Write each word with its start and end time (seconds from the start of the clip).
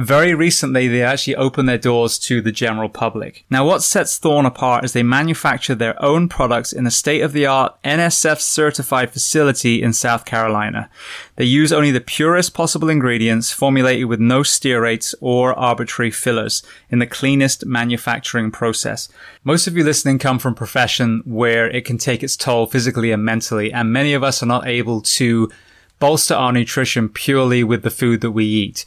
Very 0.00 0.32
recently, 0.32 0.88
they 0.88 1.02
actually 1.02 1.36
opened 1.36 1.68
their 1.68 1.76
doors 1.76 2.18
to 2.20 2.40
the 2.40 2.50
general 2.50 2.88
public. 2.88 3.44
Now, 3.50 3.66
what 3.66 3.82
sets 3.82 4.16
Thorne 4.16 4.46
apart 4.46 4.82
is 4.82 4.94
they 4.94 5.02
manufacture 5.02 5.74
their 5.74 6.02
own 6.02 6.26
products 6.26 6.72
in 6.72 6.86
a 6.86 6.90
state 6.90 7.20
of 7.20 7.34
the 7.34 7.44
art 7.44 7.76
NSF 7.84 8.40
certified 8.40 9.10
facility 9.10 9.82
in 9.82 9.92
South 9.92 10.24
Carolina. 10.24 10.88
They 11.36 11.44
use 11.44 11.70
only 11.70 11.90
the 11.90 12.00
purest 12.00 12.54
possible 12.54 12.88
ingredients 12.88 13.52
formulated 13.52 14.06
with 14.06 14.20
no 14.20 14.40
stearates 14.40 15.14
or 15.20 15.52
arbitrary 15.52 16.10
fillers 16.10 16.62
in 16.88 16.98
the 16.98 17.06
cleanest 17.06 17.66
manufacturing 17.66 18.50
process. 18.50 19.10
Most 19.44 19.66
of 19.66 19.76
you 19.76 19.84
listening 19.84 20.18
come 20.18 20.38
from 20.38 20.54
profession 20.54 21.22
where 21.26 21.68
it 21.68 21.84
can 21.84 21.98
take 21.98 22.22
its 22.22 22.38
toll 22.38 22.64
physically 22.64 23.12
and 23.12 23.22
mentally, 23.22 23.70
and 23.70 23.92
many 23.92 24.14
of 24.14 24.24
us 24.24 24.42
are 24.42 24.46
not 24.46 24.66
able 24.66 25.02
to 25.02 25.50
bolster 25.98 26.34
our 26.34 26.52
nutrition 26.52 27.10
purely 27.10 27.62
with 27.62 27.82
the 27.82 27.90
food 27.90 28.22
that 28.22 28.30
we 28.30 28.46
eat. 28.46 28.86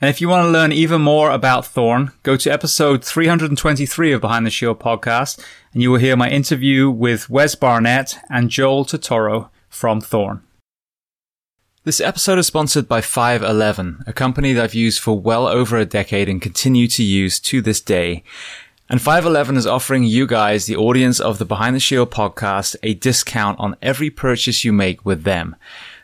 And 0.00 0.08
if 0.08 0.20
you 0.20 0.28
want 0.28 0.44
to 0.46 0.50
learn 0.50 0.70
even 0.70 1.02
more 1.02 1.32
about 1.32 1.66
Thorne, 1.66 2.12
go 2.22 2.36
to 2.36 2.50
episode 2.52 3.04
323 3.04 4.12
of 4.12 4.20
Behind 4.20 4.46
the 4.46 4.50
Shield 4.50 4.78
podcast, 4.78 5.44
and 5.72 5.82
you 5.82 5.90
will 5.90 5.98
hear 5.98 6.16
my 6.16 6.30
interview 6.30 6.88
with 6.88 7.28
Wes 7.28 7.56
Barnett 7.56 8.16
and 8.30 8.48
Joel 8.48 8.84
Totoro 8.84 9.48
from 9.68 10.00
Thorne. 10.00 10.44
This 11.82 12.00
episode 12.00 12.38
is 12.38 12.46
sponsored 12.46 12.86
by 12.86 13.00
511, 13.00 14.04
a 14.06 14.12
company 14.12 14.52
that 14.52 14.62
I've 14.62 14.74
used 14.74 15.00
for 15.00 15.18
well 15.18 15.48
over 15.48 15.76
a 15.76 15.84
decade 15.84 16.28
and 16.28 16.40
continue 16.40 16.86
to 16.86 17.02
use 17.02 17.40
to 17.40 17.60
this 17.60 17.80
day. 17.80 18.22
And 18.88 19.02
511 19.02 19.56
is 19.56 19.66
offering 19.66 20.04
you 20.04 20.28
guys, 20.28 20.66
the 20.66 20.76
audience 20.76 21.18
of 21.18 21.38
the 21.38 21.44
Behind 21.44 21.74
the 21.74 21.80
Shield 21.80 22.12
podcast, 22.12 22.76
a 22.84 22.94
discount 22.94 23.58
on 23.58 23.74
every 23.82 24.10
purchase 24.10 24.64
you 24.64 24.72
make 24.72 25.04
with 25.04 25.24
them. 25.24 25.56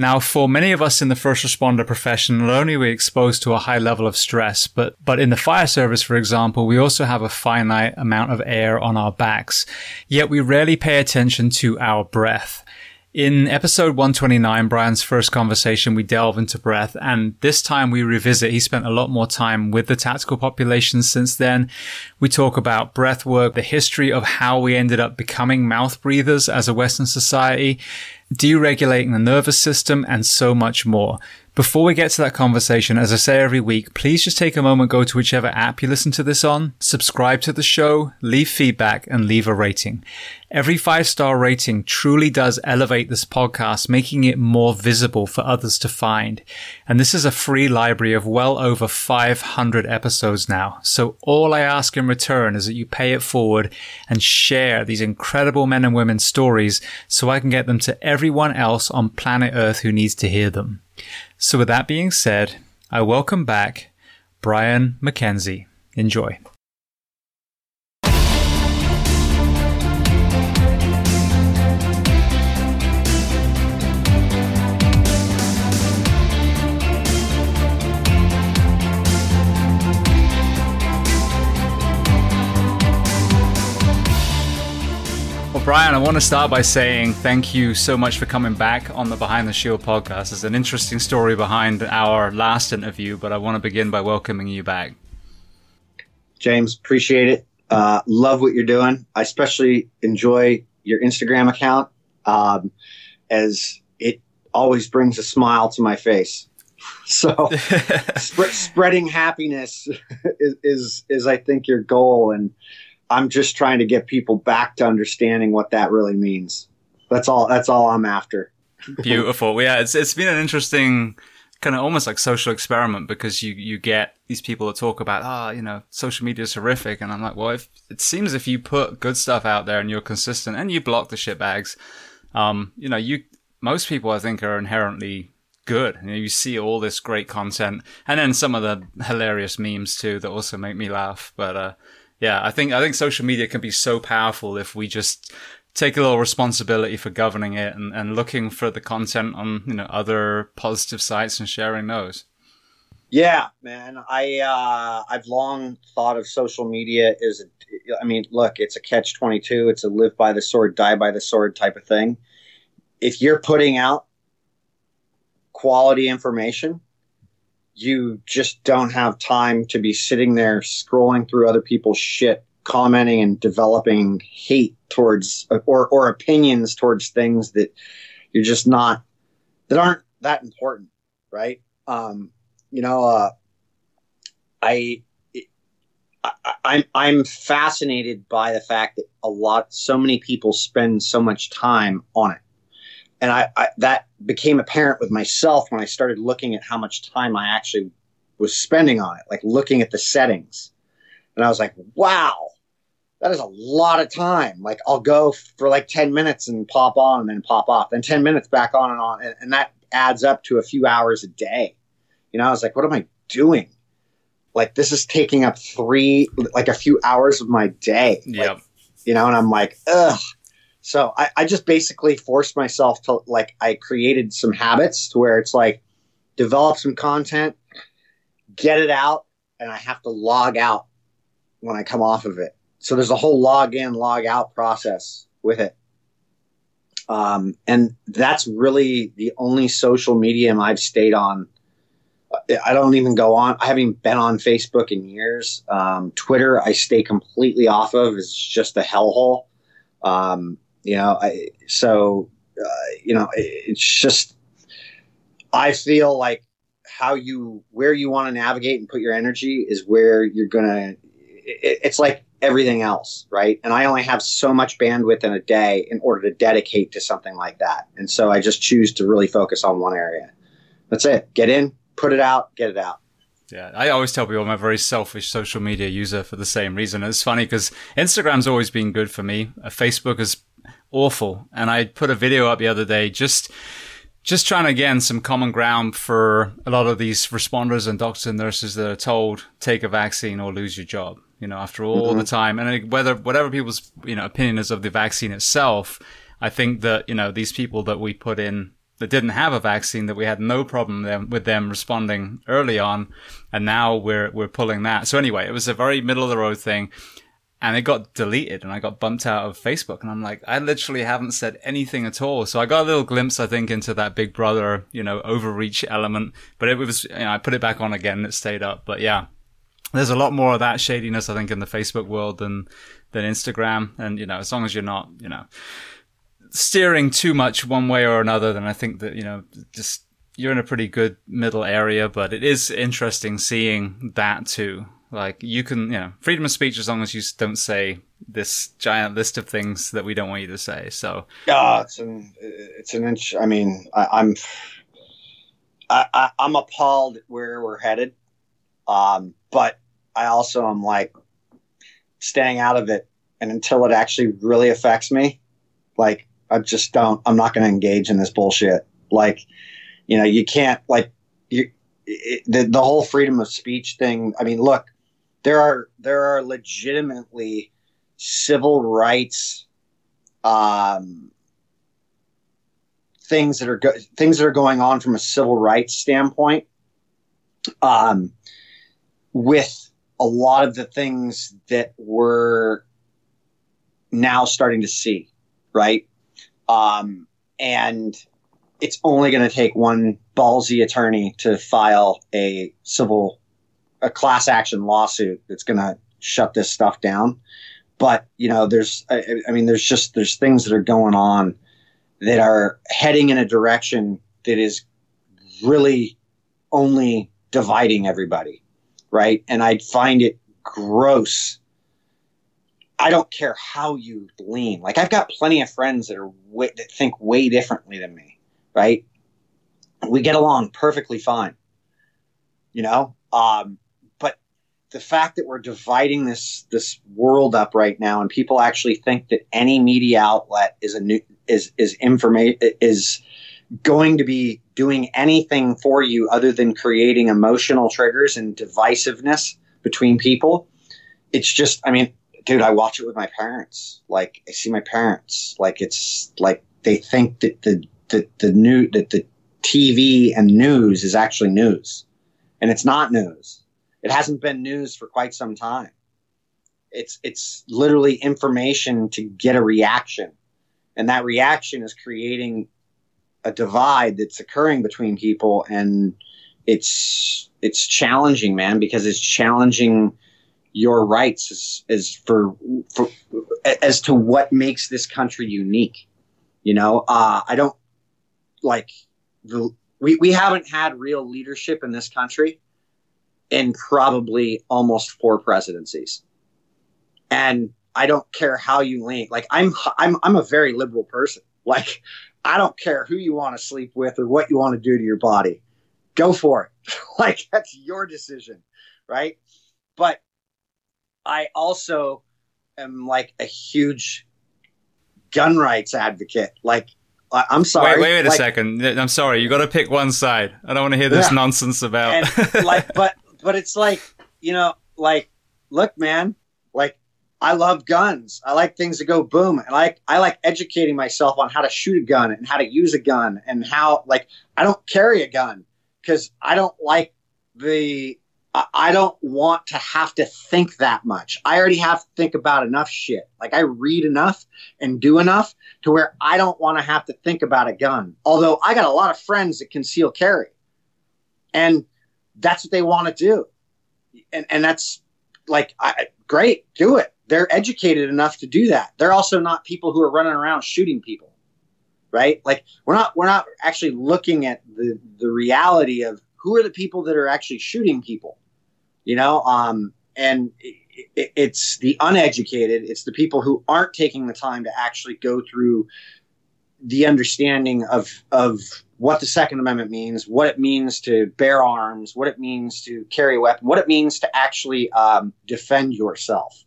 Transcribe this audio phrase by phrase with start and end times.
[0.00, 3.42] Now, for many of us in the first responder profession, not only are we exposed
[3.42, 6.78] to a high level of stress, but, but in the fire service, for example, we
[6.78, 9.66] also have a finite amount of air on our backs.
[10.06, 12.64] Yet we rarely pay attention to our breath.
[13.12, 18.52] In episode 129, Brian's first conversation, we delve into breath and this time we revisit.
[18.52, 21.70] He spent a lot more time with the tactical population since then.
[22.20, 26.48] We talk about breath work, the history of how we ended up becoming mouth breathers
[26.48, 27.80] as a Western society,
[28.34, 31.18] deregulating the nervous system, and so much more.
[31.54, 34.62] Before we get to that conversation, as I say every week, please just take a
[34.62, 38.48] moment, go to whichever app you listen to this on, subscribe to the show, leave
[38.48, 40.04] feedback, and leave a rating.
[40.50, 45.78] Every five star rating truly does elevate this podcast, making it more visible for others
[45.80, 46.42] to find.
[46.86, 50.78] And this is a free library of well over 500 episodes now.
[50.82, 53.74] So all I ask in return is that you pay it forward
[54.08, 58.54] and share these incredible men and women's stories so I can get them to everyone
[58.54, 60.82] else on planet Earth who needs to hear them.
[61.40, 62.56] So, with that being said,
[62.90, 63.90] I welcome back
[64.40, 65.68] Brian Mackenzie.
[65.94, 66.40] Enjoy.
[85.68, 89.10] Brian, I want to start by saying thank you so much for coming back on
[89.10, 90.30] the Behind the Shield podcast.
[90.30, 94.48] There's an interesting story behind our last interview, but I want to begin by welcoming
[94.48, 94.94] you back.
[96.38, 97.46] James, appreciate it.
[97.68, 99.04] Uh, love what you're doing.
[99.14, 101.90] I especially enjoy your Instagram account
[102.24, 102.70] um,
[103.28, 104.22] as it
[104.54, 106.48] always brings a smile to my face.
[107.04, 107.50] So
[108.16, 109.86] sp- spreading happiness
[110.40, 112.30] is, is, is, I think, your goal.
[112.30, 112.52] And
[113.10, 116.68] I'm just trying to get people back to understanding what that really means.
[117.10, 117.46] That's all.
[117.46, 118.52] That's all I'm after.
[119.02, 119.60] Beautiful.
[119.60, 121.16] Yeah, it's it's been an interesting
[121.60, 125.22] kind of almost like social experiment because you you get these people that talk about
[125.24, 128.32] ah oh, you know social media is horrific and I'm like well if it seems
[128.32, 131.76] if you put good stuff out there and you're consistent and you block the shitbags
[132.34, 133.24] um you know you
[133.60, 135.32] most people I think are inherently
[135.64, 139.58] good you, know, you see all this great content and then some of the hilarious
[139.58, 141.74] memes too that also make me laugh but uh
[142.20, 145.32] yeah, I think I think social media can be so powerful if we just
[145.74, 149.74] take a little responsibility for governing it and, and looking for the content on you
[149.74, 152.24] know other positive sites and sharing those.
[153.10, 153.98] Yeah, man.
[154.08, 158.80] I uh, I've long thought of social media as a, I mean, look, it's a
[158.80, 159.68] catch twenty two.
[159.68, 162.16] It's a live by the sword, die by the sword type of thing.
[163.00, 164.06] If you're putting out
[165.52, 166.80] quality information,
[167.80, 173.20] you just don't have time to be sitting there scrolling through other people's shit, commenting
[173.20, 177.72] and developing hate towards or, or opinions towards things that
[178.32, 179.02] you're just not
[179.68, 180.88] that aren't that important,
[181.30, 181.60] right?
[181.86, 182.30] Um,
[182.70, 183.30] you know, uh,
[184.60, 185.02] I,
[186.24, 186.32] I
[186.64, 191.50] I'm I'm fascinated by the fact that a lot, so many people spend so much
[191.50, 192.40] time on it
[193.20, 197.10] and I, I, that became apparent with myself when I started looking at how much
[197.10, 197.90] time I actually
[198.38, 200.72] was spending on it, like looking at the settings.
[201.36, 202.50] And I was like, wow,
[203.20, 204.62] that is a lot of time.
[204.62, 208.02] Like I'll go for like 10 minutes and pop on and then pop off, then
[208.02, 209.22] 10 minutes back on and on.
[209.22, 211.74] And, and that adds up to a few hours a day.
[212.32, 213.70] You know, I was like, what am I doing?
[214.54, 218.22] Like this is taking up three, like a few hours of my day.
[218.24, 218.52] Yeah.
[218.52, 218.62] Like,
[219.04, 220.18] you know, and I'm like, ugh,
[220.88, 225.38] so I, I just basically forced myself to like I created some habits to where
[225.38, 225.82] it's like
[226.36, 227.58] develop some content,
[228.56, 229.26] get it out,
[229.60, 230.86] and I have to log out
[231.60, 232.56] when I come off of it.
[232.78, 235.76] So there's a whole log in, log out process with it.
[237.06, 241.48] Um, and that's really the only social medium I've stayed on.
[242.64, 243.58] I don't even go on.
[243.60, 245.64] I haven't been on Facebook in years.
[245.68, 248.14] Um, Twitter, I stay completely off of.
[248.14, 249.44] It's just a hellhole.
[250.02, 252.30] Um, you know, I, so
[252.60, 252.68] uh,
[253.04, 254.36] you know, it's just
[255.52, 256.42] I feel like
[256.98, 260.94] how you where you want to navigate and put your energy is where you're gonna.
[261.44, 263.60] It, it's like everything else, right?
[263.64, 267.00] And I only have so much bandwidth in a day in order to dedicate to
[267.00, 270.30] something like that, and so I just choose to really focus on one area.
[270.90, 271.32] That's it.
[271.34, 273.00] Get in, put it out, get it out.
[273.52, 276.74] Yeah, I always tell people I'm a very selfish social media user for the same
[276.74, 277.02] reason.
[277.02, 279.52] It's funny because Instagram's always been good for me.
[279.62, 280.36] Uh, Facebook has
[280.90, 281.48] awful.
[281.52, 283.50] And I put a video up the other day just
[284.22, 288.26] just trying to gain some common ground for a lot of these responders and doctors
[288.26, 291.18] and nurses that are told take a vaccine or lose your job.
[291.40, 292.18] You know, after all mm-hmm.
[292.18, 296.00] the time, and whether whatever people's you know opinion is of the vaccine itself,
[296.40, 299.60] I think that you know these people that we put in that didn't have a
[299.60, 303.08] vaccine that we had no problem them, with them responding early on,
[303.52, 305.06] and now we're we're pulling that.
[305.06, 306.90] So anyway, it was a very middle of the road thing
[307.60, 310.02] and it got deleted and I got bumped out of Facebook.
[310.02, 312.46] And I'm like, I literally haven't said anything at all.
[312.46, 315.84] So I got a little glimpse, I think, into that Big Brother, you know, overreach
[315.88, 316.34] element.
[316.58, 318.84] But it was, you know, I put it back on again it stayed up.
[318.84, 319.26] But yeah,
[319.92, 322.68] there's a lot more of that shadiness, I think, in the Facebook world than
[323.10, 323.90] than Instagram.
[323.98, 325.46] And you know, as long as you're not, you know,
[326.50, 330.04] steering too much one way or another, then I think that you know, just
[330.36, 334.86] you're in a pretty good middle area, but it is interesting seeing that too.
[335.10, 338.68] Like you can, you know, freedom of speech as long as you don't say this
[338.78, 340.90] giant list of things that we don't want you to say.
[340.90, 343.34] So yeah, it's an it's an inch.
[343.34, 344.34] I mean, I, am
[345.88, 348.14] I, I, I'm appalled at where we're headed,
[348.86, 349.78] um, but
[350.14, 351.14] I also am like
[352.18, 353.08] staying out of it,
[353.40, 355.40] and until it actually really affects me,
[355.96, 357.20] like I just don't.
[357.24, 358.86] I'm not going to engage in this bullshit.
[359.10, 359.40] Like,
[360.06, 361.10] you know, you can't like
[361.48, 361.70] you.
[362.06, 364.34] It, the, the whole freedom of speech thing.
[364.40, 364.86] I mean, look,
[365.42, 367.72] there are there are legitimately
[368.16, 369.66] civil rights
[370.44, 371.30] um,
[373.22, 376.66] things that are go- things that are going on from a civil rights standpoint
[377.82, 378.32] um,
[379.32, 379.90] with
[380.20, 382.80] a lot of the things that we're
[384.10, 385.28] now starting to see
[385.78, 386.08] right?
[386.68, 387.26] Um,
[387.58, 388.14] and
[388.80, 393.40] it's only going to take one ballsy attorney to file a civil
[394.02, 397.38] a class action lawsuit that's going to shut this stuff down.
[397.98, 401.56] But you know there's I, I, mean there's just there's things that are going on
[402.20, 404.82] that are heading in a direction that is
[405.64, 406.16] really
[406.70, 408.62] only dividing everybody
[409.10, 409.42] right?
[409.48, 411.58] And i find it gross.
[412.98, 414.80] I don't care how you lean.
[414.80, 418.38] Like i've got plenty of friends that are way, that think way differently than me
[418.74, 419.04] right?
[420.08, 421.56] We get along perfectly fine
[422.72, 423.16] you know?
[423.32, 423.78] Um,
[424.90, 429.28] the fact that we're dividing this this world up right now, and people actually think
[429.28, 433.20] that any media outlet is a new is is information is
[433.82, 440.16] going to be doing anything for you other than creating emotional triggers and divisiveness between
[440.16, 440.66] people.
[441.32, 442.14] It's just, I mean,
[442.46, 444.00] dude, I watch it with my parents.
[444.08, 445.54] Like, I see my parents.
[445.58, 449.26] Like, it's like they think that the the the new that the
[449.62, 452.06] TV and news is actually news,
[452.62, 453.62] and it's not news
[454.02, 455.90] it hasn't been news for quite some time.
[456.90, 460.32] It's it's literally information to get a reaction,
[460.96, 462.68] and that reaction is creating
[463.44, 466.14] a divide that's occurring between people, and
[466.66, 470.16] it's it's challenging, man, because it's challenging
[470.72, 472.54] your rights as, as for,
[472.94, 473.08] for
[473.82, 476.08] as to what makes this country unique.
[476.62, 477.76] You know, uh, I don't
[478.62, 478.90] like
[479.44, 482.60] the we, we haven't had real leadership in this country
[483.50, 486.22] in probably almost four presidencies.
[487.30, 489.28] And I don't care how you lean.
[489.30, 491.42] Like I'm I'm I'm a very liberal person.
[491.66, 492.02] Like
[492.46, 494.96] I don't care who you want to sleep with or what you want to do
[494.96, 495.60] to your body.
[496.14, 496.94] Go for it.
[497.18, 498.62] like that's your decision,
[499.06, 499.36] right?
[499.96, 500.22] But
[501.26, 502.22] I also
[502.78, 504.26] am like a huge
[505.30, 506.52] gun rights advocate.
[506.62, 506.88] Like
[507.30, 507.96] I'm sorry.
[507.96, 508.86] Wait, wait, wait like, a second.
[508.86, 509.42] I'm sorry.
[509.42, 510.54] You got to pick one side.
[510.64, 511.34] I don't want to hear this yeah.
[511.34, 512.14] nonsense about.
[512.14, 514.00] and, like, but but it's like
[514.40, 515.30] you know, like
[515.70, 516.34] look, man,
[516.72, 516.98] like
[517.40, 518.40] I love guns.
[518.44, 519.62] I like things that go boom.
[519.66, 522.68] I like I like educating myself on how to shoot a gun and how to
[522.68, 525.64] use a gun and how like I don't carry a gun
[526.00, 527.14] because I don't like
[527.54, 528.18] the
[528.74, 531.38] I don't want to have to think that much.
[531.44, 533.28] I already have to think about enough shit.
[533.40, 534.44] Like I read enough
[534.80, 538.16] and do enough to where I don't want to have to think about a gun.
[538.24, 540.48] Although I got a lot of friends that conceal carry.
[541.54, 541.84] And
[542.40, 543.46] that's what they want to do.
[544.32, 545.02] And, and that's
[545.46, 547.12] like, I, great, do it.
[547.26, 548.92] They're educated enough to do that.
[548.98, 551.32] They're also not people who are running around shooting people,
[552.10, 552.40] right?
[552.44, 556.70] Like we're not, we're not actually looking at the, the reality of who are the
[556.70, 558.38] people that are actually shooting people,
[559.04, 559.42] you know?
[559.42, 562.84] Um, and it, it's the uneducated.
[562.84, 565.86] It's the people who aren't taking the time to actually go through
[566.84, 568.60] the understanding of, of
[568.98, 573.04] what the Second Amendment means, what it means to bear arms, what it means to
[573.10, 576.64] carry a weapon, what it means to actually um, defend yourself,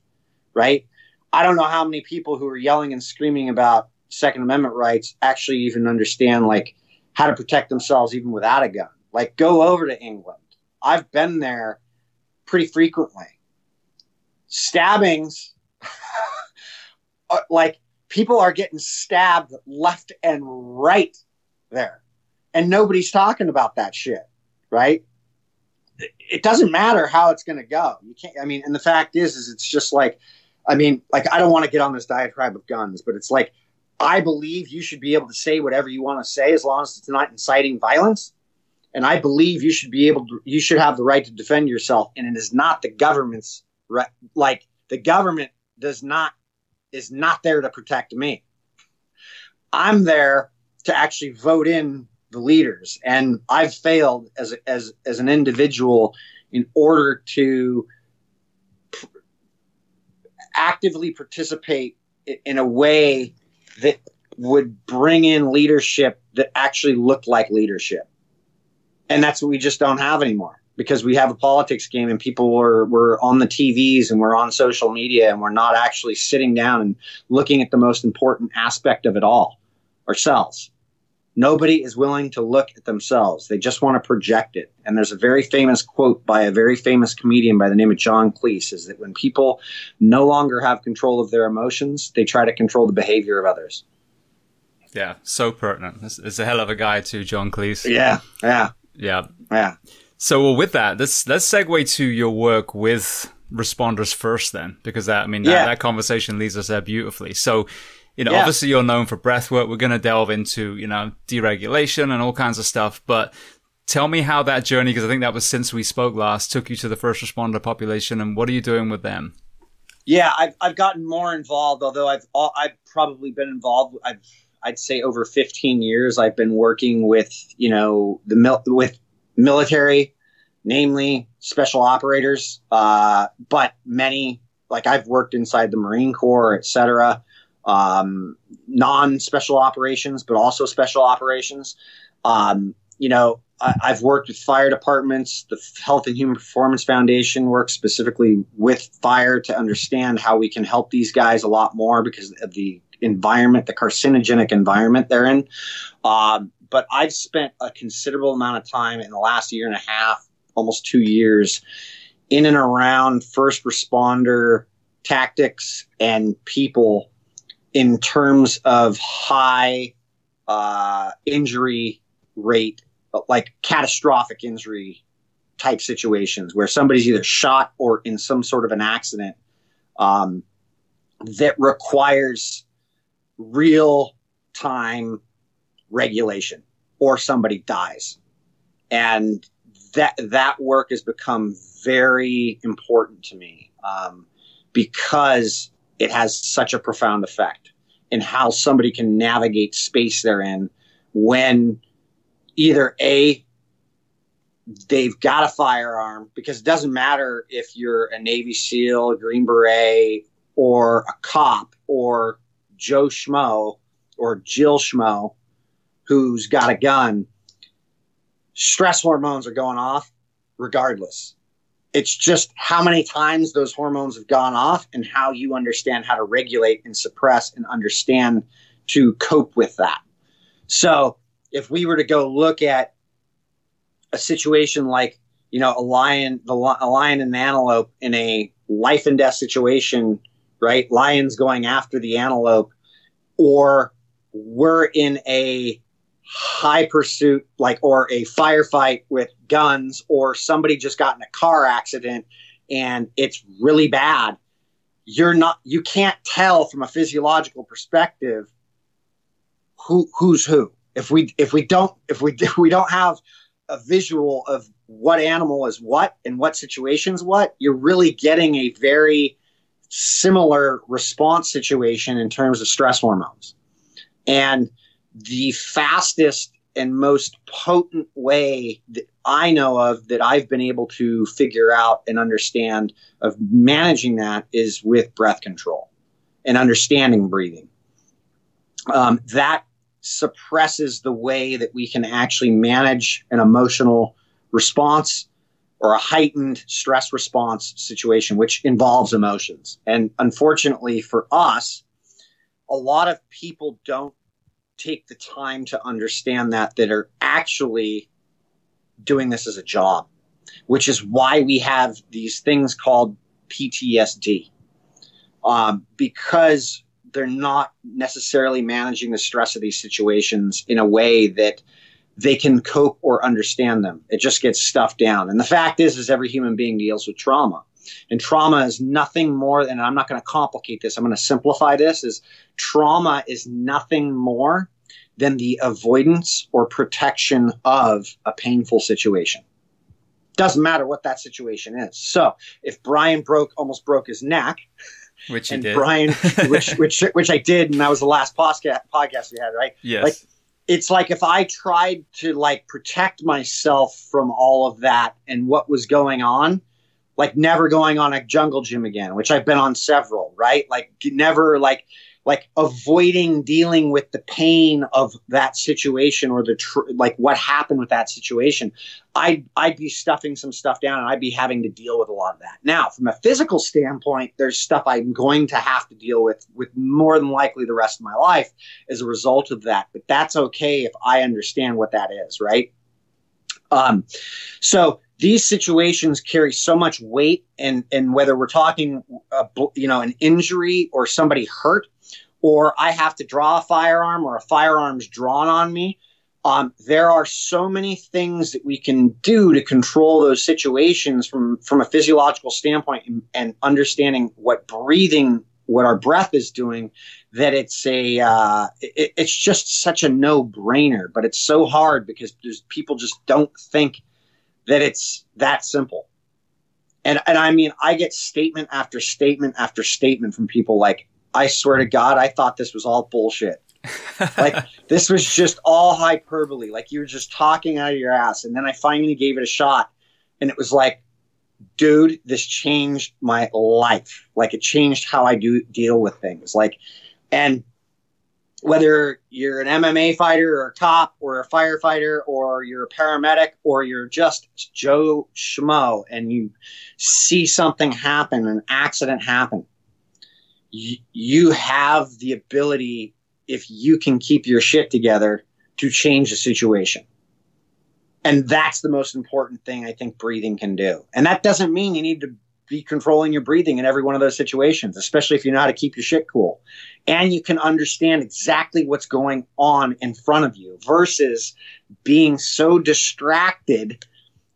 [0.53, 0.85] right?
[1.33, 5.15] I don't know how many people who are yelling and screaming about Second Amendment rights
[5.21, 6.75] actually even understand like
[7.13, 8.89] how to protect themselves even without a gun.
[9.13, 10.39] Like go over to England.
[10.81, 11.79] I've been there
[12.45, 13.27] pretty frequently.
[14.47, 15.53] Stabbings,
[17.49, 17.79] like
[18.11, 21.15] people are getting stabbed left and right
[21.71, 22.01] there
[22.53, 24.23] and nobody's talking about that shit,
[24.69, 25.03] right?
[26.19, 27.95] It doesn't matter how it's going to go.
[28.03, 28.35] You can't.
[28.41, 30.19] I mean, and the fact is, is it's just like,
[30.67, 33.31] I mean, like I don't want to get on this diatribe of guns, but it's
[33.31, 33.53] like
[33.99, 36.81] I believe you should be able to say whatever you want to say as long
[36.81, 38.33] as it's not inciting violence.
[38.93, 41.69] And I believe you should be able to, you should have the right to defend
[41.69, 42.11] yourself.
[42.17, 44.09] And it is not the government's right.
[44.35, 46.33] Like the government does not,
[46.91, 48.43] is not there to protect me.
[49.73, 50.51] I'm there
[50.85, 52.99] to actually vote in the leaders.
[53.03, 56.15] And I've failed as as as an individual
[56.51, 57.87] in order to
[58.91, 59.05] pr-
[60.55, 61.97] actively participate
[62.45, 63.33] in a way
[63.81, 63.99] that
[64.37, 68.07] would bring in leadership that actually looked like leadership.
[69.09, 72.19] And that's what we just don't have anymore because we have a politics game and
[72.19, 76.15] people were, were on the TVs and we're on social media and we're not actually
[76.15, 76.95] sitting down and
[77.29, 79.59] looking at the most important aspect of it all
[80.07, 80.71] ourselves.
[81.35, 83.47] Nobody is willing to look at themselves.
[83.47, 84.73] They just want to project it.
[84.83, 87.97] And there's a very famous quote by a very famous comedian by the name of
[87.97, 89.61] John Cleese is that when people
[89.99, 93.83] no longer have control of their emotions, they try to control the behavior of others.
[94.93, 95.99] Yeah, so pertinent.
[96.01, 97.87] It's, a hell of a guy too, John Cleese.
[97.87, 99.75] Yeah, yeah, yeah, yeah.
[100.23, 105.07] So well, with that, let's let's segue to your work with responders first, then, because
[105.07, 105.65] that I mean that, yeah.
[105.65, 107.33] that conversation leads us there beautifully.
[107.33, 107.65] So
[108.15, 108.41] you know, yeah.
[108.41, 109.67] obviously you're known for breath work.
[109.67, 113.01] We're going to delve into, you know, deregulation and all kinds of stuff.
[113.07, 113.33] But
[113.87, 116.69] tell me how that journey, because I think that was since we spoke last, took
[116.69, 119.33] you to the first responder population and what are you doing with them?
[120.05, 123.97] Yeah, I've, I've gotten more involved, although I've, I've probably been involved.
[124.03, 124.19] I've,
[124.63, 128.99] I'd say over 15 years, I've been working with, you know, the mil- with
[129.35, 130.13] military,
[130.63, 137.23] namely special operators, uh, but many, like I've worked inside the Marine Corps, et cetera
[137.65, 141.75] um, non special operations, but also special operations.
[142.25, 145.45] Um, you know, I, have worked with fire departments.
[145.49, 150.63] The Health and Human Performance Foundation works specifically with fire to understand how we can
[150.63, 155.47] help these guys a lot more because of the environment, the carcinogenic environment they're in.
[156.03, 159.91] Um, but I've spent a considerable amount of time in the last year and a
[159.91, 161.61] half, almost two years,
[162.31, 164.63] in and around first responder
[165.03, 167.11] tactics and people
[167.73, 169.93] in terms of high
[170.47, 172.01] uh, injury
[172.35, 172.81] rate,
[173.27, 175.03] like catastrophic injury
[175.57, 179.35] type situations where somebody's either shot or in some sort of an accident
[179.99, 180.41] um,
[181.37, 182.65] that requires
[183.37, 184.11] real
[184.53, 185.19] time
[185.91, 186.63] regulation
[186.99, 188.17] or somebody dies.
[188.89, 189.45] And
[189.93, 194.25] that that work has become very important to me um,
[194.73, 197.71] because it has such a profound effect
[198.11, 200.69] in how somebody can navigate space they're in
[201.13, 201.79] when
[202.55, 203.43] either a
[204.87, 209.45] they've got a firearm because it doesn't matter if you're a Navy SEAL, a Green
[209.45, 212.39] Beret, or a cop, or
[212.77, 213.77] Joe Schmo,
[214.17, 215.35] or Jill Schmo,
[216.11, 217.25] who's got a gun.
[218.53, 220.11] Stress hormones are going off
[220.57, 221.35] regardless.
[221.93, 226.15] It's just how many times those hormones have gone off and how you understand how
[226.15, 228.43] to regulate and suppress and understand
[228.87, 230.01] to cope with that.
[230.67, 231.15] So
[231.53, 232.93] if we were to go look at
[234.11, 235.17] a situation like,
[235.49, 239.35] you know, a lion, the a lion and an antelope in a life and death
[239.35, 240.19] situation,
[240.59, 240.91] right?
[240.91, 242.73] Lions going after the antelope,
[243.37, 243.93] or
[244.33, 245.81] we're in a
[246.23, 251.65] high pursuit, like, or a firefight with guns, or somebody just got in a car
[251.65, 252.25] accident
[252.71, 254.37] and it's really bad,
[255.05, 258.45] you're not, you can't tell from a physiological perspective
[259.87, 260.71] who who's who.
[260.95, 263.19] If we if we don't if we if we don't have
[263.67, 268.73] a visual of what animal is what and what situations what, you're really getting a
[268.79, 269.37] very
[269.89, 273.55] similar response situation in terms of stress hormones.
[274.27, 274.69] And
[275.13, 281.25] the fastest and most potent way that I know of that I've been able to
[281.25, 285.89] figure out and understand of managing that is with breath control
[286.45, 287.67] and understanding breathing.
[288.91, 289.65] Um, that
[290.01, 294.15] suppresses the way that we can actually manage an emotional
[294.51, 295.27] response
[295.79, 299.79] or a heightened stress response situation, which involves emotions.
[299.85, 301.83] And unfortunately for us,
[302.69, 304.13] a lot of people don't
[304.81, 308.09] take the time to understand that that are actually
[309.03, 310.07] doing this as a job,
[310.67, 313.15] which is why we have these things called
[313.49, 314.49] PTSD,
[315.43, 321.61] um, because they're not necessarily managing the stress of these situations in a way that
[322.17, 324.01] they can cope or understand them.
[324.09, 325.29] It just gets stuffed down.
[325.29, 327.63] And the fact is, is every human being deals with trauma.
[328.09, 331.15] And trauma is nothing more than, and I'm not going to complicate this, I'm going
[331.15, 332.21] to simplify this, is
[332.55, 334.69] trauma is nothing more
[335.17, 339.41] than the avoidance or protection of a painful situation.
[340.37, 341.97] Doesn't matter what that situation is.
[341.97, 344.57] So if Brian broke, almost broke his neck,
[345.29, 345.75] which and did.
[345.75, 346.13] Brian,
[346.47, 349.73] which which which I did, and that was the last podcast podcast we had, right?
[349.81, 350.03] Yes.
[350.03, 350.15] Like
[350.67, 355.69] it's like if I tried to like protect myself from all of that and what
[355.69, 356.61] was going on,
[357.17, 360.65] like never going on a jungle gym again, which I've been on several, right?
[360.69, 361.85] Like never like
[362.25, 367.79] like avoiding dealing with the pain of that situation or the tr- like what happened
[367.79, 368.71] with that situation
[369.15, 372.13] i'd i'd be stuffing some stuff down and i'd be having to deal with a
[372.13, 372.59] lot of that.
[372.63, 376.69] Now from a physical standpoint there's stuff i'm going to have to deal with with
[376.75, 378.51] more than likely the rest of my life
[378.89, 382.73] as a result of that but that's okay if i understand what that is right
[383.71, 384.03] um
[384.59, 390.01] so these situations carry so much weight and and whether we're talking uh, you know
[390.01, 391.87] an injury or somebody hurt
[392.41, 395.99] or I have to draw a firearm or a firearm's drawn on me.
[396.43, 401.57] Um, there are so many things that we can do to control those situations from
[401.57, 406.91] from a physiological standpoint and, and understanding what breathing what our breath is doing
[407.33, 412.05] that it's a uh, it, it's just such a no brainer but it's so hard
[412.05, 414.01] because there's people just don't think
[414.67, 416.07] that it's that simple
[417.03, 421.47] and and I mean I get statement after statement after statement from people like I
[421.47, 423.61] swear to God, I thought this was all bullshit.
[424.37, 424.55] like
[424.89, 426.69] this was just all hyperbole.
[426.69, 428.43] Like you were just talking out of your ass.
[428.43, 429.89] And then I finally gave it a shot,
[430.39, 431.01] and it was like,
[431.77, 434.27] dude, this changed my life.
[434.35, 436.55] Like it changed how I do deal with things.
[436.55, 436.77] Like,
[437.31, 437.63] and
[438.61, 443.49] whether you're an MMA fighter or a cop or a firefighter or you're a paramedic
[443.63, 446.51] or you're just Joe Schmo and you
[446.97, 449.65] see something happen, an accident happen,
[450.71, 453.13] you have the ability,
[453.47, 455.43] if you can keep your shit together,
[455.77, 457.03] to change the situation.
[458.23, 461.03] And that's the most important thing I think breathing can do.
[461.13, 462.35] And that doesn't mean you need to
[462.67, 465.67] be controlling your breathing in every one of those situations, especially if you know how
[465.67, 466.61] to keep your shit cool.
[467.05, 471.53] And you can understand exactly what's going on in front of you versus
[472.03, 474.05] being so distracted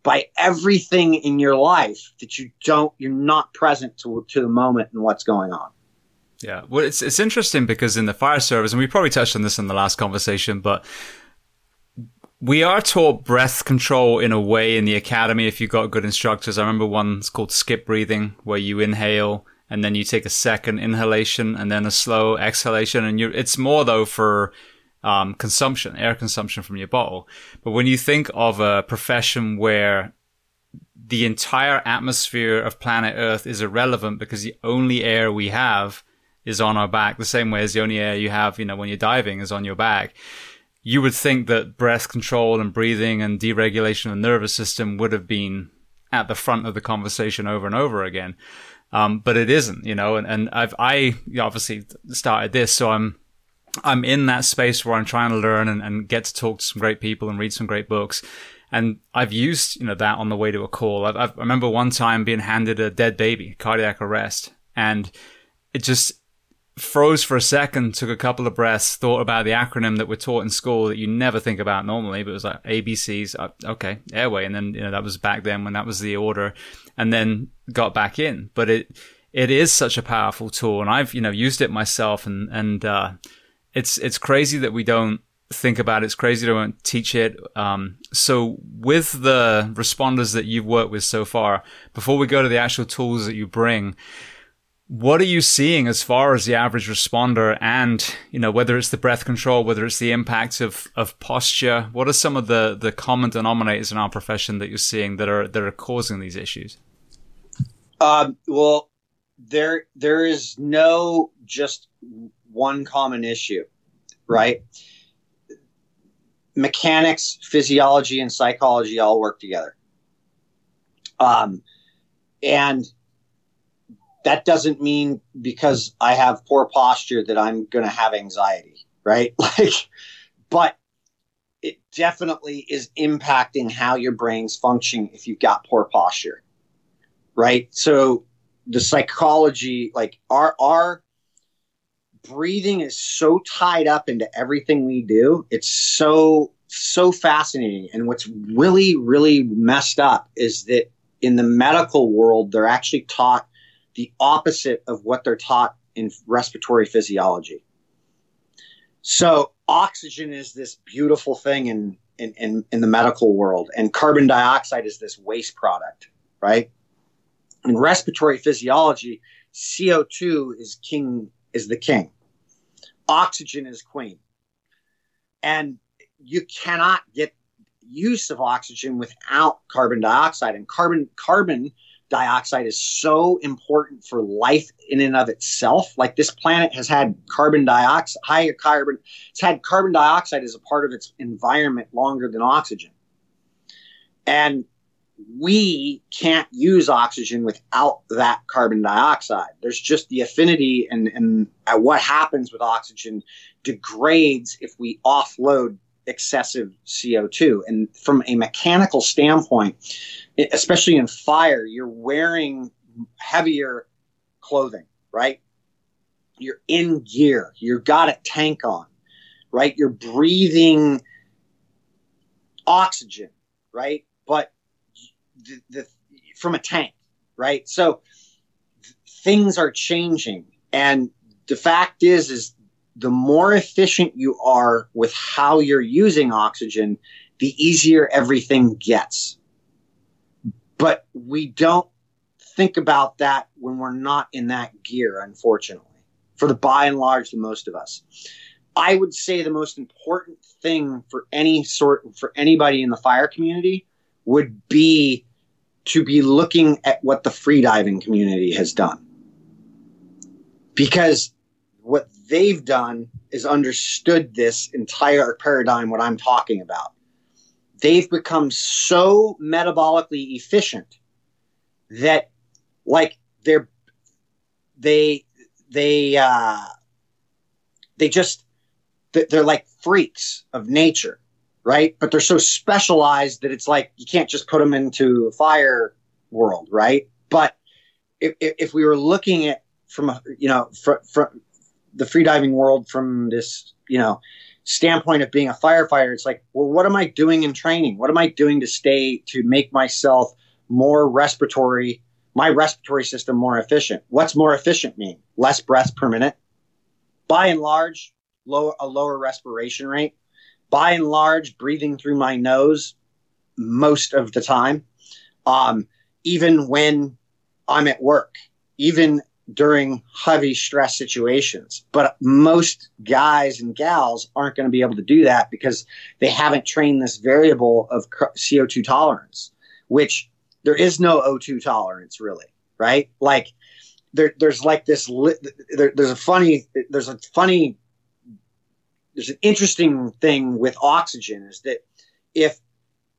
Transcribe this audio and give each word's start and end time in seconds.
by 0.02 0.28
everything 0.38 1.16
in 1.16 1.40
your 1.40 1.58
life 1.58 2.14
that 2.22 2.38
you 2.38 2.52
don't, 2.64 2.94
you're 3.00 3.12
not 3.12 3.54
present 3.54 3.98
to, 3.98 4.26
to 4.30 4.42
the 4.42 4.48
moment 4.48 4.90
and 4.94 5.02
what's 5.02 5.24
going 5.24 5.52
on. 5.52 5.70
Yeah, 6.42 6.62
well, 6.70 6.86
it's 6.86 7.02
it's 7.02 7.20
interesting 7.20 7.66
because 7.66 7.98
in 7.98 8.06
the 8.06 8.14
fire 8.14 8.40
service, 8.40 8.72
and 8.72 8.80
we 8.80 8.88
probably 8.88 9.10
touched 9.10 9.36
on 9.36 9.42
this 9.42 9.58
in 9.58 9.68
the 9.68 9.74
last 9.74 9.96
conversation, 9.96 10.60
but 10.60 10.86
we 12.42 12.64
are 12.64 12.82
taught 12.82 13.24
breath 13.24 13.64
control 13.66 14.20
in 14.20 14.32
a 14.32 14.40
way 14.40 14.78
in 14.78 14.86
the 14.86 14.96
academy 14.96 15.48
if 15.48 15.62
you've 15.62 15.70
got 15.70 15.92
good 15.92 16.06
instructors. 16.06 16.58
I 16.58 16.62
remember 16.62 16.86
one's 16.86 17.30
called 17.30 17.52
skip 17.52 17.86
breathing, 17.86 18.36
where 18.44 18.58
you 18.58 18.80
inhale 18.80 19.46
and 19.70 19.84
then 19.84 19.96
you 19.96 20.04
take 20.04 20.26
a 20.26 20.30
second 20.30 20.80
inhalation 20.80 21.56
and 21.56 21.72
then 21.72 21.86
a 21.86 21.92
slow 21.92 22.38
exhalation, 22.38 23.04
and 23.04 23.20
you 23.20 23.30
it's 23.30 23.58
more 23.58 23.84
though 23.84 24.06
for 24.06 24.54
um, 25.04 25.34
consumption, 25.36 25.96
air 25.98 26.16
consumption 26.16 26.62
from 26.62 26.78
your 26.78 26.88
bottle. 26.88 27.28
But 27.64 27.72
when 27.72 27.88
you 27.88 27.98
think 27.98 28.30
of 28.34 28.60
a 28.60 28.84
profession 28.84 29.58
where 29.58 30.14
the 31.08 31.26
entire 31.26 31.82
atmosphere 31.86 32.60
of 32.60 32.80
planet 32.80 33.16
Earth 33.18 33.48
is 33.48 33.62
irrelevant 33.62 34.20
because 34.20 34.44
the 34.44 34.56
only 34.64 35.04
air 35.04 35.32
we 35.32 35.50
have 35.50 36.04
is 36.44 36.62
on 36.62 36.78
our 36.78 36.88
back, 36.88 37.18
the 37.18 37.26
same 37.26 37.50
way 37.50 37.62
as 37.62 37.74
the 37.74 37.82
only 37.82 37.98
air 37.98 38.16
you 38.16 38.30
have, 38.30 38.60
you 38.60 38.66
know, 38.66 38.76
when 38.76 38.88
you're 38.88 38.98
diving 38.98 39.40
is 39.40 39.52
on 39.52 39.66
your 39.66 39.76
back. 39.76 40.16
You 40.88 41.02
would 41.02 41.16
think 41.16 41.48
that 41.48 41.78
breath 41.78 42.08
control 42.10 42.62
and 42.62 42.72
breathing 42.72 43.20
and 43.20 43.40
deregulation 43.40 44.06
of 44.06 44.12
the 44.12 44.28
nervous 44.28 44.54
system 44.54 44.98
would 44.98 45.14
have 45.14 45.26
been 45.26 45.72
at 46.12 46.28
the 46.28 46.36
front 46.36 46.68
of 46.68 46.76
the 46.76 46.80
conversation 46.80 47.48
over 47.48 47.66
and 47.66 47.74
over 47.74 48.04
again. 48.04 48.36
Um, 48.92 49.18
but 49.18 49.36
it 49.36 49.50
isn't, 49.50 49.84
you 49.84 49.96
know, 49.96 50.16
and, 50.16 50.28
and 50.28 50.48
I've, 50.54 50.76
I 50.78 51.16
obviously 51.40 51.86
started 52.10 52.52
this, 52.52 52.72
so 52.72 52.92
I'm, 52.92 53.18
I'm 53.84 54.06
in 54.06 54.28
that 54.28 54.46
space 54.46 54.86
where 54.86 54.94
I'm 54.94 55.06
trying 55.06 55.32
to 55.32 55.38
learn 55.38 55.68
and, 55.68 55.82
and 55.82 56.08
get 56.08 56.26
to 56.26 56.34
talk 56.36 56.60
to 56.60 56.66
some 56.66 56.80
great 56.80 57.02
people 57.02 57.32
and 57.32 57.40
read 57.40 57.52
some 57.52 57.66
great 57.66 57.90
books. 57.90 58.22
And 58.72 59.00
I've 59.12 59.34
used, 59.34 59.80
you 59.80 59.88
know, 59.88 59.96
that 59.96 60.20
on 60.20 60.30
the 60.30 60.38
way 60.38 60.52
to 60.52 60.64
a 60.64 60.68
call. 60.68 61.08
I've, 61.08 61.18
I've, 61.18 61.32
I 61.32 61.42
remember 61.42 61.68
one 61.68 61.90
time 61.90 62.24
being 62.24 62.40
handed 62.40 62.80
a 62.80 62.92
dead 62.92 63.18
baby, 63.18 63.56
cardiac 63.58 64.04
arrest, 64.04 64.54
and 64.76 65.12
it 65.74 65.82
just, 65.82 66.14
froze 66.78 67.24
for 67.24 67.38
a 67.38 67.42
second, 67.42 67.94
took 67.94 68.10
a 68.10 68.18
couple 68.18 68.46
of 68.48 68.56
breaths, 68.56 68.96
thought 68.96 69.22
about 69.22 69.46
the 69.46 69.52
acronym 69.52 69.98
that 69.98 70.08
we're 70.08 70.16
taught 70.16 70.42
in 70.42 70.50
school 70.50 70.88
that 70.88 70.98
you 70.98 71.08
never 71.08 71.40
think 71.40 71.60
about 71.60 71.86
normally, 71.86 72.24
but 72.24 72.32
it 72.32 72.34
was 72.34 72.44
like 72.44 72.64
ABCs, 72.64 73.36
uh, 73.40 73.50
okay, 73.64 74.00
airway. 74.12 74.46
And 74.46 74.54
then, 74.54 74.74
you 74.74 74.82
know, 74.82 74.92
that 74.92 75.04
was 75.04 75.18
back 75.18 75.44
then 75.44 75.64
when 75.64 75.74
that 75.74 75.86
was 75.86 76.00
the 76.00 76.18
order 76.18 76.54
and 76.98 77.14
then 77.14 77.48
got 77.72 77.94
back 77.94 78.20
in. 78.20 78.50
But 78.54 78.70
it, 78.70 78.98
it 79.32 79.50
is 79.50 79.72
such 79.72 79.98
a 79.98 80.04
powerful 80.04 80.50
tool. 80.50 80.82
And 80.82 80.90
I've, 80.90 81.14
you 81.14 81.22
know, 81.22 81.30
used 81.30 81.62
it 81.62 81.72
myself 81.72 82.26
and, 82.26 82.50
and, 82.52 82.84
uh, 82.84 83.12
it's, 83.74 83.98
it's 83.98 84.18
crazy 84.18 84.58
that 84.60 84.74
we 84.74 84.84
don't 84.84 85.22
think 85.52 85.80
about 85.80 86.04
it. 86.04 86.08
It's 86.08 86.16
crazy 86.16 86.46
to 86.48 86.54
don't 86.54 86.84
teach 86.84 87.16
it. 87.16 87.38
Um, 87.56 87.98
so 88.14 88.58
with 88.80 89.22
the 89.22 89.70
responders 89.74 90.34
that 90.34 90.46
you've 90.46 90.66
worked 90.66 90.92
with 90.92 91.04
so 91.04 91.24
far, 91.26 91.64
before 91.94 92.18
we 92.18 92.28
go 92.28 92.42
to 92.42 92.50
the 92.50 92.58
actual 92.58 92.86
tools 92.86 93.26
that 93.26 93.36
you 93.36 93.48
bring, 93.48 93.96
what 94.88 95.20
are 95.20 95.26
you 95.26 95.42
seeing 95.42 95.88
as 95.88 96.04
far 96.04 96.36
as 96.36 96.46
the 96.46 96.54
average 96.54 96.88
responder 96.88 97.58
and, 97.60 98.16
you 98.30 98.40
know, 98.40 98.52
whether 98.52 98.78
it's 98.78 98.90
the 98.90 98.98
breath 98.98 99.26
control, 99.26 99.64
whether 99.64 99.84
it's 99.84 99.98
the 99.98 100.12
impact 100.12 100.62
of, 100.62 100.88
of 100.96 101.20
posture? 101.20 101.90
What 101.92 102.08
are 102.08 102.14
some 102.14 102.38
of 102.38 102.46
the, 102.46 102.78
the 102.80 102.92
common 102.92 103.32
denominators 103.32 103.92
in 103.92 103.98
our 103.98 104.10
profession 104.10 104.60
that 104.60 104.70
you're 104.70 104.78
seeing 104.78 105.18
that 105.18 105.28
are, 105.28 105.48
that 105.48 105.64
are 105.64 105.72
causing 105.72 106.20
these 106.20 106.36
issues? 106.36 106.78
Um, 108.00 108.38
well, 108.48 108.92
there, 109.40 109.86
there 109.96 110.24
is 110.24 110.58
no 110.60 111.32
just 111.46 111.88
one 112.52 112.86
common 112.86 113.24
issue, 113.24 113.64
right? 114.28 114.64
Mechanics, 116.56 117.40
physiology, 117.42 118.20
and 118.22 118.32
psychology 118.32 119.00
all 119.00 119.20
work 119.20 119.40
together. 119.40 119.76
Um, 121.20 121.64
and 122.44 122.86
that 124.26 124.46
doesn't 124.46 124.82
mean 124.82 125.22
because 125.42 125.96
I 126.02 126.16
have 126.16 126.46
poor 126.46 126.66
posture 126.66 127.24
that 127.26 127.38
I'm 127.38 127.66
going 127.68 127.86
to 127.86 127.92
have 127.92 128.14
anxiety, 128.14 128.88
right? 129.04 129.34
Like, 129.40 129.90
but 130.50 130.78
it 131.62 131.80
definitely 131.96 132.66
is 132.70 132.90
impacting 133.00 133.72
how 133.72 133.96
your 133.96 134.12
brain's 134.12 134.56
functioning 134.58 135.10
if 135.14 135.28
you've 135.28 135.40
got 135.40 135.66
poor 135.66 135.86
posture, 135.86 136.44
right? 137.36 137.68
So 137.72 138.26
the 138.68 138.82
psychology, 138.82 139.92
like 139.96 140.20
our 140.30 140.56
our 140.60 141.04
breathing 142.28 142.82
is 142.82 143.00
so 143.00 143.42
tied 143.48 143.88
up 143.88 144.10
into 144.10 144.30
everything 144.38 144.86
we 144.86 145.02
do. 145.04 145.46
It's 145.52 145.70
so 145.70 146.52
so 146.68 147.12
fascinating. 147.12 147.90
And 147.94 148.08
what's 148.08 148.28
really 148.28 148.96
really 148.96 149.44
messed 149.44 150.00
up 150.00 150.30
is 150.36 150.66
that 150.66 150.92
in 151.22 151.36
the 151.36 151.44
medical 151.44 152.12
world, 152.12 152.52
they're 152.52 152.68
actually 152.68 153.02
taught 153.04 153.48
the 153.96 154.12
opposite 154.20 154.84
of 154.88 155.04
what 155.04 155.24
they're 155.24 155.36
taught 155.36 155.76
in 155.96 156.12
respiratory 156.28 156.86
physiology. 156.86 157.66
So 159.02 159.52
oxygen 159.68 160.34
is 160.34 160.54
this 160.54 160.76
beautiful 160.86 161.36
thing 161.36 161.68
in, 161.68 161.98
in, 162.18 162.34
in, 162.38 162.66
in, 162.72 162.82
the 162.82 162.88
medical 162.88 163.36
world, 163.36 163.70
and 163.76 163.94
carbon 163.94 164.28
dioxide 164.28 164.86
is 164.86 165.00
this 165.00 165.18
waste 165.18 165.56
product, 165.56 166.10
right? 166.42 166.72
In 167.66 167.78
respiratory 167.78 168.38
physiology, 168.38 169.22
CO2 169.54 170.60
is 170.60 170.80
king 170.82 171.30
is 171.54 171.68
the 171.68 171.78
king. 171.78 172.12
Oxygen 173.08 173.66
is 173.66 173.82
queen. 173.82 174.20
And 175.42 175.78
you 176.24 176.46
cannot 176.46 177.02
get 177.14 177.34
use 177.88 178.30
of 178.30 178.42
oxygen 178.42 178.98
without 178.98 179.60
carbon 179.68 180.02
dioxide 180.02 180.56
and 180.56 180.68
carbon 180.68 181.08
carbon 181.16 181.72
dioxide 182.10 182.66
is 182.68 182.80
so 182.80 183.38
important 183.38 184.04
for 184.04 184.22
life 184.22 184.70
in 184.90 185.02
and 185.02 185.16
of 185.16 185.28
itself 185.28 185.98
like 185.98 186.16
this 186.16 186.32
planet 186.32 186.74
has 186.74 186.88
had 186.88 187.16
carbon 187.30 187.66
dioxide 187.66 188.22
higher 188.24 188.54
carbon 188.54 188.98
it's 189.32 189.42
had 189.42 189.64
carbon 189.64 189.92
dioxide 189.92 190.44
as 190.44 190.56
a 190.56 190.60
part 190.60 190.86
of 190.86 190.92
its 190.92 191.14
environment 191.18 191.88
longer 191.94 192.30
than 192.30 192.42
oxygen 192.42 192.92
and 194.28 194.66
we 195.40 196.04
can't 196.12 196.48
use 196.52 196.90
oxygen 196.90 197.44
without 197.44 198.02
that 198.10 198.42
carbon 198.48 198.82
dioxide. 198.82 199.52
There's 199.62 199.80
just 199.80 200.10
the 200.10 200.22
affinity 200.22 200.88
and, 200.90 201.08
and 201.08 201.48
what 201.82 202.02
happens 202.02 202.52
with 202.52 202.62
oxygen 202.62 203.24
degrades 203.64 204.58
if 204.62 204.74
we 204.78 205.00
offload 205.06 205.78
excessive 206.08 206.72
CO2. 206.86 207.62
And 207.68 207.96
from 207.96 208.24
a 208.28 208.36
mechanical 208.36 209.02
standpoint, 209.02 209.76
especially 210.52 210.96
in 210.96 211.08
fire, 211.08 211.66
you're 211.66 211.88
wearing 211.88 212.72
heavier 213.18 213.88
clothing, 214.42 214.86
right? 215.12 215.42
You're 216.38 216.62
in 216.68 217.02
gear. 217.02 217.54
You've 217.58 217.84
got 217.84 218.10
a 218.10 218.18
tank 218.24 218.66
on, 218.66 218.86
right? 219.52 219.74
You're 219.78 219.90
breathing 219.90 221.02
oxygen, 222.68 223.30
right? 223.74 224.06
But 224.28 224.52
the, 225.44 225.62
the 225.70 225.88
from 226.38 226.56
a 226.56 226.60
tank, 226.60 226.94
right? 227.38 227.68
So 227.68 228.02
th- 228.84 228.96
things 229.24 229.58
are 229.58 229.72
changing, 229.72 230.46
and 230.74 231.10
the 231.48 231.56
fact 231.56 232.04
is, 232.04 232.32
is 232.32 232.55
the 232.96 233.10
more 233.10 233.54
efficient 233.54 234.14
you 234.16 234.40
are 234.40 234.90
with 234.94 235.14
how 235.14 235.60
you're 235.60 235.82
using 235.82 236.32
oxygen, 236.32 236.98
the 237.40 237.54
easier 237.64 238.10
everything 238.12 238.76
gets. 238.76 239.38
But 240.78 241.06
we 241.14 241.48
don't 241.48 241.88
think 242.56 242.78
about 242.78 243.18
that 243.18 243.50
when 243.56 243.78
we're 243.78 243.94
not 243.94 244.28
in 244.32 244.48
that 244.48 244.82
gear, 244.84 245.22
unfortunately, 245.22 245.86
for 246.36 246.48
the 246.48 246.56
by 246.56 246.86
and 246.86 246.98
large, 246.98 247.32
the 247.32 247.38
most 247.38 247.68
of 247.68 247.76
us. 247.76 248.04
I 248.78 248.96
would 248.96 249.14
say 249.14 249.42
the 249.42 249.52
most 249.52 249.78
important 249.78 250.38
thing 250.62 251.04
for 251.10 251.26
any 251.32 251.64
sort 251.64 252.04
for 252.18 252.34
anybody 252.36 252.82
in 252.82 252.90
the 252.90 252.98
fire 252.98 253.28
community 253.28 253.88
would 254.26 254.68
be 254.68 255.26
to 255.86 256.04
be 256.04 256.22
looking 256.22 256.80
at 256.84 257.04
what 257.04 257.24
the 257.24 257.30
freediving 257.30 258.02
community 258.02 258.54
has 258.54 258.74
done. 258.74 259.06
Because 260.74 261.34
what 261.82 262.10
they've 262.28 262.64
done 262.64 263.08
is 263.32 263.46
understood 263.46 264.36
this 264.36 264.70
entire 264.74 265.36
paradigm, 265.40 265.90
what 265.90 266.02
I'm 266.02 266.18
talking 266.18 266.62
about. 266.62 266.94
They've 267.82 268.10
become 268.10 268.52
so 268.52 269.38
metabolically 269.42 270.36
efficient 270.36 270.98
that, 271.90 272.30
like, 272.86 273.18
they're, 273.44 273.70
they, 274.78 275.26
they, 275.70 276.18
uh, 276.18 276.66
they 277.98 278.10
just, 278.10 278.46
they're 279.12 279.44
like 279.44 279.68
freaks 279.82 280.46
of 280.54 280.68
nature 280.68 281.20
right? 281.66 281.96
But 282.00 282.12
they're 282.12 282.22
so 282.22 282.38
specialized 282.38 283.42
that 283.42 283.52
it's 283.52 283.68
like 283.68 283.92
you 283.98 284.06
can't 284.06 284.30
just 284.30 284.48
put 284.48 284.60
them 284.60 284.74
into 284.74 285.28
a 285.28 285.32
fire 285.32 285.94
world, 286.32 286.70
right? 286.72 287.10
But 287.30 287.58
if, 288.22 288.36
if 288.40 288.74
we 288.74 288.86
were 288.86 288.96
looking 288.96 289.48
at 289.48 289.64
from 289.88 290.10
a, 290.10 290.22
you 290.38 290.48
know 290.48 290.70
from, 290.82 290.98
from 291.12 291.42
the 291.96 292.06
freediving 292.06 292.52
world 292.52 292.88
from 292.88 293.30
this 293.30 293.74
you 293.90 293.98
know 293.98 294.20
standpoint 294.64 295.22
of 295.22 295.32
being 295.32 295.48
a 295.48 295.54
firefighter, 295.54 296.12
it's 296.12 296.26
like, 296.26 296.44
well, 296.54 296.68
what 296.68 296.86
am 296.86 296.96
I 296.96 297.06
doing 297.06 297.44
in 297.44 297.54
training? 297.54 297.98
What 297.98 298.10
am 298.10 298.18
I 298.18 298.30
doing 298.30 298.60
to 298.62 298.68
stay 298.68 299.22
to 299.28 299.44
make 299.44 299.72
myself 299.72 300.32
more 300.70 301.08
respiratory, 301.08 302.02
my 302.34 302.50
respiratory 302.50 303.04
system 303.04 303.36
more 303.36 303.60
efficient? 303.60 304.04
What's 304.10 304.36
more 304.36 304.56
efficient 304.56 304.98
mean? 304.98 305.20
Less 305.38 305.62
breaths 305.62 305.92
per 305.92 306.10
minute. 306.10 306.36
By 307.28 307.48
and 307.48 307.60
large, 307.60 308.12
low, 308.48 308.74
a 308.80 308.88
lower 308.88 309.20
respiration 309.20 309.88
rate 309.88 310.16
by 310.70 310.92
and 310.92 311.06
large, 311.06 311.58
breathing 311.58 311.98
through 311.98 312.18
my 312.18 312.36
nose 312.36 312.96
most 313.58 314.14
of 314.14 314.32
the 314.32 314.42
time, 314.42 314.84
um, 315.46 315.88
even 316.24 316.68
when 316.68 317.18
I'm 317.68 317.88
at 317.88 318.02
work, 318.02 318.36
even 318.78 319.22
during 319.54 320.02
heavy 320.24 320.54
stress 320.54 320.98
situations. 320.98 321.86
But 321.92 322.18
most 322.22 322.90
guys 323.04 323.62
and 323.62 323.76
gals 323.76 324.30
aren't 324.36 324.56
going 324.56 324.66
to 324.66 324.72
be 324.72 324.82
able 324.82 324.96
to 324.96 325.02
do 325.02 325.24
that 325.24 325.52
because 325.52 325.86
they 326.20 326.30
haven't 326.30 326.66
trained 326.66 327.02
this 327.02 327.18
variable 327.18 327.88
of 327.92 328.10
CO2 328.10 328.84
tolerance, 328.84 329.52
which 329.88 330.30
there 330.64 330.76
is 330.76 331.00
no 331.00 331.22
O2 331.22 331.64
tolerance 331.64 332.20
really, 332.20 332.48
right? 332.78 333.10
Like 333.20 333.54
there, 334.14 334.34
there's 334.40 334.64
like 334.64 334.86
this, 334.86 335.10
there, 335.78 335.94
there's 335.96 336.12
a 336.12 336.16
funny, 336.16 336.68
there's 336.90 337.10
a 337.10 337.20
funny 337.34 337.78
there's 339.16 339.30
an 339.30 339.38
interesting 339.42 340.12
thing 340.22 340.60
with 340.60 340.76
oxygen 340.82 341.44
is 341.44 341.62
that 341.62 341.80
if 342.34 342.60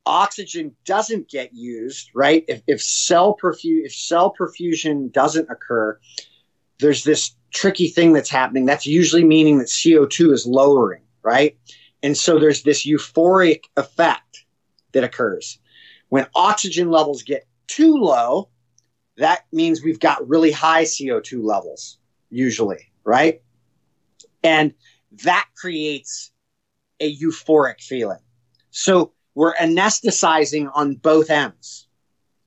oxygen 0.07 0.75
doesn't 0.85 1.29
get 1.29 1.53
used, 1.53 2.11
right? 2.15 2.45
If, 2.49 2.63
if 2.67 2.83
cell 2.83 3.37
perfu- 3.43 3.85
if 3.85 3.95
cell 3.95 4.35
perfusion 4.39 5.13
doesn't 5.13 5.51
occur, 5.51 5.99
there's 6.79 7.05
this 7.05 7.35
tricky 7.53 7.89
thing 7.89 8.13
that's 8.13 8.31
happening. 8.31 8.65
That's 8.65 8.87
usually 8.87 9.25
meaning 9.25 9.59
that 9.59 9.69
CO2 9.69 10.33
is 10.33 10.47
lowering, 10.47 11.03
right? 11.23 11.59
And 12.03 12.17
so 12.17 12.39
there's 12.39 12.63
this 12.63 12.87
euphoric 12.87 13.65
effect 13.77 14.45
that 14.93 15.05
occurs. 15.05 15.59
When 16.09 16.27
oxygen 16.35 16.91
levels 16.91 17.23
get 17.23 17.47
too 17.67 17.95
low, 17.95 18.49
that 19.17 19.45
means 19.53 19.83
we've 19.83 20.01
got 20.01 20.27
really 20.29 20.53
high 20.53 20.85
CO2 20.85 21.43
levels, 21.43 21.99
usually, 22.31 22.93
right? 23.05 23.43
And 24.43 24.75
that 25.25 25.47
creates 25.57 26.31
a 27.01 27.15
euphoric 27.17 27.81
feeling. 27.81 28.21
So 28.71 29.13
we're 29.37 29.55
anesthetizing 29.55 30.69
on 30.75 30.95
both 30.95 31.31
ends, 31.31 31.87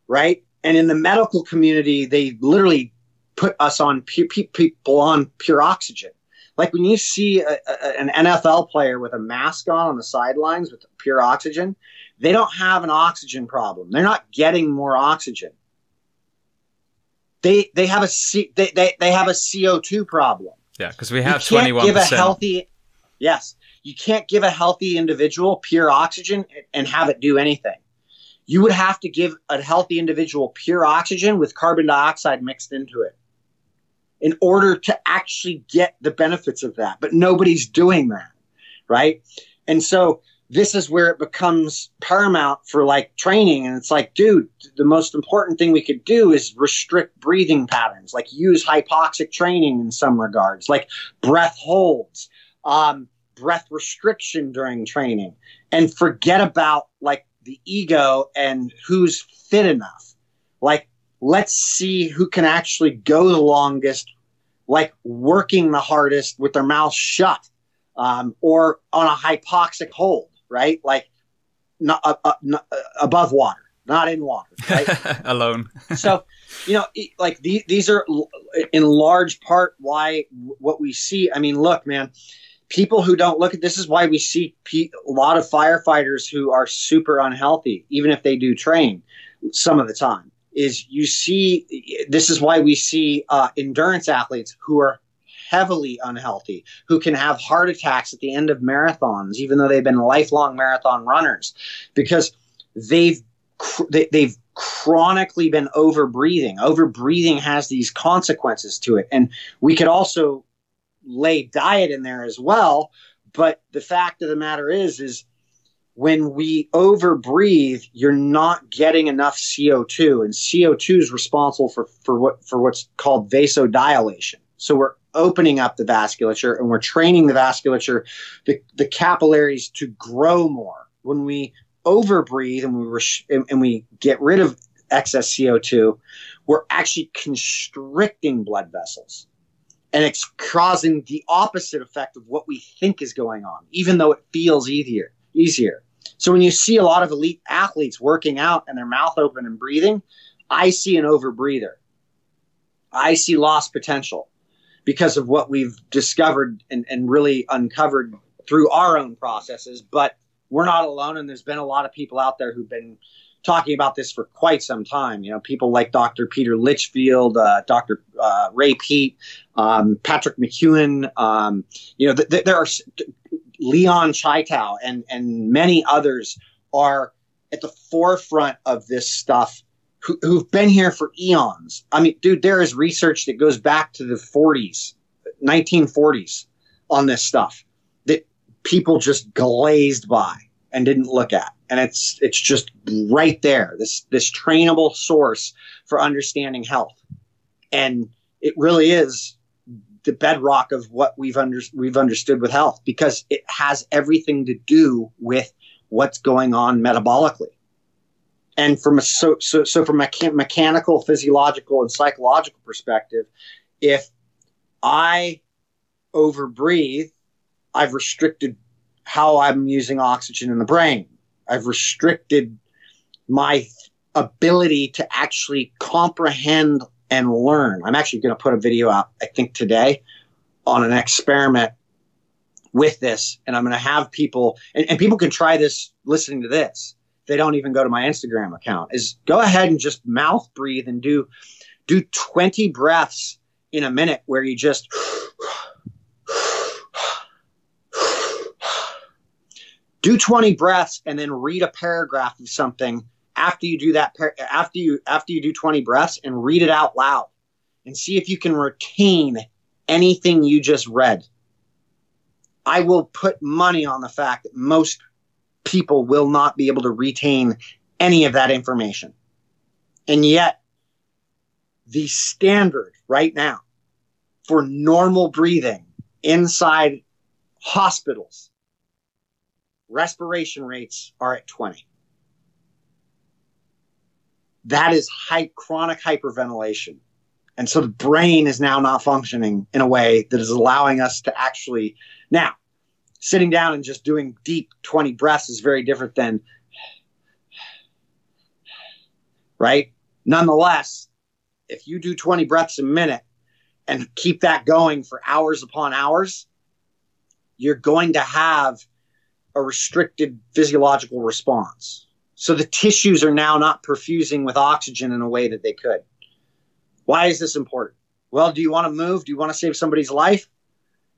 right? 0.08 0.44
And 0.64 0.76
in 0.76 0.88
the 0.88 0.96
medical 0.96 1.44
community, 1.44 2.06
they 2.06 2.36
literally 2.42 2.92
put 3.38 3.56
us 3.60 3.80
on 3.80 4.02
people 4.02 5.00
on 5.00 5.28
pure 5.38 5.62
oxygen. 5.62 6.10
Like 6.58 6.74
when 6.74 6.84
you 6.84 6.98
see 6.98 7.42
a, 7.42 7.58
a, 7.68 8.00
an 8.00 8.10
NFL 8.10 8.70
player 8.70 9.00
with 9.00 9.14
a 9.14 9.20
mask 9.20 9.70
on 9.70 9.88
on 9.88 9.96
the 9.98 10.04
sidelines 10.04 10.72
with 10.72 10.84
pure 10.98 11.22
oxygen, 11.22 11.76
they 12.20 12.34
don't 12.34 12.54
have 12.54 12.84
an 12.84 12.90
oxygen 12.90 13.48
problem. 13.48 13.92
They're 13.92 14.04
not 14.04 14.30
getting 14.32 14.70
more 14.70 14.98
oxygen. 14.98 15.52
They 17.44 17.70
they 17.76 17.86
have 17.86 18.04
a 18.04 18.08
C, 18.08 18.52
they, 18.56 18.72
they, 18.76 18.96
they 19.00 19.12
have 19.12 19.28
a 19.28 19.34
CO2 19.34 20.06
problem. 20.08 20.54
Yeah, 20.80 20.90
because 20.90 21.12
we 21.12 21.22
have 21.22 21.46
twenty 21.46 21.72
one 21.72 21.86
percent. 21.86 22.10
Give 22.10 22.18
a 22.18 22.22
healthy. 22.22 22.70
Yes, 23.20 23.56
you 23.90 23.96
can't 23.96 24.28
give 24.28 24.44
a 24.44 24.52
healthy 24.52 25.00
individual 25.00 25.58
pure 25.58 25.90
oxygen 25.90 26.46
and 26.76 26.88
have 26.88 27.10
it 27.10 27.20
do 27.20 27.40
anything. 27.40 27.74
You 28.46 28.62
would 28.62 28.72
have 28.72 29.00
to 29.00 29.10
give 29.10 29.36
a 29.50 29.60
healthy 29.60 29.98
individual 29.98 30.50
pure 30.50 30.86
oxygen 30.86 31.40
with 31.40 31.56
carbon 31.56 31.88
dioxide 31.88 32.44
mixed 32.44 32.72
into 32.72 33.02
it 33.02 33.18
in 34.22 34.38
order 34.42 34.78
to 34.78 35.00
actually 35.08 35.64
get 35.72 35.96
the 36.02 36.12
benefits 36.12 36.62
of 36.62 36.76
that. 36.76 37.00
But 37.02 37.14
nobody's 37.14 37.68
doing 37.68 38.10
that, 38.10 38.30
right? 38.88 39.24
And 39.68 39.82
so 39.82 40.22
this 40.52 40.76
is 40.76 40.88
where 40.88 41.10
it 41.10 41.18
becomes 41.18 41.90
paramount 42.00 42.60
for 42.68 42.86
like 42.86 43.16
training. 43.16 43.66
And 43.66 43.76
it's 43.76 43.90
like, 43.90 44.14
dude, 44.14 44.50
the 44.78 44.86
most 44.86 45.16
important 45.16 45.58
thing 45.58 45.72
we 45.72 45.82
could 45.82 46.06
do 46.06 46.32
is 46.32 46.56
restrict 46.56 47.20
breathing 47.20 47.66
patterns, 47.66 48.14
like 48.14 48.32
use 48.32 48.64
hypoxic 48.64 49.32
training 49.32 49.80
in 49.80 49.92
some 49.92 50.22
regards, 50.22 50.70
like 50.70 50.90
breath 51.22 51.58
holds, 51.60 52.30
um, 52.64 53.08
breath 53.40 53.66
restriction 53.70 54.52
during 54.52 54.86
training, 54.86 55.36
and 55.72 55.94
forget 55.94 56.42
about 56.42 56.88
like 57.02 57.26
the 57.44 57.60
ego 57.66 58.26
and 58.36 58.74
who's 58.88 59.22
fit 59.50 59.66
enough. 59.66 60.14
Like, 60.62 60.88
let's 61.22 61.54
see 61.54 62.08
who 62.08 62.28
can 62.28 62.46
actually 62.46 62.92
go 62.92 63.30
the 63.30 63.42
longest, 63.42 64.12
like 64.68 64.94
working 65.04 65.72
the 65.72 65.80
hardest 65.80 66.40
with 66.40 66.54
their 66.54 66.64
mouth 66.64 66.94
shut. 66.94 67.48
Um, 67.96 68.34
or 68.40 68.80
on 68.94 69.08
a 69.08 69.10
hypoxic 69.10 69.92
hold 69.92 70.30
right? 70.50 70.82
Like 70.84 71.10
not, 71.80 72.02
uh, 72.04 72.16
uh, 72.26 72.34
not 72.42 72.66
uh, 72.72 72.76
above 73.02 73.32
water, 73.32 73.62
not 73.86 74.10
in 74.10 74.24
water, 74.24 74.50
right? 74.70 75.22
Alone. 75.26 75.70
so, 75.96 76.26
you 76.66 76.74
know, 76.74 76.86
like 77.18 77.40
the, 77.40 77.64
these 77.68 77.90
are 77.90 78.06
in 78.74 78.84
large 78.84 79.40
part 79.40 79.76
why 79.80 80.26
what 80.32 80.82
we 80.82 80.92
see. 80.92 81.32
I 81.34 81.40
mean, 81.40 81.58
look, 81.58 81.88
man, 81.88 82.12
people 82.70 83.02
who 83.02 83.16
don't 83.16 83.40
look 83.40 83.54
at 83.54 83.62
this 83.62 83.78
is 83.78 83.88
why 83.88 84.06
we 84.06 84.18
see 84.20 84.56
a 84.74 84.90
lot 85.06 85.38
of 85.38 85.50
firefighters 85.50 86.32
who 86.32 86.52
are 86.52 86.68
super 86.68 87.20
unhealthy, 87.20 87.86
even 87.90 88.12
if 88.12 88.24
they 88.24 88.36
do 88.36 88.56
train 88.56 89.02
some 89.52 89.80
of 89.80 89.88
the 89.88 89.94
time. 89.94 90.32
Is 90.54 90.86
you 90.90 91.06
see, 91.06 92.06
this 92.10 92.30
is 92.30 92.42
why 92.42 92.60
we 92.60 92.76
see 92.76 93.24
uh, 93.30 93.50
endurance 93.58 94.10
athletes 94.10 94.56
who 94.60 94.80
are 94.80 95.00
heavily 95.50 96.00
unhealthy, 96.04 96.64
who 96.88 97.00
can 97.00 97.14
have 97.14 97.40
heart 97.40 97.70
attacks 97.70 98.14
at 98.14 98.20
the 98.20 98.34
end 98.34 98.50
of 98.50 98.60
marathons, 98.60 99.36
even 99.36 99.58
though 99.58 99.68
they've 99.68 99.84
been 99.84 100.00
lifelong 100.00 100.56
marathon 100.56 101.06
runners, 101.06 101.54
because 101.94 102.32
they've 102.76 103.22
they, 103.90 104.08
they've 104.12 104.36
chronically 104.54 105.50
been 105.50 105.70
over 105.76 106.08
breathing. 106.08 106.60
Over 106.60 106.86
breathing 106.88 107.38
has 107.38 107.68
these 107.68 107.90
consequences 107.90 108.80
to 108.80 108.98
it, 108.98 109.08
and 109.12 109.30
we 109.62 109.76
could 109.76 109.88
also 109.88 110.44
lay 111.06 111.44
diet 111.44 111.92
in 111.92 112.04
there 112.04 112.24
as 112.24 112.40
well. 112.40 112.92
But 113.34 113.62
the 113.72 113.82
fact 113.82 114.22
of 114.22 114.30
the 114.30 114.36
matter 114.36 114.70
is, 114.70 115.00
is 115.00 115.26
when 115.94 116.34
we 116.34 116.70
overbreathe, 116.74 117.84
you're 117.94 118.12
not 118.12 118.70
getting 118.70 119.08
enough 119.08 119.38
CO2, 119.38 120.24
and 120.24 120.34
CO2 120.34 121.00
is 121.00 121.12
responsible 121.12 121.70
for, 121.70 121.88
for 122.04 122.20
what 122.20 122.46
for 122.46 122.62
what's 122.62 122.90
called 122.98 123.30
vasodilation. 123.30 124.36
So 124.58 124.76
we're 124.76 124.94
opening 125.14 125.60
up 125.60 125.78
the 125.78 125.84
vasculature 125.84 126.58
and 126.58 126.70
we're 126.70 126.80
training 126.80 127.28
the 127.28 127.34
vasculature, 127.34 128.06
the, 128.46 128.62
the 128.76 128.88
capillaries 128.88 129.70
to 129.70 129.88
grow 129.88 130.48
more. 130.48 130.88
When 131.02 131.26
we 131.26 131.54
overbreathe 131.86 132.64
and 132.64 132.78
we 132.78 132.86
res- 132.86 133.24
and, 133.30 133.46
and 133.50 133.62
we 133.62 133.86
get 134.00 134.22
rid 134.22 134.40
of 134.40 134.60
excess 134.92 135.34
CO2, 135.36 135.98
we're 136.46 136.64
actually 136.70 137.12
constricting 137.14 138.44
blood 138.44 138.72
vessels. 138.72 139.28
And 139.92 140.04
it's 140.04 140.26
causing 140.38 141.04
the 141.08 141.24
opposite 141.28 141.82
effect 141.82 142.16
of 142.16 142.28
what 142.28 142.48
we 142.48 142.64
think 142.80 143.02
is 143.02 143.14
going 143.14 143.44
on, 143.44 143.66
even 143.72 143.98
though 143.98 144.12
it 144.12 144.24
feels 144.32 144.70
easier. 144.70 145.12
Easier. 145.34 145.84
So 146.18 146.32
when 146.32 146.42
you 146.42 146.52
see 146.52 146.78
a 146.78 146.84
lot 146.84 147.02
of 147.02 147.12
elite 147.12 147.42
athletes 147.48 148.00
working 148.00 148.40
out 148.40 148.66
and 148.68 148.78
their 148.78 148.86
mouth 148.86 149.18
open 149.18 149.46
and 149.46 149.58
breathing, 149.58 150.02
I 150.50 150.70
see 150.70 150.98
an 150.98 151.06
overbreather. 151.06 151.74
I 152.92 153.14
see 153.14 153.38
lost 153.38 153.74
potential 153.74 154.30
because 154.84 155.18
of 155.18 155.28
what 155.28 155.50
we've 155.50 155.78
discovered 155.92 156.64
and, 156.70 156.86
and 156.90 157.10
really 157.10 157.46
uncovered 157.50 158.16
through 158.48 158.70
our 158.72 158.98
own 158.98 159.16
processes. 159.16 159.82
But 159.82 160.18
we're 160.50 160.66
not 160.66 160.86
alone, 160.86 161.18
and 161.18 161.30
there's 161.30 161.44
been 161.44 161.60
a 161.60 161.66
lot 161.66 161.86
of 161.86 161.92
people 161.92 162.20
out 162.20 162.38
there 162.38 162.54
who've 162.54 162.70
been 162.70 162.98
talking 163.44 163.74
about 163.74 163.96
this 163.96 164.12
for 164.12 164.26
quite 164.26 164.62
some 164.62 164.84
time. 164.84 165.24
You 165.24 165.32
know, 165.32 165.40
people 165.40 165.72
like 165.72 165.92
Dr. 165.92 166.28
Peter 166.28 166.58
Litchfield, 166.58 167.38
uh, 167.38 167.62
Dr. 167.68 168.04
Uh, 168.20 168.50
Ray 168.54 168.76
Peat, 168.76 169.18
um, 169.56 169.98
Patrick 170.04 170.38
McKeown. 170.38 171.10
Um, 171.18 171.64
you 171.98 172.08
know, 172.08 172.16
th- 172.16 172.30
th- 172.30 172.44
there 172.44 172.58
are 172.58 172.68
Leon 173.60 174.12
Chaitow 174.12 174.78
and 174.84 175.04
and 175.10 175.52
many 175.52 175.84
others 175.86 176.38
are 176.74 177.14
at 177.52 177.62
the 177.62 177.70
forefront 177.90 178.58
of 178.66 178.88
this 178.88 179.12
stuff 179.12 179.64
who, 180.02 180.18
who've 180.22 180.50
been 180.52 180.70
here 180.70 180.92
for 180.92 181.12
eons. 181.20 181.86
I 181.92 182.02
mean, 182.02 182.16
dude, 182.22 182.42
there 182.42 182.62
is 182.62 182.74
research 182.76 183.26
that 183.26 183.34
goes 183.34 183.58
back 183.58 183.94
to 183.94 184.06
the 184.06 184.16
40s, 184.16 184.94
1940s 185.46 186.46
on 186.90 187.06
this 187.06 187.24
stuff 187.24 187.64
that 188.06 188.26
people 188.64 189.00
just 189.00 189.34
glazed 189.34 190.08
by 190.08 190.36
and 190.72 190.86
didn't 190.86 191.08
look 191.08 191.34
at. 191.34 191.52
And 191.70 191.80
it's 191.80 192.18
it's 192.22 192.40
just 192.40 192.72
right 193.12 193.42
there. 193.42 193.76
This 193.78 194.06
this 194.10 194.32
trainable 194.32 194.96
source 194.96 195.54
for 195.86 196.02
understanding 196.02 196.64
health. 196.64 197.00
And 197.72 198.10
it 198.42 198.54
really 198.58 198.92
is 198.92 199.38
the 200.04 200.14
bedrock 200.14 200.72
of 200.72 200.90
what 200.92 201.14
we've 201.18 201.38
under, 201.38 201.62
we've 201.74 201.98
understood 201.98 202.42
with 202.42 202.52
health 202.52 202.82
because 202.86 203.26
it 203.30 203.42
has 203.48 203.86
everything 203.92 204.46
to 204.46 204.56
do 204.56 205.12
with 205.20 205.52
what's 205.90 206.18
going 206.18 206.54
on 206.54 206.82
metabolically. 206.82 207.54
And 208.58 208.82
from 208.82 208.98
a 208.98 209.02
so 209.02 209.38
so, 209.40 209.64
so 209.64 209.86
from 209.86 210.02
a 210.02 210.06
mecha- 210.06 210.34
mechanical, 210.34 211.02
physiological, 211.02 211.82
and 211.82 211.92
psychological 211.92 212.60
perspective, 212.66 213.26
if 213.82 214.10
I 214.84 215.42
overbreathe, 216.14 217.12
I've 217.74 217.94
restricted 217.94 218.58
how 219.04 219.40
I'm 219.40 219.68
using 219.68 220.00
oxygen 220.00 220.52
in 220.52 220.60
the 220.60 220.66
brain. 220.66 221.08
I've 221.50 221.68
restricted 221.68 222.58
my 223.28 223.68
ability 224.16 224.90
to 224.90 225.08
actually 225.16 225.72
comprehend 225.80 226.84
and 227.10 227.34
learn. 227.34 227.82
I'm 227.86 227.96
actually 227.96 228.20
going 228.20 228.36
to 228.36 228.42
put 228.42 228.54
a 228.54 228.58
video 228.58 228.90
out, 228.90 229.10
I 229.22 229.28
think 229.28 229.54
today, 229.54 230.04
on 230.66 230.84
an 230.84 230.92
experiment 230.92 231.74
with 232.74 233.00
this. 233.00 233.40
And 233.48 233.56
I'm 233.56 233.64
going 233.64 233.74
to 233.74 233.80
have 233.80 234.12
people, 234.12 234.58
and, 234.76 234.90
and 234.90 235.00
people 235.00 235.18
can 235.18 235.30
try 235.30 235.58
this 235.58 235.92
listening 236.06 236.44
to 236.44 236.48
this. 236.48 236.96
They 237.28 237.38
don't 237.38 237.56
even 237.56 237.74
go 237.74 237.84
to 237.84 237.90
my 237.90 238.04
Instagram 238.04 238.56
account. 238.56 238.92
Is 238.94 239.18
go 239.26 239.40
ahead 239.40 239.70
and 239.70 239.80
just 239.80 240.06
mouth 240.06 240.50
breathe 240.56 240.88
and 240.88 241.02
do 241.02 241.28
do 241.86 242.02
20 242.02 242.70
breaths 242.70 243.40
in 243.72 243.84
a 243.84 243.92
minute 243.92 244.22
where 244.26 244.44
you 244.44 244.56
just 244.56 244.92
do 250.02 250.18
20 250.18 250.56
breaths 250.56 251.02
and 251.06 251.18
then 251.18 251.32
read 251.32 251.62
a 251.62 251.68
paragraph 251.68 252.40
of 252.40 252.50
something 252.50 253.04
after 253.36 253.66
you 253.66 253.78
do 253.78 253.94
that 253.94 254.16
after 254.52 254.80
you 254.80 255.00
after 255.08 255.32
you 255.32 255.42
do 255.42 255.54
20 255.54 255.82
breaths 255.82 256.20
and 256.24 256.44
read 256.44 256.62
it 256.62 256.70
out 256.70 256.96
loud 256.96 257.28
and 257.86 257.98
see 257.98 258.18
if 258.18 258.30
you 258.30 258.38
can 258.38 258.56
retain 258.56 259.38
anything 259.88 260.44
you 260.44 260.62
just 260.62 260.88
read. 260.88 261.24
I 262.66 262.82
will 262.82 263.06
put 263.06 263.42
money 263.42 263.86
on 263.86 264.02
the 264.02 264.10
fact 264.10 264.44
that 264.44 264.56
most 264.56 265.00
people 265.64 266.06
will 266.06 266.30
not 266.30 266.56
be 266.56 266.68
able 266.68 266.84
to 266.84 266.92
retain 266.92 267.58
any 268.00 268.26
of 268.26 268.34
that 268.34 268.52
information. 268.52 269.14
And 270.08 270.26
yet 270.26 270.62
the 271.88 272.08
standard 272.08 272.94
right 273.08 273.34
now 273.34 273.62
for 274.48 274.62
normal 274.64 275.30
breathing 275.30 275.86
inside 276.22 277.04
hospitals 277.62 278.49
respiration 279.90 280.64
rates 280.64 281.14
are 281.20 281.36
at 281.36 281.48
20 281.48 281.86
that 284.70 284.94
is 284.94 285.10
high, 285.10 285.50
chronic 285.56 286.02
hyperventilation. 286.02 286.98
And 287.58 287.68
so 287.68 287.82
the 287.82 287.88
brain 287.88 288.48
is 288.48 288.62
now 288.62 288.80
not 288.80 289.04
functioning 289.04 289.68
in 289.74 289.82
a 289.82 289.88
way 289.88 290.28
that 290.30 290.40
is 290.40 290.50
allowing 290.50 291.02
us 291.02 291.22
to 291.22 291.40
actually. 291.40 291.96
Now, 292.32 292.54
sitting 293.20 293.50
down 293.50 293.74
and 293.74 293.84
just 293.84 294.06
doing 294.06 294.38
deep 294.44 294.70
20 294.84 295.14
breaths 295.14 295.50
is 295.50 295.60
very 295.60 295.84
different 295.84 296.16
than. 296.16 296.42
Right? 299.58 299.92
Nonetheless, 300.24 301.10
if 301.68 301.86
you 301.88 302.00
do 302.00 302.16
20 302.16 302.46
breaths 302.46 302.80
a 302.80 302.84
minute 302.84 303.22
and 303.88 304.14
keep 304.16 304.42
that 304.42 304.66
going 304.66 305.04
for 305.04 305.20
hours 305.26 305.64
upon 305.64 305.94
hours, 305.94 306.48
you're 307.58 307.76
going 307.76 308.14
to 308.14 308.22
have 308.22 308.80
a 309.56 309.62
restricted 309.62 310.40
physiological 310.54 311.22
response. 311.22 312.08
So 312.36 312.56
the 312.56 312.66
tissues 312.66 313.24
are 313.24 313.34
now 313.34 313.58
not 313.58 313.84
perfusing 313.84 314.46
with 314.46 314.56
oxygen 314.56 315.12
in 315.12 315.22
a 315.22 315.28
way 315.28 315.50
that 315.50 315.64
they 315.64 315.74
could. 315.74 316.02
Why 317.06 317.26
is 317.26 317.40
this 317.40 317.56
important? 317.56 317.98
Well, 318.32 318.52
do 318.52 318.62
you 318.62 318.72
want 318.72 318.86
to 318.86 318.92
move? 318.92 319.26
Do 319.26 319.32
you 319.32 319.38
want 319.38 319.52
to 319.52 319.58
save 319.58 319.76
somebody's 319.76 320.12
life? 320.12 320.48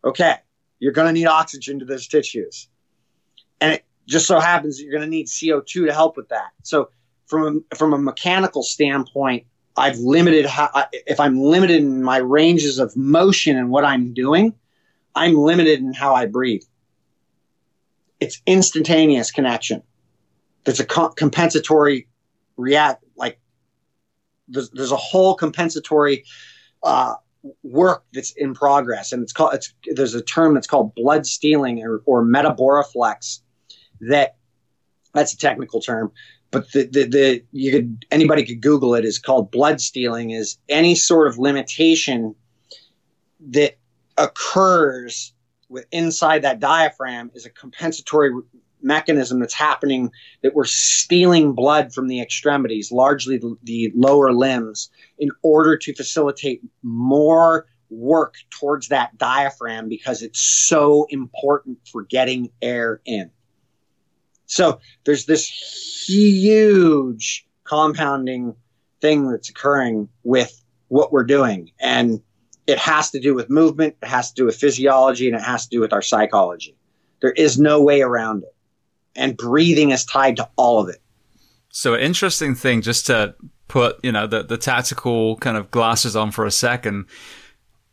Okay, 0.03 0.35
you're 0.79 0.93
going 0.93 1.07
to 1.07 1.13
need 1.13 1.27
oxygen 1.27 1.79
to 1.79 1.85
those 1.85 2.07
tissues. 2.07 2.67
And 3.59 3.73
it 3.73 3.85
just 4.07 4.25
so 4.25 4.39
happens 4.39 4.77
that 4.77 4.83
you're 4.83 4.93
going 4.93 5.03
to 5.03 5.09
need 5.09 5.27
CO2 5.27 5.87
to 5.87 5.93
help 5.93 6.17
with 6.17 6.29
that. 6.29 6.51
So 6.63 6.89
from 7.27 7.63
a, 7.71 7.75
from 7.75 7.93
a 7.93 7.97
mechanical 7.97 8.63
standpoint, 8.63 9.45
I've 9.77 9.97
limited 9.99 10.45
how, 10.45 10.69
if 10.91 11.19
I'm 11.19 11.39
limited 11.39 11.77
in 11.77 12.03
my 12.03 12.17
ranges 12.17 12.79
of 12.79 12.95
motion 12.97 13.57
and 13.57 13.69
what 13.69 13.85
I'm 13.85 14.13
doing, 14.13 14.53
I'm 15.15 15.35
limited 15.35 15.79
in 15.79 15.93
how 15.93 16.13
I 16.13 16.25
breathe. 16.25 16.63
It's 18.21 18.41
instantaneous 18.45 19.31
connection. 19.31 19.83
There's 20.63 20.79
a 20.79 20.85
compensatory 20.85 22.07
react 22.55 23.03
like 23.17 23.39
there's, 24.47 24.69
there's 24.69 24.91
a 24.91 24.97
whole 24.97 25.35
compensatory 25.35 26.23
uh, 26.83 27.15
work 27.63 28.05
that's 28.13 28.31
in 28.31 28.53
progress. 28.53 29.11
And 29.11 29.23
it's 29.23 29.33
called 29.33 29.55
it's 29.55 29.73
there's 29.85 30.15
a 30.15 30.21
term 30.21 30.53
that's 30.53 30.67
called 30.67 30.95
blood 30.95 31.25
stealing 31.25 31.83
or, 31.83 32.01
or 32.05 32.23
metaboreflex 32.23 33.39
that 34.01 34.35
that's 35.13 35.33
a 35.33 35.37
technical 35.37 35.81
term 35.81 36.11
but 36.51 36.71
the, 36.71 36.83
the, 36.83 37.03
the 37.05 37.43
you 37.51 37.71
could 37.71 38.05
anybody 38.11 38.45
could 38.45 38.61
google 38.61 38.95
it 38.95 39.05
is 39.05 39.19
called 39.19 39.51
blood 39.51 39.79
stealing 39.79 40.31
is 40.31 40.57
any 40.69 40.95
sort 40.95 41.27
of 41.27 41.37
limitation 41.37 42.35
that 43.39 43.77
occurs 44.17 45.33
with 45.71 45.85
inside 45.91 46.43
that 46.43 46.59
diaphragm 46.59 47.31
is 47.33 47.45
a 47.45 47.49
compensatory 47.49 48.31
mechanism 48.83 49.39
that's 49.39 49.53
happening 49.53 50.11
that 50.43 50.53
we're 50.53 50.65
stealing 50.65 51.53
blood 51.53 51.93
from 51.93 52.07
the 52.07 52.21
extremities, 52.21 52.91
largely 52.91 53.37
the, 53.37 53.55
the 53.63 53.91
lower 53.95 54.33
limbs, 54.33 54.89
in 55.17 55.29
order 55.41 55.77
to 55.77 55.93
facilitate 55.93 56.61
more 56.83 57.65
work 57.89 58.35
towards 58.49 58.89
that 58.89 59.17
diaphragm 59.17 59.87
because 59.87 60.21
it's 60.21 60.39
so 60.39 61.05
important 61.09 61.77
for 61.89 62.03
getting 62.03 62.49
air 62.61 63.01
in. 63.05 63.31
So 64.45 64.79
there's 65.05 65.25
this 65.25 65.47
huge 66.05 67.47
compounding 67.63 68.55
thing 68.99 69.29
that's 69.29 69.49
occurring 69.49 70.09
with 70.23 70.61
what 70.89 71.13
we're 71.13 71.23
doing. 71.23 71.71
And 71.79 72.21
it 72.71 72.79
has 72.79 73.11
to 73.11 73.19
do 73.19 73.35
with 73.35 73.49
movement, 73.49 73.95
it 74.01 74.07
has 74.07 74.29
to 74.31 74.35
do 74.35 74.45
with 74.45 74.55
physiology, 74.55 75.27
and 75.27 75.35
it 75.35 75.43
has 75.43 75.67
to 75.67 75.69
do 75.69 75.79
with 75.79 75.93
our 75.93 76.01
psychology. 76.01 76.75
There 77.21 77.31
is 77.31 77.59
no 77.59 77.81
way 77.81 78.01
around 78.01 78.43
it. 78.43 78.55
And 79.15 79.35
breathing 79.37 79.91
is 79.91 80.05
tied 80.05 80.37
to 80.37 80.49
all 80.55 80.79
of 80.79 80.89
it. 80.89 81.01
So, 81.69 81.93
an 81.93 82.01
interesting 82.01 82.55
thing, 82.55 82.81
just 82.81 83.05
to 83.07 83.35
put, 83.67 84.03
you 84.03 84.11
know, 84.11 84.27
the, 84.27 84.43
the 84.43 84.57
tactical 84.57 85.37
kind 85.37 85.55
of 85.55 85.71
glasses 85.71 86.15
on 86.15 86.31
for 86.31 86.45
a 86.45 86.51
second. 86.51 87.05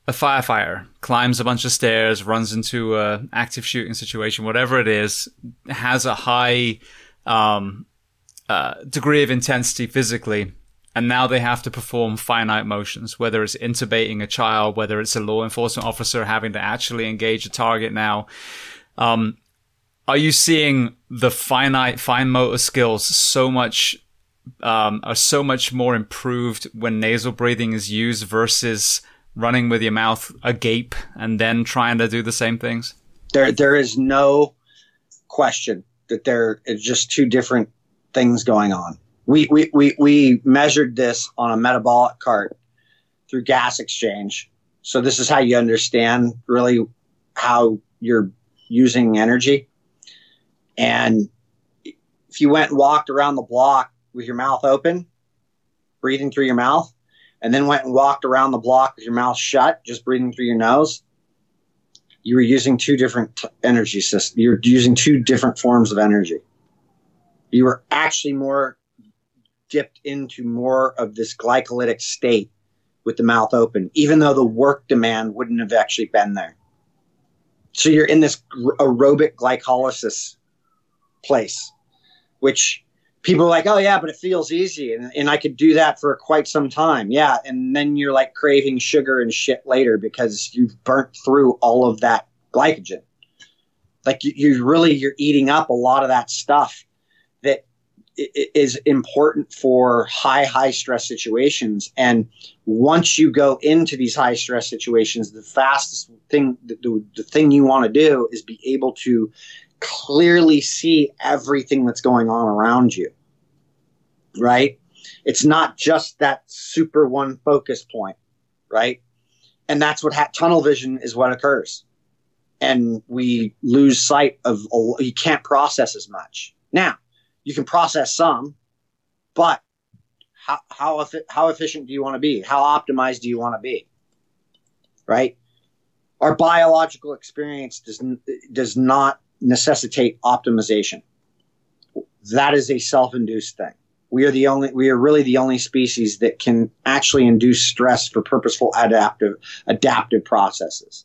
A 0.09 0.13
firefighter 0.13 0.87
climbs 1.03 1.39
a 1.39 1.45
bunch 1.45 1.65
of 1.65 1.71
stairs, 1.71 2.25
runs 2.25 2.53
into 2.53 2.97
a 2.97 3.23
active 3.33 3.67
shooting 3.67 3.95
situation, 3.95 4.45
whatever 4.45 4.81
it 4.81 4.89
is, 4.89 5.29
has 5.69 6.07
a 6.07 6.15
high 6.15 6.79
um, 7.27 7.85
uh, 8.49 8.75
degree 8.89 9.23
of 9.23 9.31
intensity 9.31 9.87
physically, 9.87 10.53
and 10.99 11.07
now 11.07 11.29
they 11.29 11.39
have 11.39 11.63
to 11.63 11.71
perform 11.71 12.17
finite 12.17 12.67
motions, 12.67 13.21
whether 13.21 13.45
it's 13.45 13.55
intubating 13.55 14.21
a 14.21 14.27
child, 14.27 14.77
whether 14.77 15.01
it's 15.01 15.15
a 15.15 15.21
law 15.21 15.45
enforcement 15.45 15.87
officer 15.87 16.25
having 16.25 16.53
to 16.55 16.59
actually 16.59 17.09
engage 17.09 17.47
a 17.47 17.49
target 17.49 17.93
now. 17.93 18.27
Um, 18.97 19.39
are 20.09 20.17
you 20.17 20.33
seeing 20.33 20.97
the 21.09 21.31
finite 21.31 22.01
fine 22.01 22.31
motor 22.31 22.59
skills 22.59 23.07
so 23.07 23.49
much 23.49 23.97
um, 24.61 25.01
are 25.05 25.15
so 25.15 25.45
much 25.45 25.73
more 25.73 25.95
improved 25.95 26.65
when 26.75 26.99
nasal 26.99 27.31
breathing 27.31 27.75
is 27.75 27.93
used 27.93 28.25
versus 28.25 29.01
running 29.37 29.69
with 29.69 29.81
your 29.81 29.93
mouth 29.93 30.33
agape 30.43 30.97
and 31.15 31.39
then 31.39 31.63
trying 31.63 31.99
to 31.99 32.09
do 32.09 32.23
the 32.23 32.33
same 32.33 32.59
things? 32.59 32.95
There, 33.33 33.53
there 33.53 33.77
is 33.77 33.97
no 33.97 34.57
question 35.29 35.85
that 36.09 36.25
there 36.25 36.61
is 36.67 36.83
just 36.83 37.13
two 37.13 37.27
different 37.27 37.69
things 38.13 38.43
going 38.43 38.73
on. 38.73 38.99
We, 39.29 39.47
we, 39.51 39.71
we, 39.75 39.95
we 39.99 40.41
measured 40.43 40.97
this 40.97 41.31
on 41.37 41.53
a 41.53 41.57
metabolic 41.59 42.19
cart 42.19 42.57
through 43.29 43.43
gas 43.43 43.79
exchange. 43.79 44.51
So 44.81 45.03
this 45.03 45.19
is 45.19 45.29
how 45.29 45.41
you 45.41 45.59
understand 45.59 46.33
really 46.47 46.87
how 47.35 47.79
you're 48.01 48.31
using 48.69 49.19
energy. 49.19 49.69
And 50.79 51.29
if 51.85 52.41
you 52.41 52.49
went 52.49 52.71
and 52.71 52.79
walked 52.79 53.11
around 53.11 53.35
the 53.35 53.43
block 53.43 53.93
with 54.15 54.25
your 54.25 54.35
mouth 54.35 54.65
open, 54.65 55.07
breathing 56.01 56.31
through 56.31 56.47
your 56.47 56.55
mouth, 56.55 56.91
and 57.43 57.53
then 57.53 57.67
went 57.67 57.85
and 57.85 57.93
walked 57.93 58.25
around 58.25 58.53
the 58.53 58.59
block 58.59 58.97
with 58.97 59.05
your 59.05 59.15
mouth 59.15 59.37
shut, 59.37 59.85
just 59.85 60.07
breathing 60.07 60.33
through 60.33 60.47
your 60.47 60.57
nose, 60.57 61.03
you 62.23 62.35
were 62.35 62.41
using 62.41 62.79
two 62.79 62.97
different 62.97 63.43
energy 63.63 64.01
systems. 64.01 64.39
You're 64.39 64.59
using 64.63 64.95
two 64.95 65.21
different 65.23 65.59
forms 65.59 65.93
of 65.93 65.99
energy. 65.99 66.39
You 67.51 67.65
were 67.65 67.83
actually 67.91 68.33
more 68.33 68.79
dipped 69.69 70.01
into 70.05 70.45
more 70.45 70.95
of 71.01 71.15
this 71.15 71.37
glycolytic 71.37 72.01
state 72.01 72.51
with 73.05 73.17
the 73.17 73.23
mouth 73.23 73.55
open, 73.55 73.91
even 73.95 74.19
though 74.19 74.35
the 74.35 74.45
work 74.45 74.87
demand 74.89 75.35
wouldn't 75.35 75.61
have 75.61 75.73
actually 75.73 76.07
been 76.07 76.35
there. 76.35 76.57
So 77.73 77.89
you're 77.89 78.07
in 78.07 78.21
this 78.21 78.43
aerobic 78.79 79.35
glycolysis 79.35 80.37
place, 81.25 81.73
which 82.41 82.85
people 83.23 83.47
are 83.47 83.51
like, 83.51 83.67
oh 83.67 83.79
yeah, 83.79 83.99
but 84.01 84.11
it 84.11 84.17
feels 84.17 84.53
easy, 84.53 84.95
and, 84.95 85.13
and 85.15 85.31
I 85.31 85.37
could 85.37 85.57
do 85.57 85.75
that 85.75 86.01
for 86.01 86.17
quite 86.17 86.49
some 86.49 86.69
time. 86.69 87.11
Yeah, 87.11 87.39
and 87.45 87.75
then 87.75 87.97
you're 87.97 88.13
like 88.13 88.35
craving 88.35 88.79
sugar 88.79 89.21
and 89.21 89.33
shit 89.33 89.63
later 89.65 89.99
because 89.99 90.51
you've 90.53 90.83
burnt 90.85 91.17
through 91.25 91.53
all 91.61 91.89
of 91.89 92.01
that 92.01 92.27
glycogen. 92.53 93.03
Like 94.05 94.25
you, 94.25 94.33
you 94.35 94.65
really 94.65 94.95
you're 94.95 95.15
eating 95.19 95.51
up 95.51 95.71
a 95.71 95.75
lot 95.75 96.03
of 96.03 96.09
that 96.09 96.31
stuff 96.31 96.85
is 98.19 98.77
important 98.85 99.53
for 99.53 100.07
high 100.07 100.45
high 100.45 100.73
stress 100.73 101.07
situations 101.07 101.93
and 101.97 102.29
once 102.67 103.17
you 103.17 103.31
go 103.31 103.59
into 103.63 103.97
these 103.97 104.15
high 104.17 104.35
stress 104.35 104.69
situations 104.69 105.31
the 105.31 105.43
fastest 105.43 106.11
thing 106.29 106.59
the, 106.67 107.05
the 107.17 107.23
thing 107.23 107.51
you 107.53 107.65
want 107.65 107.85
to 107.85 107.91
do 107.91 108.29
is 108.33 108.43
be 108.43 108.61
able 108.65 108.93
to 108.93 109.31
clearly 109.81 110.61
see 110.61 111.11
everything 111.21 111.87
that's 111.87 112.01
going 112.01 112.29
on 112.29 112.49
around 112.49 112.97
you 112.97 113.09
right? 114.39 114.79
It's 115.25 115.45
not 115.45 115.77
just 115.77 116.19
that 116.19 116.43
super 116.47 117.07
one 117.07 117.39
focus 117.45 117.85
point, 117.85 118.17
right? 118.71 119.03
And 119.69 119.81
that's 119.81 120.03
what 120.03 120.15
ha- 120.15 120.31
tunnel 120.35 120.63
vision 120.63 120.99
is 121.03 121.15
what 121.15 121.33
occurs. 121.33 121.85
And 122.61 123.03
we 123.07 123.55
lose 123.63 124.01
sight 124.01 124.39
of, 124.45 124.61
you 124.99 125.13
can't 125.13 125.45
process 125.45 125.95
as 125.95 126.09
much. 126.09 126.55
Now, 126.73 126.97
you 127.49 127.55
can 127.55 127.65
process 127.65 128.15
some, 128.15 128.55
but 129.33 129.63
how, 130.47 130.59
how, 130.71 131.09
how 131.31 131.49
efficient 131.49 131.87
do 131.87 131.95
you 131.95 132.03
want 132.03 132.15
to 132.15 132.19
be? 132.19 132.43
How 132.43 132.61
optimized 132.61 133.21
do 133.21 133.29
you 133.31 133.39
want 133.39 133.55
to 133.55 133.59
be? 133.59 133.87
Right? 135.07 135.39
Our 136.21 136.35
biological 136.35 137.15
experience 137.15 137.81
does, 137.81 138.03
does 138.53 138.77
not 138.77 139.23
necessitate 139.41 140.21
optimization. 140.21 141.01
That 142.33 142.53
is 142.53 142.71
a 142.71 142.79
self 142.79 143.15
induced 143.15 143.57
thing 143.57 143.73
we 144.11 144.27
are 144.27 144.31
the 144.31 144.47
only 144.47 144.71
we 144.73 144.91
are 144.91 144.97
really 144.97 145.23
the 145.23 145.37
only 145.39 145.59
species 145.59 146.19
that 146.19 146.39
can 146.39 146.71
actually 146.87 147.27
induce 147.27 147.63
stress 147.63 148.09
for 148.09 148.23
purposeful 148.23 148.73
adaptive 148.77 149.35
adaptive 149.67 150.25
processes 150.25 151.05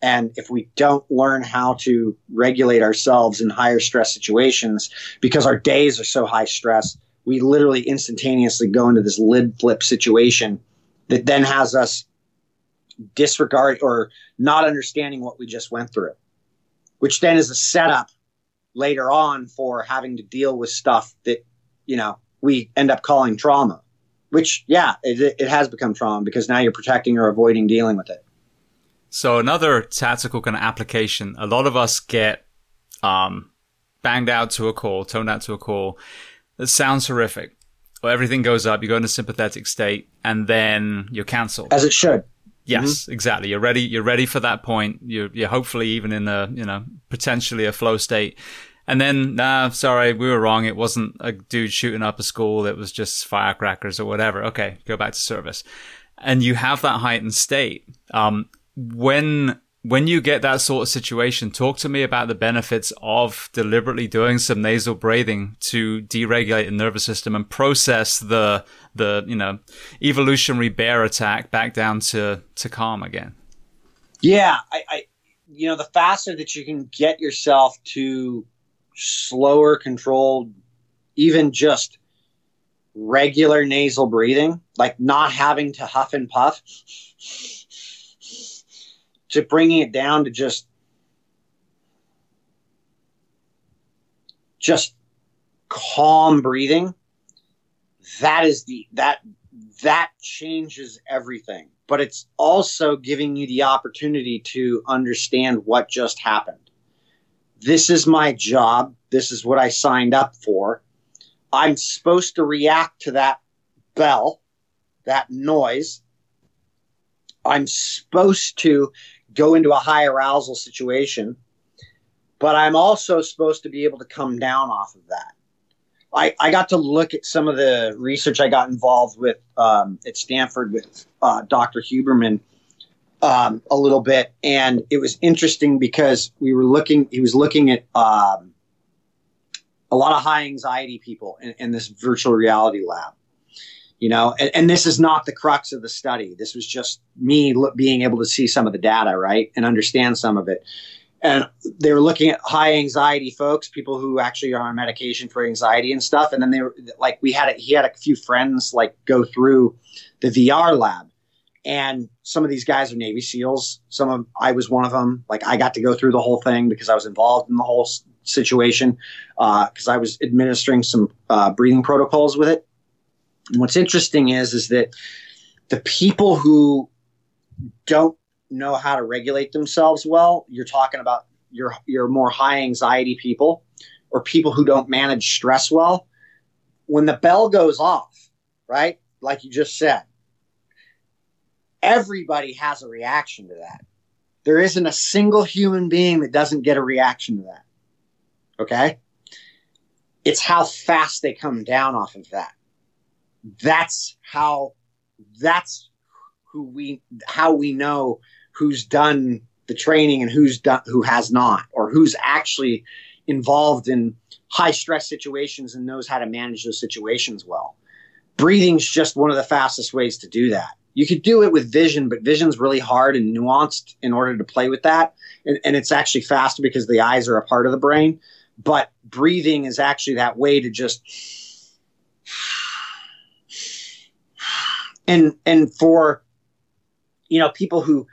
and 0.00 0.30
if 0.36 0.50
we 0.50 0.68
don't 0.76 1.04
learn 1.10 1.42
how 1.42 1.74
to 1.74 2.16
regulate 2.32 2.82
ourselves 2.82 3.40
in 3.40 3.50
higher 3.50 3.80
stress 3.80 4.12
situations 4.12 4.90
because 5.20 5.46
our 5.46 5.58
days 5.58 5.98
are 5.98 6.04
so 6.04 6.26
high 6.26 6.44
stress 6.44 6.96
we 7.24 7.40
literally 7.40 7.82
instantaneously 7.82 8.68
go 8.68 8.88
into 8.88 9.02
this 9.02 9.18
lid 9.18 9.54
flip 9.60 9.82
situation 9.82 10.60
that 11.08 11.26
then 11.26 11.42
has 11.42 11.74
us 11.74 12.04
disregard 13.14 13.78
or 13.82 14.10
not 14.38 14.64
understanding 14.64 15.20
what 15.20 15.38
we 15.38 15.46
just 15.46 15.70
went 15.70 15.92
through 15.92 16.12
which 16.98 17.20
then 17.20 17.36
is 17.36 17.50
a 17.50 17.54
setup 17.54 18.08
later 18.74 19.10
on 19.10 19.46
for 19.46 19.82
having 19.82 20.16
to 20.16 20.22
deal 20.22 20.56
with 20.56 20.70
stuff 20.70 21.14
that 21.24 21.44
you 21.86 21.96
know 21.96 22.18
we 22.40 22.70
end 22.76 22.90
up 22.90 23.02
calling 23.02 23.36
trauma, 23.36 23.80
which, 24.30 24.64
yeah, 24.66 24.96
it, 25.02 25.36
it 25.38 25.48
has 25.48 25.68
become 25.68 25.94
trauma 25.94 26.24
because 26.24 26.48
now 26.48 26.58
you're 26.58 26.72
protecting 26.72 27.18
or 27.18 27.28
avoiding 27.28 27.66
dealing 27.66 27.96
with 27.96 28.10
it. 28.10 28.24
So 29.10 29.38
another 29.38 29.82
tactical 29.82 30.42
kind 30.42 30.56
of 30.56 30.62
application, 30.62 31.34
a 31.38 31.46
lot 31.46 31.66
of 31.66 31.76
us 31.76 32.00
get 32.00 32.46
um, 33.02 33.50
banged 34.02 34.28
out 34.28 34.50
to 34.52 34.68
a 34.68 34.72
call, 34.72 35.04
toned 35.04 35.30
out 35.30 35.42
to 35.42 35.52
a 35.52 35.58
call. 35.58 35.98
It 36.58 36.66
sounds 36.66 37.06
horrific. 37.06 37.56
Well, 38.02 38.12
everything 38.12 38.42
goes 38.42 38.66
up, 38.66 38.82
you 38.82 38.88
go 38.88 38.96
into 38.96 39.08
sympathetic 39.08 39.66
state, 39.66 40.08
and 40.24 40.46
then 40.46 41.08
you're 41.10 41.24
cancelled. 41.24 41.72
As 41.72 41.84
it 41.84 41.92
should. 41.92 42.22
Yes, 42.64 43.02
mm-hmm. 43.02 43.12
exactly. 43.12 43.48
You're 43.48 43.60
ready. 43.60 43.80
You're 43.80 44.02
ready 44.02 44.26
for 44.26 44.40
that 44.40 44.62
point. 44.62 45.00
You're, 45.04 45.30
you're 45.32 45.48
hopefully 45.48 45.88
even 45.88 46.12
in 46.12 46.28
a, 46.28 46.50
you 46.52 46.64
know, 46.64 46.84
potentially 47.08 47.64
a 47.64 47.72
flow 47.72 47.96
state. 47.96 48.38
And 48.86 49.00
then, 49.00 49.34
nah, 49.36 49.70
sorry, 49.70 50.12
we 50.12 50.28
were 50.28 50.40
wrong. 50.40 50.64
It 50.64 50.76
wasn't 50.76 51.16
a 51.20 51.32
dude 51.32 51.72
shooting 51.72 52.02
up 52.02 52.18
a 52.18 52.22
school. 52.22 52.66
It 52.66 52.76
was 52.76 52.92
just 52.92 53.26
firecrackers 53.26 53.98
or 53.98 54.04
whatever. 54.04 54.44
Okay, 54.44 54.78
go 54.86 54.96
back 54.96 55.12
to 55.12 55.18
service. 55.18 55.64
And 56.18 56.42
you 56.42 56.54
have 56.54 56.82
that 56.82 56.98
heightened 56.98 57.34
state. 57.34 57.84
Um, 58.12 58.50
when, 58.78 59.60
when 59.82 60.06
you 60.06 60.20
get 60.20 60.42
that 60.42 60.60
sort 60.60 60.82
of 60.82 60.88
situation, 60.88 61.50
talk 61.50 61.78
to 61.78 61.88
me 61.88 62.04
about 62.04 62.28
the 62.28 62.34
benefits 62.34 62.92
of 63.02 63.50
deliberately 63.52 64.06
doing 64.06 64.38
some 64.38 64.62
nasal 64.62 64.94
breathing 64.94 65.56
to 65.60 66.02
deregulate 66.02 66.66
the 66.66 66.70
nervous 66.70 67.04
system 67.04 67.34
and 67.34 67.50
process 67.50 68.20
the, 68.20 68.64
the, 68.94 69.24
you 69.26 69.34
know, 69.34 69.58
evolutionary 70.00 70.68
bear 70.68 71.02
attack 71.02 71.50
back 71.50 71.74
down 71.74 71.98
to, 72.00 72.42
to 72.54 72.68
calm 72.68 73.02
again. 73.02 73.34
Yeah. 74.20 74.58
I, 74.70 74.82
I 74.88 75.02
you 75.48 75.66
know, 75.66 75.76
the 75.76 75.84
faster 75.84 76.36
that 76.36 76.54
you 76.54 76.64
can 76.64 76.88
get 76.96 77.20
yourself 77.20 77.76
to 77.82 78.46
slower, 78.94 79.76
controlled, 79.76 80.52
even 81.16 81.52
just 81.52 81.98
regular 82.94 83.64
nasal 83.64 84.06
breathing, 84.06 84.60
like 84.76 85.00
not 85.00 85.32
having 85.32 85.72
to 85.72 85.86
huff 85.86 86.12
and 86.12 86.28
puff, 86.28 86.62
to 89.30 89.42
bringing 89.42 89.78
it 89.78 89.92
down 89.92 90.24
to 90.24 90.30
just 90.30 90.66
just 94.58 94.94
calm 95.68 96.40
breathing 96.40 96.94
that 98.20 98.44
is 98.44 98.64
the 98.64 98.86
that 98.92 99.18
that 99.82 100.10
changes 100.20 101.00
everything 101.08 101.68
but 101.86 102.00
it's 102.00 102.26
also 102.36 102.96
giving 102.96 103.36
you 103.36 103.46
the 103.46 103.62
opportunity 103.62 104.40
to 104.40 104.82
understand 104.88 105.64
what 105.64 105.88
just 105.88 106.18
happened 106.18 106.68
this 107.60 107.90
is 107.90 108.06
my 108.06 108.32
job. 108.32 108.94
This 109.10 109.32
is 109.32 109.44
what 109.44 109.58
I 109.58 109.68
signed 109.68 110.14
up 110.14 110.36
for. 110.36 110.82
I'm 111.52 111.76
supposed 111.76 112.36
to 112.36 112.44
react 112.44 113.02
to 113.02 113.12
that 113.12 113.40
bell, 113.94 114.40
that 115.04 115.30
noise. 115.30 116.02
I'm 117.44 117.66
supposed 117.66 118.58
to 118.58 118.92
go 119.34 119.54
into 119.54 119.70
a 119.70 119.76
high 119.76 120.06
arousal 120.06 120.54
situation, 120.54 121.36
but 122.38 122.54
I'm 122.54 122.76
also 122.76 123.20
supposed 123.20 123.62
to 123.64 123.68
be 123.68 123.84
able 123.84 123.98
to 123.98 124.04
come 124.04 124.38
down 124.38 124.70
off 124.70 124.94
of 124.94 125.02
that. 125.08 125.34
I, 126.14 126.34
I 126.40 126.50
got 126.50 126.70
to 126.70 126.76
look 126.76 127.12
at 127.12 127.24
some 127.24 127.48
of 127.48 127.56
the 127.56 127.94
research 127.98 128.40
I 128.40 128.48
got 128.48 128.68
involved 128.70 129.18
with 129.18 129.36
um, 129.56 129.98
at 130.06 130.16
Stanford 130.16 130.72
with 130.72 131.06
uh, 131.20 131.42
Dr. 131.42 131.82
Huberman 131.82 132.40
um, 133.20 133.62
a 133.70 133.76
little 133.76 134.00
bit, 134.00 134.32
and 134.42 134.82
it 134.90 134.98
was 134.98 135.18
interesting 135.20 135.78
because 135.78 136.32
we 136.40 136.54
were 136.54 136.64
looking. 136.64 137.08
He 137.10 137.20
was 137.20 137.34
looking 137.34 137.70
at 137.70 137.84
um, 137.94 138.54
a 139.90 139.96
lot 139.96 140.12
of 140.12 140.22
high 140.22 140.44
anxiety 140.44 140.98
people 140.98 141.38
in, 141.42 141.54
in 141.58 141.70
this 141.72 141.88
virtual 141.88 142.32
reality 142.32 142.84
lab. 142.86 143.12
You 143.98 144.08
know, 144.08 144.34
and, 144.38 144.50
and, 144.54 144.70
this 144.70 144.86
is 144.86 145.00
not 145.00 145.26
the 145.26 145.32
crux 145.32 145.72
of 145.72 145.82
the 145.82 145.88
study. 145.88 146.36
This 146.38 146.54
was 146.54 146.64
just 146.64 147.00
me 147.16 147.52
look, 147.52 147.74
being 147.74 148.02
able 148.02 148.18
to 148.18 148.26
see 148.26 148.46
some 148.46 148.64
of 148.64 148.72
the 148.72 148.78
data, 148.78 149.18
right, 149.18 149.50
and 149.56 149.64
understand 149.64 150.18
some 150.18 150.36
of 150.36 150.48
it. 150.48 150.62
And 151.20 151.48
they 151.80 151.92
were 151.92 152.00
looking 152.00 152.30
at 152.30 152.40
high 152.44 152.74
anxiety 152.74 153.32
folks, 153.32 153.68
people 153.68 153.98
who 153.98 154.20
actually 154.20 154.54
are 154.54 154.62
on 154.62 154.76
medication 154.76 155.28
for 155.28 155.44
anxiety 155.44 155.90
and 155.90 156.00
stuff. 156.00 156.32
And 156.32 156.40
then 156.40 156.52
they 156.52 156.62
were 156.62 156.76
like, 156.98 157.18
we 157.22 157.32
had 157.32 157.48
a, 157.48 157.52
he 157.54 157.74
had 157.74 157.84
a 157.84 157.92
few 157.94 158.14
friends 158.14 158.72
like 158.72 158.96
go 159.04 159.24
through 159.24 159.76
the 160.20 160.28
VR 160.28 160.78
lab, 160.78 161.10
and 161.64 162.08
some 162.22 162.44
of 162.44 162.50
these 162.50 162.64
guys 162.64 162.92
are 162.92 162.96
Navy 162.96 163.20
SEALs. 163.20 163.80
Some 163.88 164.08
of 164.10 164.26
I 164.40 164.52
was 164.52 164.70
one 164.70 164.84
of 164.84 164.92
them. 164.92 165.24
Like 165.28 165.44
I 165.44 165.56
got 165.56 165.74
to 165.74 165.82
go 165.82 165.94
through 165.94 166.12
the 166.12 166.20
whole 166.20 166.40
thing 166.40 166.68
because 166.68 166.88
I 166.88 166.94
was 166.94 167.06
involved 167.06 167.50
in 167.50 167.56
the 167.56 167.64
whole 167.64 167.88
situation 168.22 168.96
because 169.36 169.88
uh, 169.88 169.92
I 169.92 169.96
was 169.96 170.18
administering 170.22 170.82
some 170.82 171.10
uh, 171.28 171.50
breathing 171.50 171.82
protocols 171.82 172.36
with 172.36 172.48
it. 172.48 172.67
What's 173.56 173.76
interesting 173.76 174.28
is 174.28 174.54
is 174.54 174.68
that 174.68 174.94
the 175.68 175.80
people 175.80 176.36
who 176.36 176.88
don't 177.86 178.16
know 178.50 178.74
how 178.74 178.96
to 178.96 179.02
regulate 179.02 179.52
themselves 179.52 180.06
well, 180.06 180.46
you're 180.48 180.64
talking 180.64 181.00
about 181.00 181.26
your 181.50 181.74
your 181.86 182.08
more 182.08 182.30
high 182.30 182.60
anxiety 182.60 183.16
people 183.20 183.64
or 184.10 184.22
people 184.22 184.52
who 184.52 184.64
don't 184.64 184.88
manage 184.88 185.34
stress 185.34 185.70
well. 185.70 186.06
When 186.86 187.06
the 187.06 187.16
bell 187.16 187.48
goes 187.48 187.80
off, 187.80 188.30
right? 188.66 188.98
Like 189.20 189.44
you 189.44 189.50
just 189.50 189.76
said, 189.76 190.04
everybody 191.82 192.54
has 192.54 192.82
a 192.82 192.88
reaction 192.88 193.48
to 193.48 193.54
that. 193.54 193.84
There 194.44 194.58
isn't 194.58 194.86
a 194.86 194.92
single 194.92 195.42
human 195.42 195.88
being 195.88 196.20
that 196.20 196.32
doesn't 196.32 196.62
get 196.62 196.76
a 196.76 196.82
reaction 196.82 197.38
to 197.38 197.42
that. 197.44 197.64
Okay? 198.60 198.98
It's 200.24 200.40
how 200.40 200.64
fast 200.64 201.22
they 201.22 201.34
come 201.34 201.64
down 201.64 201.94
off 201.94 202.14
of 202.14 202.28
that. 202.30 202.52
That's 203.62 204.16
how 204.22 204.72
that's 205.40 205.88
who 206.44 206.62
we 206.62 207.00
how 207.26 207.54
we 207.54 207.72
know 207.72 208.20
who's 208.52 208.84
done 208.84 209.40
the 209.66 209.74
training 209.74 210.22
and 210.22 210.30
who's 210.30 210.58
done 210.58 210.80
who 210.86 211.02
has 211.02 211.30
not 211.30 211.64
or 211.72 211.90
who's 211.90 212.16
actually 212.22 212.84
involved 213.26 213.88
in 213.88 214.16
high 214.48 214.70
stress 214.70 215.08
situations 215.08 215.74
and 215.74 215.86
knows 215.86 216.08
how 216.08 216.18
to 216.18 216.26
manage 216.26 216.64
those 216.64 216.80
situations 216.80 217.44
well. 217.44 217.76
Breathing's 218.36 218.88
just 218.88 219.16
one 219.16 219.30
of 219.30 219.36
the 219.36 219.44
fastest 219.44 219.92
ways 219.92 220.18
to 220.18 220.28
do 220.28 220.50
that. 220.50 220.70
You 220.94 221.06
could 221.06 221.22
do 221.22 221.42
it 221.42 221.52
with 221.52 221.70
vision, 221.70 222.08
but 222.08 222.22
vision's 222.22 222.58
really 222.58 222.78
hard 222.78 223.14
and 223.14 223.36
nuanced 223.36 223.94
in 224.02 224.12
order 224.12 224.36
to 224.36 224.44
play 224.44 224.68
with 224.68 224.82
that. 224.82 225.14
And, 225.44 225.60
and 225.64 225.76
it's 225.76 225.92
actually 225.92 226.22
faster 226.22 226.62
because 226.62 226.86
the 226.86 227.00
eyes 227.00 227.28
are 227.28 227.36
a 227.36 227.44
part 227.44 227.66
of 227.66 227.72
the 227.72 227.78
brain. 227.78 228.18
But 228.60 228.90
breathing 229.04 229.64
is 229.64 229.78
actually 229.78 230.16
that 230.16 230.36
way 230.36 230.60
to 230.60 230.70
just 230.70 231.02
and 235.08 235.34
and 235.44 235.74
for 235.74 236.22
you 237.28 237.40
know 237.40 237.48
people 237.48 237.82
who 237.82 238.06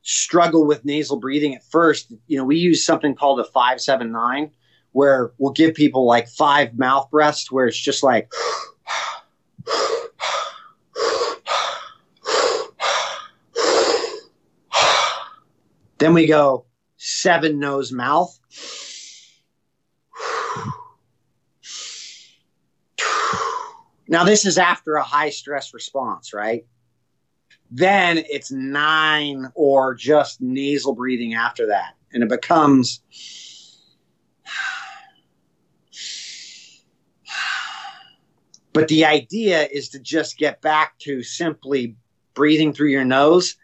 struggle 0.00 0.64
with 0.64 0.84
nasal 0.84 1.18
breathing 1.18 1.54
at 1.54 1.64
first, 1.64 2.12
you 2.28 2.38
know, 2.38 2.44
we 2.44 2.56
use 2.56 2.86
something 2.86 3.14
called 3.14 3.40
a 3.40 3.44
579 3.44 4.52
where 4.92 5.32
we'll 5.38 5.52
give 5.52 5.74
people 5.74 6.06
like 6.06 6.28
five 6.28 6.78
mouth 6.78 7.10
breaths 7.10 7.50
where 7.50 7.66
it's 7.66 7.76
just 7.76 8.02
like 8.04 8.30
then 15.98 16.14
we 16.14 16.26
go 16.26 16.64
seven 16.96 17.58
nose 17.58 17.90
mouth 17.92 18.38
Now, 24.08 24.24
this 24.24 24.46
is 24.46 24.58
after 24.58 24.94
a 24.94 25.02
high 25.02 25.30
stress 25.30 25.74
response, 25.74 26.32
right? 26.32 26.64
Then 27.70 28.22
it's 28.28 28.52
nine 28.52 29.50
or 29.54 29.94
just 29.94 30.40
nasal 30.40 30.94
breathing 30.94 31.34
after 31.34 31.66
that. 31.66 31.94
And 32.12 32.22
it 32.22 32.28
becomes. 32.28 33.00
But 38.72 38.88
the 38.88 39.06
idea 39.06 39.66
is 39.72 39.88
to 39.88 39.98
just 39.98 40.36
get 40.36 40.60
back 40.60 40.98
to 40.98 41.22
simply 41.22 41.96
breathing 42.34 42.74
through 42.74 42.90
your 42.90 43.06
nose 43.06 43.56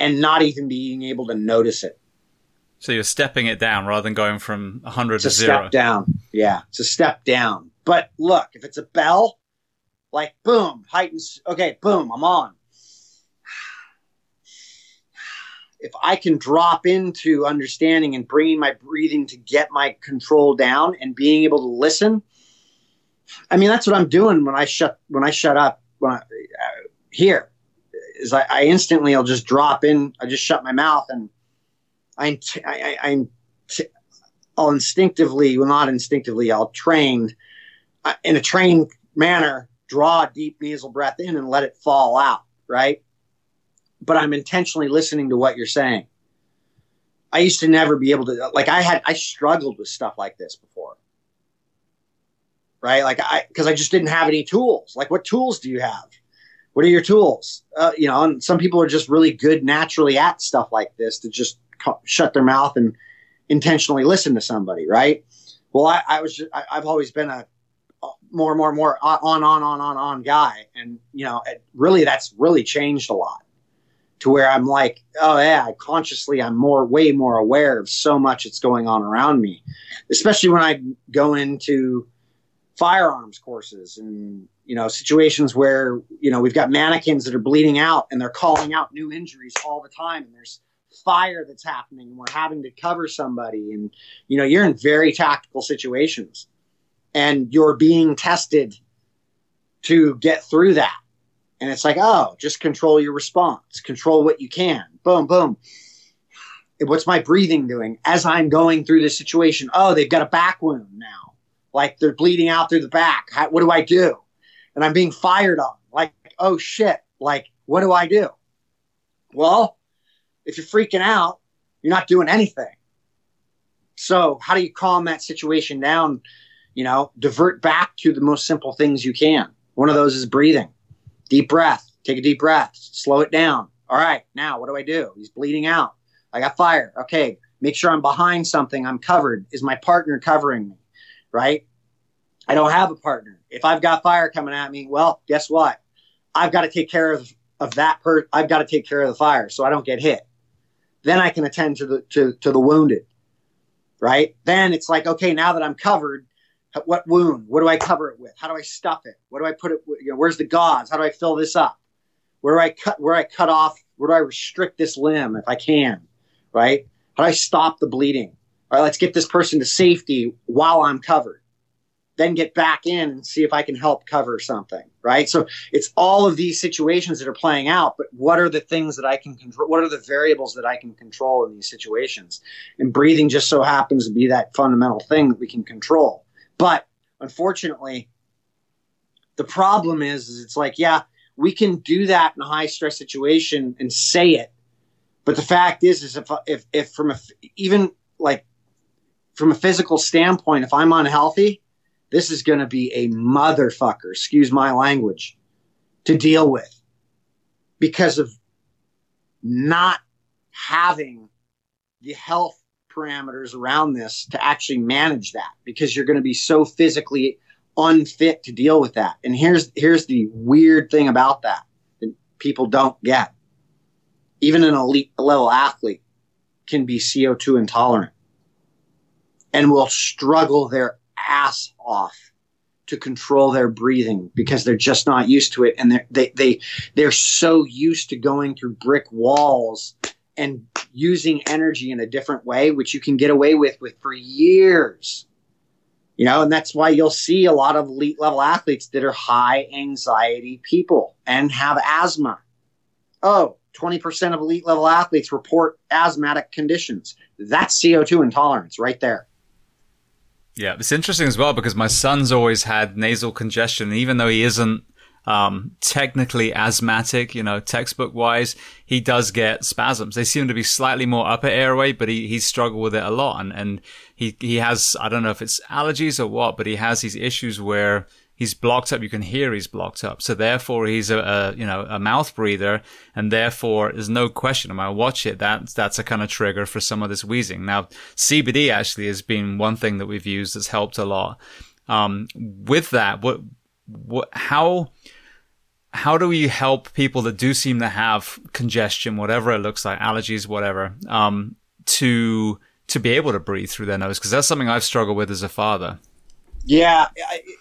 and 0.00 0.22
not 0.22 0.40
even 0.40 0.68
being 0.68 1.02
able 1.02 1.26
to 1.26 1.34
notice 1.34 1.84
it. 1.84 2.00
So 2.78 2.92
you're 2.92 3.04
stepping 3.04 3.44
it 3.44 3.58
down 3.58 3.84
rather 3.84 4.00
than 4.00 4.14
going 4.14 4.38
from 4.38 4.80
100 4.84 5.16
it's 5.16 5.24
to 5.24 5.28
a 5.28 5.30
zero. 5.30 5.56
step 5.58 5.70
down. 5.70 6.18
Yeah, 6.32 6.62
it's 6.70 6.80
a 6.80 6.84
step 6.84 7.24
down. 7.24 7.70
But 7.84 8.10
look, 8.18 8.48
if 8.54 8.64
it's 8.64 8.78
a 8.78 8.84
bell, 8.84 9.38
like 10.12 10.34
boom, 10.44 10.84
heightens. 10.88 11.40
Okay, 11.46 11.78
boom, 11.80 12.10
I'm 12.12 12.24
on. 12.24 12.54
If 15.80 15.92
I 16.00 16.14
can 16.16 16.38
drop 16.38 16.86
into 16.86 17.44
understanding 17.44 18.14
and 18.14 18.26
bringing 18.26 18.60
my 18.60 18.72
breathing 18.72 19.26
to 19.26 19.36
get 19.36 19.68
my 19.72 19.96
control 20.00 20.54
down 20.54 20.94
and 21.00 21.14
being 21.14 21.42
able 21.42 21.58
to 21.58 21.66
listen, 21.66 22.22
I 23.50 23.56
mean 23.56 23.68
that's 23.68 23.86
what 23.86 23.96
I'm 23.96 24.08
doing 24.08 24.44
when 24.44 24.54
I 24.54 24.64
shut 24.64 25.00
when 25.08 25.24
I 25.24 25.30
shut 25.30 25.56
up 25.56 25.82
when 25.98 26.12
I, 26.12 26.16
uh, 26.16 26.88
here 27.10 27.50
is 28.20 28.32
I, 28.32 28.44
I 28.48 28.64
instantly 28.64 29.14
I'll 29.14 29.24
just 29.24 29.46
drop 29.46 29.84
in. 29.84 30.12
I 30.20 30.26
just 30.26 30.44
shut 30.44 30.62
my 30.62 30.72
mouth 30.72 31.06
and 31.08 31.28
I'm 32.16 32.36
t- 32.36 32.64
I, 32.64 32.96
I, 33.02 33.10
am 33.10 33.28
t- 33.68 33.86
I'll 34.56 34.70
instinctively, 34.70 35.58
well, 35.58 35.68
not 35.68 35.88
instinctively, 35.88 36.52
I'll 36.52 36.68
train 36.68 37.34
uh, 38.04 38.14
in 38.22 38.36
a 38.36 38.40
trained 38.40 38.90
manner, 39.16 39.68
draw 39.92 40.22
a 40.22 40.30
deep 40.32 40.56
nasal 40.58 40.88
breath 40.88 41.16
in 41.18 41.36
and 41.36 41.46
let 41.46 41.64
it 41.64 41.76
fall 41.76 42.16
out, 42.16 42.44
right? 42.66 43.02
But 44.00 44.16
I'm 44.16 44.32
intentionally 44.32 44.88
listening 44.88 45.28
to 45.28 45.36
what 45.36 45.58
you're 45.58 45.66
saying. 45.66 46.06
I 47.30 47.40
used 47.40 47.60
to 47.60 47.68
never 47.68 47.96
be 47.98 48.10
able 48.10 48.24
to, 48.26 48.50
like, 48.54 48.68
I 48.68 48.80
had, 48.80 49.02
I 49.04 49.12
struggled 49.12 49.78
with 49.78 49.88
stuff 49.88 50.14
like 50.16 50.38
this 50.38 50.56
before, 50.56 50.96
right? 52.80 53.04
Like, 53.04 53.20
I, 53.20 53.44
because 53.48 53.66
I 53.66 53.74
just 53.74 53.90
didn't 53.90 54.08
have 54.08 54.28
any 54.28 54.44
tools. 54.44 54.94
Like, 54.96 55.10
what 55.10 55.26
tools 55.26 55.60
do 55.60 55.68
you 55.68 55.80
have? 55.80 56.08
What 56.72 56.86
are 56.86 56.88
your 56.88 57.02
tools? 57.02 57.62
Uh, 57.76 57.92
you 57.98 58.08
know, 58.08 58.24
and 58.24 58.42
some 58.42 58.56
people 58.56 58.80
are 58.80 58.86
just 58.86 59.10
really 59.10 59.32
good 59.32 59.62
naturally 59.62 60.16
at 60.16 60.40
stuff 60.40 60.70
like 60.72 60.96
this 60.96 61.18
to 61.18 61.28
just 61.28 61.58
shut 62.04 62.32
their 62.32 62.42
mouth 62.42 62.76
and 62.76 62.94
intentionally 63.50 64.04
listen 64.04 64.34
to 64.36 64.40
somebody, 64.40 64.88
right? 64.88 65.22
Well, 65.74 65.86
I, 65.86 66.02
I 66.08 66.22
was 66.22 66.34
just, 66.34 66.50
I, 66.54 66.64
have 66.70 66.86
always 66.86 67.10
been 67.10 67.28
a 67.28 67.46
more, 68.32 68.54
more, 68.54 68.72
more 68.72 68.98
on, 69.02 69.18
on, 69.22 69.42
on, 69.42 69.80
on, 69.80 69.96
on 69.96 70.22
guy, 70.22 70.66
and 70.74 70.98
you 71.12 71.24
know, 71.24 71.42
it, 71.46 71.62
really, 71.74 72.04
that's 72.04 72.34
really 72.36 72.64
changed 72.64 73.10
a 73.10 73.14
lot 73.14 73.42
to 74.22 74.30
where 74.30 74.48
I'm 74.48 74.66
like, 74.66 75.02
oh 75.20 75.38
yeah, 75.38 75.66
I 75.66 75.72
consciously, 75.72 76.40
I'm 76.40 76.56
more, 76.56 76.86
way 76.86 77.10
more 77.10 77.38
aware 77.38 77.80
of 77.80 77.88
so 77.88 78.20
much 78.20 78.44
that's 78.44 78.60
going 78.60 78.86
on 78.86 79.02
around 79.02 79.40
me, 79.40 79.64
especially 80.12 80.50
when 80.50 80.62
I 80.62 80.80
go 81.10 81.34
into 81.34 82.06
firearms 82.78 83.38
courses 83.38 83.98
and 83.98 84.48
you 84.64 84.74
know 84.74 84.88
situations 84.88 85.54
where 85.54 86.00
you 86.20 86.30
know 86.30 86.40
we've 86.40 86.54
got 86.54 86.70
mannequins 86.70 87.24
that 87.24 87.34
are 87.34 87.40
bleeding 87.40 87.78
out 87.78 88.06
and 88.10 88.20
they're 88.20 88.30
calling 88.30 88.72
out 88.72 88.94
new 88.94 89.12
injuries 89.12 89.54
all 89.66 89.82
the 89.82 89.88
time. 89.88 90.22
And 90.22 90.32
there's 90.32 90.60
fire 91.04 91.44
that's 91.46 91.64
happening 91.64 92.08
and 92.08 92.16
we're 92.16 92.24
having 92.30 92.62
to 92.62 92.70
cover 92.70 93.08
somebody. 93.08 93.72
And 93.72 93.90
you 94.28 94.38
know 94.38 94.44
you're 94.44 94.64
in 94.64 94.76
very 94.76 95.12
tactical 95.12 95.62
situations 95.62 96.46
and 97.14 97.52
you're 97.52 97.76
being 97.76 98.16
tested 98.16 98.74
to 99.82 100.16
get 100.16 100.44
through 100.44 100.74
that. 100.74 100.96
And 101.60 101.70
it's 101.70 101.84
like 101.84 101.96
oh 101.98 102.36
just 102.38 102.60
control 102.60 103.00
your 103.00 103.12
response 103.12 103.80
control 103.80 104.24
what 104.24 104.40
you 104.40 104.48
can. 104.48 104.84
Boom 105.02 105.26
boom. 105.26 105.56
What's 106.80 107.06
my 107.06 107.20
breathing 107.20 107.68
doing? 107.68 107.98
As 108.04 108.26
i'm 108.26 108.48
going 108.48 108.84
through 108.84 109.02
this 109.02 109.16
situation 109.16 109.70
oh 109.74 109.94
they've 109.94 110.10
got 110.10 110.22
a 110.22 110.26
back 110.26 110.60
wound 110.60 110.88
now. 110.92 111.34
Like 111.72 111.98
they're 111.98 112.14
bleeding 112.14 112.48
out 112.48 112.68
through 112.68 112.82
the 112.82 112.88
back. 112.88 113.28
How, 113.32 113.48
what 113.50 113.60
do 113.60 113.70
i 113.70 113.82
do? 113.82 114.16
And 114.74 114.84
i'm 114.84 114.92
being 114.92 115.12
fired 115.12 115.60
on. 115.60 115.74
Like 115.92 116.12
oh 116.38 116.58
shit. 116.58 116.98
Like 117.20 117.46
what 117.66 117.80
do 117.82 117.92
i 117.92 118.06
do? 118.06 118.30
Well 119.32 119.78
if 120.44 120.56
you're 120.56 120.66
freaking 120.66 121.00
out, 121.00 121.38
you're 121.82 121.94
not 121.94 122.06
doing 122.06 122.28
anything. 122.28 122.74
So, 123.96 124.38
how 124.42 124.54
do 124.54 124.62
you 124.62 124.72
calm 124.72 125.04
that 125.04 125.22
situation 125.22 125.80
down? 125.80 126.22
You 126.74 126.84
know, 126.84 127.12
divert 127.18 127.60
back 127.60 127.96
to 127.98 128.12
the 128.12 128.20
most 128.20 128.46
simple 128.46 128.72
things 128.72 129.04
you 129.04 129.12
can. 129.12 129.50
One 129.74 129.88
of 129.88 129.94
those 129.94 130.14
is 130.14 130.26
breathing. 130.26 130.68
Deep 131.28 131.48
breath. 131.48 131.90
Take 132.04 132.18
a 132.18 132.22
deep 132.22 132.38
breath. 132.38 132.70
Slow 132.74 133.20
it 133.20 133.30
down. 133.30 133.68
All 133.88 133.98
right, 133.98 134.22
now 134.34 134.58
what 134.58 134.68
do 134.68 134.76
I 134.76 134.82
do? 134.82 135.12
He's 135.16 135.28
bleeding 135.28 135.66
out. 135.66 135.94
I 136.32 136.40
got 136.40 136.56
fire. 136.56 136.94
Okay, 137.02 137.38
make 137.60 137.76
sure 137.76 137.90
I'm 137.90 138.00
behind 138.00 138.46
something. 138.46 138.86
I'm 138.86 138.98
covered. 138.98 139.46
Is 139.52 139.62
my 139.62 139.76
partner 139.76 140.18
covering 140.18 140.70
me? 140.70 140.76
Right? 141.30 141.66
I 142.48 142.54
don't 142.54 142.70
have 142.72 142.90
a 142.90 142.96
partner. 142.96 143.40
If 143.50 143.64
I've 143.64 143.82
got 143.82 144.02
fire 144.02 144.30
coming 144.30 144.54
at 144.54 144.70
me, 144.70 144.86
well, 144.88 145.22
guess 145.28 145.50
what? 145.50 145.80
I've 146.34 146.52
got 146.52 146.62
to 146.62 146.70
take 146.70 146.90
care 146.90 147.12
of 147.12 147.30
of 147.60 147.74
that 147.74 148.00
per 148.02 148.26
I've 148.32 148.48
got 148.48 148.58
to 148.58 148.66
take 148.66 148.88
care 148.88 149.02
of 149.02 149.08
the 149.08 149.14
fire 149.14 149.48
so 149.48 149.64
I 149.64 149.70
don't 149.70 149.86
get 149.86 150.00
hit. 150.00 150.26
Then 151.04 151.20
I 151.20 151.30
can 151.30 151.44
attend 151.44 151.76
to 151.76 151.86
the 151.86 152.00
to, 152.10 152.32
to 152.40 152.50
the 152.50 152.58
wounded. 152.58 153.06
Right? 154.00 154.34
Then 154.44 154.72
it's 154.72 154.88
like, 154.88 155.06
okay, 155.06 155.32
now 155.32 155.52
that 155.52 155.62
I'm 155.62 155.74
covered, 155.74 156.26
what 156.84 157.06
wound? 157.06 157.46
What 157.48 157.60
do 157.60 157.68
I 157.68 157.76
cover 157.76 158.10
it 158.10 158.18
with? 158.18 158.32
How 158.36 158.48
do 158.48 158.54
I 158.54 158.62
stuff 158.62 159.02
it? 159.04 159.16
What 159.28 159.40
do 159.40 159.46
I 159.46 159.52
put 159.52 159.72
it 159.72 159.80
you 159.86 160.12
know, 160.12 160.16
where's 160.16 160.36
the 160.36 160.44
gauze? 160.44 160.90
How 160.90 160.96
do 160.96 161.02
I 161.02 161.10
fill 161.10 161.36
this 161.36 161.56
up? 161.56 161.78
Where 162.40 162.56
do 162.56 162.60
I 162.60 162.70
cut 162.70 163.00
where 163.00 163.14
I 163.14 163.24
cut 163.24 163.48
off? 163.48 163.78
Where 163.96 164.08
do 164.08 164.14
I 164.14 164.18
restrict 164.18 164.78
this 164.78 164.96
limb 164.96 165.36
if 165.36 165.44
I 165.46 165.54
can? 165.54 166.02
Right? 166.52 166.86
How 167.14 167.24
do 167.24 167.28
I 167.28 167.32
stop 167.32 167.78
the 167.78 167.86
bleeding? 167.86 168.36
All 168.70 168.78
right, 168.78 168.84
let's 168.84 168.98
get 168.98 169.12
this 169.12 169.26
person 169.26 169.58
to 169.58 169.66
safety 169.66 170.34
while 170.46 170.80
I'm 170.80 170.98
covered 170.98 171.42
then 172.16 172.34
get 172.34 172.54
back 172.54 172.86
in 172.86 173.10
and 173.10 173.26
see 173.26 173.42
if 173.42 173.52
I 173.52 173.62
can 173.62 173.74
help 173.74 174.06
cover 174.06 174.38
something, 174.38 174.82
right? 175.02 175.28
So 175.28 175.46
it's 175.72 175.92
all 175.96 176.26
of 176.26 176.36
these 176.36 176.60
situations 176.60 177.18
that 177.18 177.28
are 177.28 177.32
playing 177.32 177.68
out, 177.68 177.96
but 177.96 178.08
what 178.12 178.38
are 178.38 178.48
the 178.48 178.60
things 178.60 178.96
that 178.96 179.06
I 179.06 179.16
can 179.16 179.34
control? 179.34 179.68
What 179.68 179.82
are 179.82 179.88
the 179.88 180.02
variables 180.06 180.54
that 180.54 180.66
I 180.66 180.76
can 180.76 180.94
control 180.94 181.46
in 181.46 181.54
these 181.54 181.70
situations? 181.70 182.42
And 182.78 182.92
breathing 182.92 183.28
just 183.28 183.48
so 183.48 183.62
happens 183.62 184.06
to 184.06 184.12
be 184.12 184.26
that 184.28 184.54
fundamental 184.54 185.00
thing 185.00 185.30
that 185.30 185.40
we 185.40 185.48
can 185.48 185.64
control. 185.64 186.21
But 186.62 186.86
unfortunately, 187.18 188.08
the 189.34 189.42
problem 189.42 190.00
is, 190.00 190.28
is 190.28 190.44
it's 190.44 190.56
like, 190.56 190.78
yeah, 190.78 191.02
we 191.34 191.50
can 191.50 191.78
do 191.78 192.06
that 192.06 192.34
in 192.36 192.42
a 192.42 192.46
high 192.46 192.66
stress 192.66 192.96
situation 192.96 193.74
and 193.80 193.92
say 193.92 194.28
it. 194.34 194.52
But 195.24 195.34
the 195.34 195.42
fact 195.42 195.82
is, 195.82 196.04
is 196.04 196.16
if, 196.16 196.30
if, 196.46 196.64
if 196.72 196.92
from 196.92 197.10
a, 197.10 197.18
even 197.56 197.90
like 198.20 198.46
from 199.34 199.50
a 199.50 199.56
physical 199.56 199.98
standpoint, 199.98 200.62
if 200.62 200.72
I'm 200.72 200.92
unhealthy, 200.92 201.60
this 202.12 202.30
is 202.30 202.44
going 202.44 202.60
to 202.60 202.68
be 202.68 202.92
a 202.94 203.08
motherfucker, 203.08 204.12
excuse 204.12 204.52
my 204.52 204.70
language, 204.70 205.36
to 206.04 206.16
deal 206.16 206.48
with 206.48 206.80
because 207.80 208.20
of 208.20 208.30
not 209.42 209.98
having 210.52 211.28
the 212.02 212.12
health 212.12 212.61
parameters 212.94 213.54
around 213.54 213.94
this 213.94 214.26
to 214.26 214.44
actually 214.44 214.78
manage 214.78 215.32
that 215.32 215.50
because 215.64 215.94
you're 215.94 216.04
going 216.04 216.16
to 216.16 216.22
be 216.22 216.34
so 216.34 216.64
physically 216.64 217.38
unfit 217.76 218.42
to 218.44 218.52
deal 218.52 218.80
with 218.80 218.94
that. 218.94 219.16
And 219.24 219.34
here's 219.34 219.70
here's 219.74 220.06
the 220.06 220.28
weird 220.32 220.90
thing 220.90 221.08
about 221.08 221.42
that 221.42 221.62
that 222.00 222.14
people 222.38 222.66
don't 222.66 223.02
get. 223.02 223.32
Even 224.40 224.64
an 224.64 224.74
elite 224.74 225.12
level 225.18 225.50
athlete 225.50 226.02
can 226.66 226.84
be 226.84 226.98
CO2 226.98 227.58
intolerant 227.58 228.12
and 229.52 229.70
will 229.70 229.88
struggle 229.88 230.68
their 230.68 230.98
ass 231.16 231.72
off 231.78 232.32
to 232.86 232.96
control 232.96 233.52
their 233.52 233.68
breathing 233.68 234.30
because 234.34 234.64
they're 234.64 234.76
just 234.76 235.06
not 235.06 235.28
used 235.28 235.52
to 235.54 235.64
it 235.64 235.74
and 235.78 236.04
they 236.10 236.32
they 236.34 236.60
they're 236.94 237.12
so 237.12 237.64
used 237.64 238.10
to 238.10 238.16
going 238.16 238.54
through 238.54 238.74
brick 238.74 239.10
walls 239.10 239.94
and 240.36 240.66
using 240.92 241.42
energy 241.48 241.90
in 241.90 242.00
a 242.00 242.06
different 242.06 242.44
way 242.44 242.70
which 242.70 242.94
you 242.94 243.00
can 243.00 243.16
get 243.16 243.30
away 243.30 243.54
with 243.54 243.80
with 243.80 243.94
for 244.00 244.12
years. 244.12 245.26
You 246.16 246.26
know 246.26 246.42
and 246.42 246.52
that's 246.52 246.74
why 246.74 246.90
you'll 246.90 247.10
see 247.10 247.46
a 247.46 247.52
lot 247.52 247.76
of 247.76 247.86
elite 247.86 248.20
level 248.20 248.42
athletes 248.42 248.88
that 248.88 249.04
are 249.04 249.12
high 249.12 249.66
anxiety 249.74 250.60
people 250.62 251.16
and 251.26 251.50
have 251.50 251.78
asthma. 251.84 252.38
Oh 253.22 253.56
20% 253.74 254.34
of 254.34 254.40
elite 254.40 254.66
level 254.66 254.86
athletes 254.86 255.32
report 255.32 255.78
asthmatic 255.90 256.52
conditions. 256.52 257.16
That's 257.38 257.80
co2 257.80 258.22
intolerance 258.22 258.78
right 258.78 259.00
there. 259.00 259.26
Yeah, 260.54 260.74
it's 260.74 260.92
interesting 260.92 261.26
as 261.26 261.38
well 261.38 261.54
because 261.54 261.74
my 261.74 261.86
son's 261.86 262.30
always 262.30 262.64
had 262.64 262.96
nasal 262.96 263.32
congestion, 263.32 263.92
even 263.92 264.18
though 264.18 264.28
he 264.28 264.42
isn't 264.42 264.84
um, 265.24 265.76
technically 265.80 266.52
asthmatic, 266.52 267.34
you 267.34 267.42
know, 267.42 267.60
textbook 267.60 268.14
wise, 268.14 268.56
he 268.84 269.00
does 269.00 269.30
get 269.30 269.64
spasms. 269.64 270.14
They 270.14 270.24
seem 270.24 270.48
to 270.48 270.54
be 270.54 270.62
slightly 270.62 271.06
more 271.06 271.28
upper 271.28 271.46
airway, 271.46 271.92
but 271.92 272.08
he, 272.08 272.26
he's 272.26 272.46
struggled 272.46 272.82
with 272.82 272.94
it 272.94 273.04
a 273.04 273.10
lot. 273.10 273.40
And, 273.40 273.52
and 273.52 273.80
he, 274.14 274.36
he 274.40 274.56
has, 274.56 274.96
I 275.00 275.08
don't 275.08 275.22
know 275.22 275.30
if 275.30 275.42
it's 275.42 275.60
allergies 275.70 276.18
or 276.18 276.26
what, 276.26 276.56
but 276.56 276.66
he 276.66 276.76
has 276.76 277.00
these 277.00 277.16
issues 277.16 277.60
where 277.60 278.06
he's 278.42 278.54
blocked 278.54 278.92
up. 278.92 279.02
You 279.02 279.08
can 279.08 279.22
hear 279.22 279.52
he's 279.52 279.68
blocked 279.68 280.02
up. 280.02 280.20
So 280.20 280.34
therefore, 280.34 280.86
he's 280.86 281.10
a, 281.10 281.18
a, 281.18 281.54
you 281.54 281.64
know 281.66 281.86
a 281.88 281.98
mouth 281.98 282.34
breather, 282.34 282.82
and 283.14 283.30
therefore, 283.30 283.92
there's 283.92 284.08
no 284.08 284.28
question. 284.28 284.76
When 284.76 284.84
I 284.84 284.90
watch 284.90 285.26
it, 285.26 285.38
that 285.38 285.68
that's 285.70 285.98
a 285.98 286.04
kind 286.04 286.22
of 286.22 286.28
trigger 286.28 286.66
for 286.66 286.80
some 286.80 287.02
of 287.02 287.08
this 287.08 287.24
wheezing. 287.24 287.64
Now, 287.64 287.84
CBD 288.16 288.72
actually 288.72 289.06
has 289.06 289.22
been 289.22 289.58
one 289.58 289.76
thing 289.76 289.98
that 289.98 290.06
we've 290.06 290.26
used 290.26 290.56
that's 290.56 290.68
helped 290.68 290.98
a 290.98 291.04
lot. 291.04 291.38
Um, 291.88 292.26
with 292.34 292.90
that, 292.90 293.22
what 293.22 293.40
what 293.86 294.28
how 294.32 294.90
how 295.92 296.16
do 296.16 296.26
we 296.28 296.48
help 296.48 296.92
people 296.94 297.22
that 297.22 297.36
do 297.36 297.54
seem 297.54 297.78
to 297.80 297.88
have 297.88 298.38
congestion, 298.52 299.16
whatever 299.16 299.52
it 299.52 299.58
looks 299.58 299.84
like, 299.84 299.98
allergies, 299.98 300.46
whatever, 300.46 300.94
um, 301.08 301.56
to 301.86 302.58
to 302.88 303.00
be 303.00 303.10
able 303.10 303.32
to 303.32 303.40
breathe 303.40 303.70
through 303.70 303.86
their 303.86 303.98
nose? 303.98 304.18
Because 304.18 304.30
that's 304.30 304.46
something 304.46 304.68
I've 304.68 304.84
struggled 304.84 305.16
with 305.16 305.30
as 305.30 305.42
a 305.42 305.48
father. 305.48 305.98
Yeah, 306.64 307.08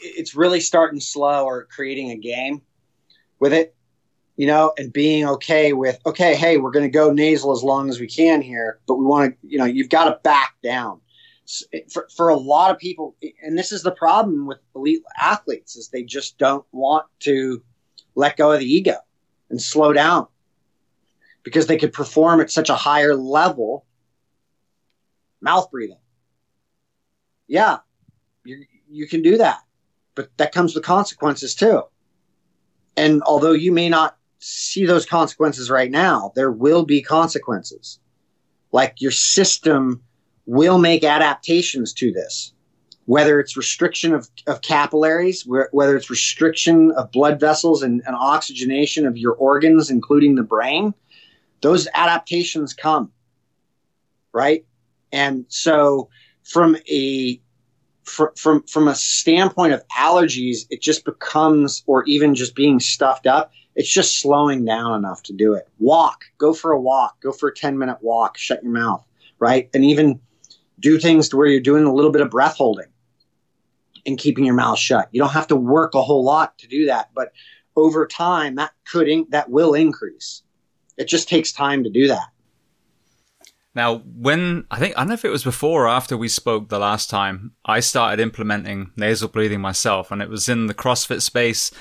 it's 0.01 0.35
really 0.35 0.59
starting 0.59 0.99
slow 0.99 1.45
or 1.45 1.65
creating 1.65 2.11
a 2.11 2.17
game 2.17 2.61
with 3.39 3.51
it, 3.51 3.75
you 4.37 4.45
know, 4.45 4.73
and 4.77 4.93
being 4.93 5.27
okay 5.27 5.73
with, 5.73 5.99
okay, 6.05 6.35
hey, 6.35 6.57
we're 6.57 6.71
going 6.71 6.85
to 6.85 6.89
go 6.89 7.11
nasal 7.11 7.51
as 7.51 7.63
long 7.63 7.89
as 7.89 7.99
we 7.99 8.07
can 8.07 8.41
here, 8.41 8.79
but 8.87 8.95
we 8.95 9.05
want 9.05 9.41
to, 9.41 9.47
you 9.47 9.57
know, 9.57 9.65
you've 9.65 9.89
got 9.89 10.05
to 10.05 10.19
back 10.23 10.55
down. 10.63 11.01
For, 11.91 12.07
for 12.15 12.29
a 12.29 12.37
lot 12.37 12.71
of 12.71 12.77
people, 12.77 13.15
and 13.43 13.57
this 13.57 13.71
is 13.71 13.83
the 13.83 13.91
problem 13.91 14.45
with 14.45 14.59
elite 14.75 15.01
athletes, 15.19 15.75
is 15.75 15.89
they 15.89 16.03
just 16.03 16.37
don't 16.37 16.65
want 16.71 17.07
to 17.21 17.61
let 18.15 18.37
go 18.37 18.51
of 18.51 18.59
the 18.59 18.65
ego 18.71 18.97
and 19.49 19.61
slow 19.61 19.93
down 19.93 20.27
because 21.43 21.67
they 21.67 21.77
could 21.77 21.93
perform 21.93 22.41
at 22.41 22.51
such 22.51 22.69
a 22.69 22.75
higher 22.75 23.15
level 23.15 23.85
mouth 25.41 25.69
breathing. 25.71 25.97
Yeah, 27.47 27.79
you're, 28.43 28.59
you 28.89 29.07
can 29.07 29.21
do 29.21 29.37
that, 29.37 29.59
but 30.15 30.29
that 30.37 30.53
comes 30.53 30.75
with 30.75 30.83
consequences 30.83 31.55
too. 31.55 31.83
And 32.97 33.21
although 33.23 33.53
you 33.53 33.71
may 33.71 33.89
not 33.89 34.17
see 34.39 34.85
those 34.85 35.05
consequences 35.05 35.69
right 35.69 35.89
now, 35.89 36.31
there 36.35 36.51
will 36.51 36.85
be 36.85 37.01
consequences. 37.01 37.99
Like 38.71 39.01
your 39.01 39.11
system 39.11 40.01
will 40.45 40.77
make 40.77 41.03
adaptations 41.03 41.93
to 41.93 42.11
this, 42.11 42.53
whether 43.05 43.39
it's 43.39 43.57
restriction 43.57 44.13
of, 44.13 44.29
of 44.47 44.61
capillaries, 44.61 45.45
whether 45.45 45.95
it's 45.95 46.09
restriction 46.09 46.91
of 46.91 47.11
blood 47.11 47.39
vessels 47.39 47.81
and, 47.83 48.01
and 48.05 48.15
oxygenation 48.15 49.05
of 49.05 49.17
your 49.17 49.33
organs, 49.33 49.89
including 49.89 50.35
the 50.35 50.43
brain, 50.43 50.93
those 51.61 51.87
adaptations 51.93 52.73
come. 52.73 53.11
Right. 54.33 54.65
And 55.11 55.45
so 55.49 56.09
from 56.43 56.77
a 56.89 57.41
from 58.03 58.29
from 58.35 58.63
from 58.63 58.87
a 58.87 58.95
standpoint 58.95 59.73
of 59.73 59.83
allergies, 59.89 60.65
it 60.69 60.81
just 60.81 61.05
becomes, 61.05 61.83
or 61.85 62.03
even 62.05 62.33
just 62.33 62.55
being 62.55 62.79
stuffed 62.79 63.27
up, 63.27 63.51
it's 63.75 63.91
just 63.91 64.19
slowing 64.19 64.65
down 64.65 64.97
enough 64.97 65.21
to 65.23 65.33
do 65.33 65.53
it. 65.53 65.67
Walk, 65.79 66.23
go 66.37 66.53
for 66.53 66.71
a 66.71 66.79
walk, 66.79 67.19
go 67.21 67.31
for 67.31 67.49
a 67.49 67.53
ten 67.53 67.77
minute 67.77 67.97
walk, 68.01 68.37
shut 68.37 68.63
your 68.63 68.71
mouth, 68.71 69.05
right, 69.39 69.69
and 69.73 69.83
even 69.85 70.19
do 70.81 70.99
things 70.99 71.29
to 71.29 71.37
where 71.37 71.47
you're 71.47 71.61
doing 71.61 71.85
a 71.85 71.93
little 71.93 72.11
bit 72.11 72.21
of 72.21 72.29
breath 72.29 72.57
holding 72.57 72.87
and 74.05 74.17
keeping 74.17 74.45
your 74.45 74.55
mouth 74.55 74.79
shut. 74.79 75.09
You 75.11 75.21
don't 75.21 75.31
have 75.31 75.47
to 75.47 75.55
work 75.55 75.93
a 75.93 76.01
whole 76.01 76.23
lot 76.23 76.57
to 76.57 76.67
do 76.67 76.87
that, 76.87 77.09
but 77.13 77.31
over 77.75 78.05
time 78.05 78.55
that 78.55 78.71
could 78.85 79.07
in, 79.07 79.27
that 79.29 79.49
will 79.49 79.73
increase. 79.73 80.43
It 80.97 81.07
just 81.07 81.29
takes 81.29 81.51
time 81.51 81.83
to 81.83 81.89
do 81.89 82.07
that. 82.07 82.27
Now, 83.73 83.99
when 83.99 84.65
I 84.69 84.79
think 84.79 84.97
I 84.97 85.01
don't 85.01 85.09
know 85.09 85.13
if 85.13 85.23
it 85.23 85.29
was 85.29 85.45
before 85.45 85.85
or 85.85 85.87
after 85.89 86.17
we 86.17 86.27
spoke 86.27 86.67
the 86.67 86.79
last 86.79 87.09
time, 87.09 87.53
I 87.63 87.79
started 87.79 88.21
implementing 88.21 88.91
nasal 88.97 89.29
breathing 89.29 89.61
myself, 89.61 90.11
and 90.11 90.21
it 90.21 90.29
was 90.29 90.49
in 90.49 90.67
the 90.67 90.73
CrossFit 90.73 91.21
space. 91.21 91.71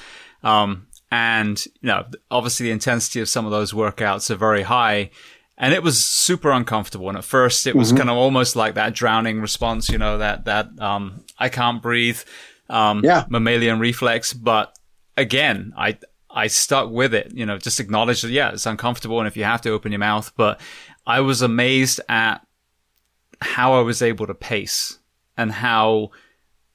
Um, 0.45 0.87
and 1.11 1.63
you 1.67 1.89
know, 1.89 2.07
obviously, 2.31 2.67
the 2.67 2.73
intensity 2.73 3.21
of 3.21 3.29
some 3.29 3.45
of 3.45 3.51
those 3.51 3.73
workouts 3.73 4.31
are 4.31 4.37
very 4.37 4.63
high, 4.63 5.11
and 5.61 5.75
it 5.75 5.83
was 5.83 6.03
super 6.03 6.51
uncomfortable. 6.51 7.11
And 7.11 7.19
at 7.19 7.25
first, 7.25 7.67
it 7.67 7.77
was 7.77 7.89
mm-hmm. 7.89 7.99
kind 7.99 8.11
of 8.11 8.17
almost 8.17 8.57
like 8.57 8.75
that 8.75 8.95
drowning 8.95 9.43
response, 9.43 9.91
you 9.91 9.99
know, 9.99 10.17
that 10.19 10.47
that 10.47 10.71
um, 10.81 11.23
I 11.39 11.51
can't 11.51 11.83
breathe, 11.83 12.19
um, 12.71 13.05
yeah. 13.05 13.27
mammalian 13.29 13.79
reflex. 13.79 14.33
But 14.33 14.75
again, 15.19 15.75
I 15.77 15.99
I 16.31 16.47
stuck 16.47 16.91
with 16.91 17.13
it. 17.13 17.33
You 17.35 17.45
know, 17.45 17.59
just 17.59 17.79
acknowledge 17.79 18.23
that 18.23 18.31
yeah, 18.31 18.53
it's 18.53 18.65
uncomfortable, 18.65 19.21
and 19.21 19.29
if 19.29 19.37
you 19.37 19.45
have 19.45 19.61
to 19.63 19.71
open 19.71 19.93
your 19.93 19.99
mouth, 19.99 20.33
but 20.35 20.61
I 21.07 21.21
was 21.21 21.43
amazed 21.43 22.01
at 22.09 22.39
how 23.43 23.75
I 23.75 23.83
was 23.83 24.01
able 24.01 24.27
to 24.27 24.35
pace 24.35 24.99
and 25.37 25.53
how, 25.53 26.11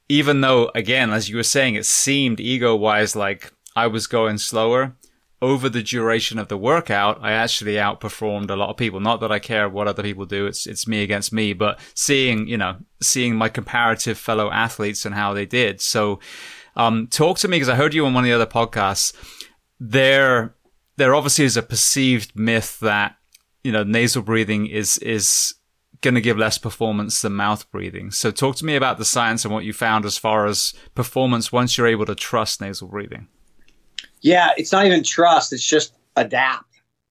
even 0.08 0.40
though, 0.40 0.70
again, 0.74 1.10
as 1.10 1.28
you 1.28 1.36
were 1.36 1.42
saying, 1.42 1.74
it 1.74 1.86
seemed 1.86 2.38
ego 2.38 2.76
wise 2.76 3.16
like 3.16 3.52
I 3.74 3.88
was 3.88 4.06
going 4.06 4.38
slower. 4.38 4.96
Over 5.42 5.68
the 5.68 5.82
duration 5.82 6.38
of 6.38 6.48
the 6.48 6.56
workout, 6.56 7.18
I 7.20 7.32
actually 7.32 7.74
outperformed 7.74 8.50
a 8.50 8.56
lot 8.56 8.70
of 8.70 8.78
people. 8.78 9.00
Not 9.00 9.20
that 9.20 9.30
I 9.30 9.38
care 9.38 9.68
what 9.68 9.86
other 9.86 10.02
people 10.02 10.24
do; 10.24 10.46
it's 10.46 10.66
it's 10.66 10.86
me 10.86 11.02
against 11.02 11.32
me. 11.32 11.52
But 11.52 11.78
seeing, 11.94 12.48
you 12.48 12.56
know, 12.56 12.78
seeing 13.02 13.36
my 13.36 13.50
comparative 13.50 14.16
fellow 14.16 14.50
athletes 14.50 15.04
and 15.04 15.14
how 15.14 15.34
they 15.34 15.44
did. 15.44 15.82
So, 15.82 16.20
um, 16.74 17.06
talk 17.08 17.38
to 17.40 17.48
me 17.48 17.56
because 17.56 17.68
I 17.68 17.74
heard 17.74 17.92
you 17.92 18.06
on 18.06 18.14
one 18.14 18.24
of 18.24 18.28
the 18.28 18.34
other 18.34 18.46
podcasts. 18.46 19.12
There 19.78 20.54
there 20.96 21.14
obviously 21.14 21.44
is 21.44 21.56
a 21.56 21.62
perceived 21.62 22.34
myth 22.34 22.80
that 22.80 23.16
you 23.62 23.72
know 23.72 23.84
nasal 23.84 24.22
breathing 24.22 24.66
is 24.66 24.96
is 24.98 25.54
going 26.00 26.14
to 26.14 26.20
give 26.20 26.38
less 26.38 26.58
performance 26.58 27.22
than 27.22 27.32
mouth 27.34 27.70
breathing. 27.70 28.10
So 28.10 28.30
talk 28.30 28.56
to 28.56 28.64
me 28.64 28.76
about 28.76 28.98
the 28.98 29.04
science 29.04 29.44
and 29.44 29.52
what 29.52 29.64
you 29.64 29.72
found 29.72 30.04
as 30.04 30.18
far 30.18 30.46
as 30.46 30.74
performance 30.94 31.50
once 31.50 31.76
you're 31.76 31.86
able 31.86 32.06
to 32.06 32.14
trust 32.14 32.60
nasal 32.60 32.88
breathing. 32.88 33.28
Yeah, 34.20 34.50
it's 34.56 34.72
not 34.72 34.86
even 34.86 35.02
trust, 35.02 35.52
it's 35.52 35.66
just 35.66 35.94
adapt. 36.16 36.64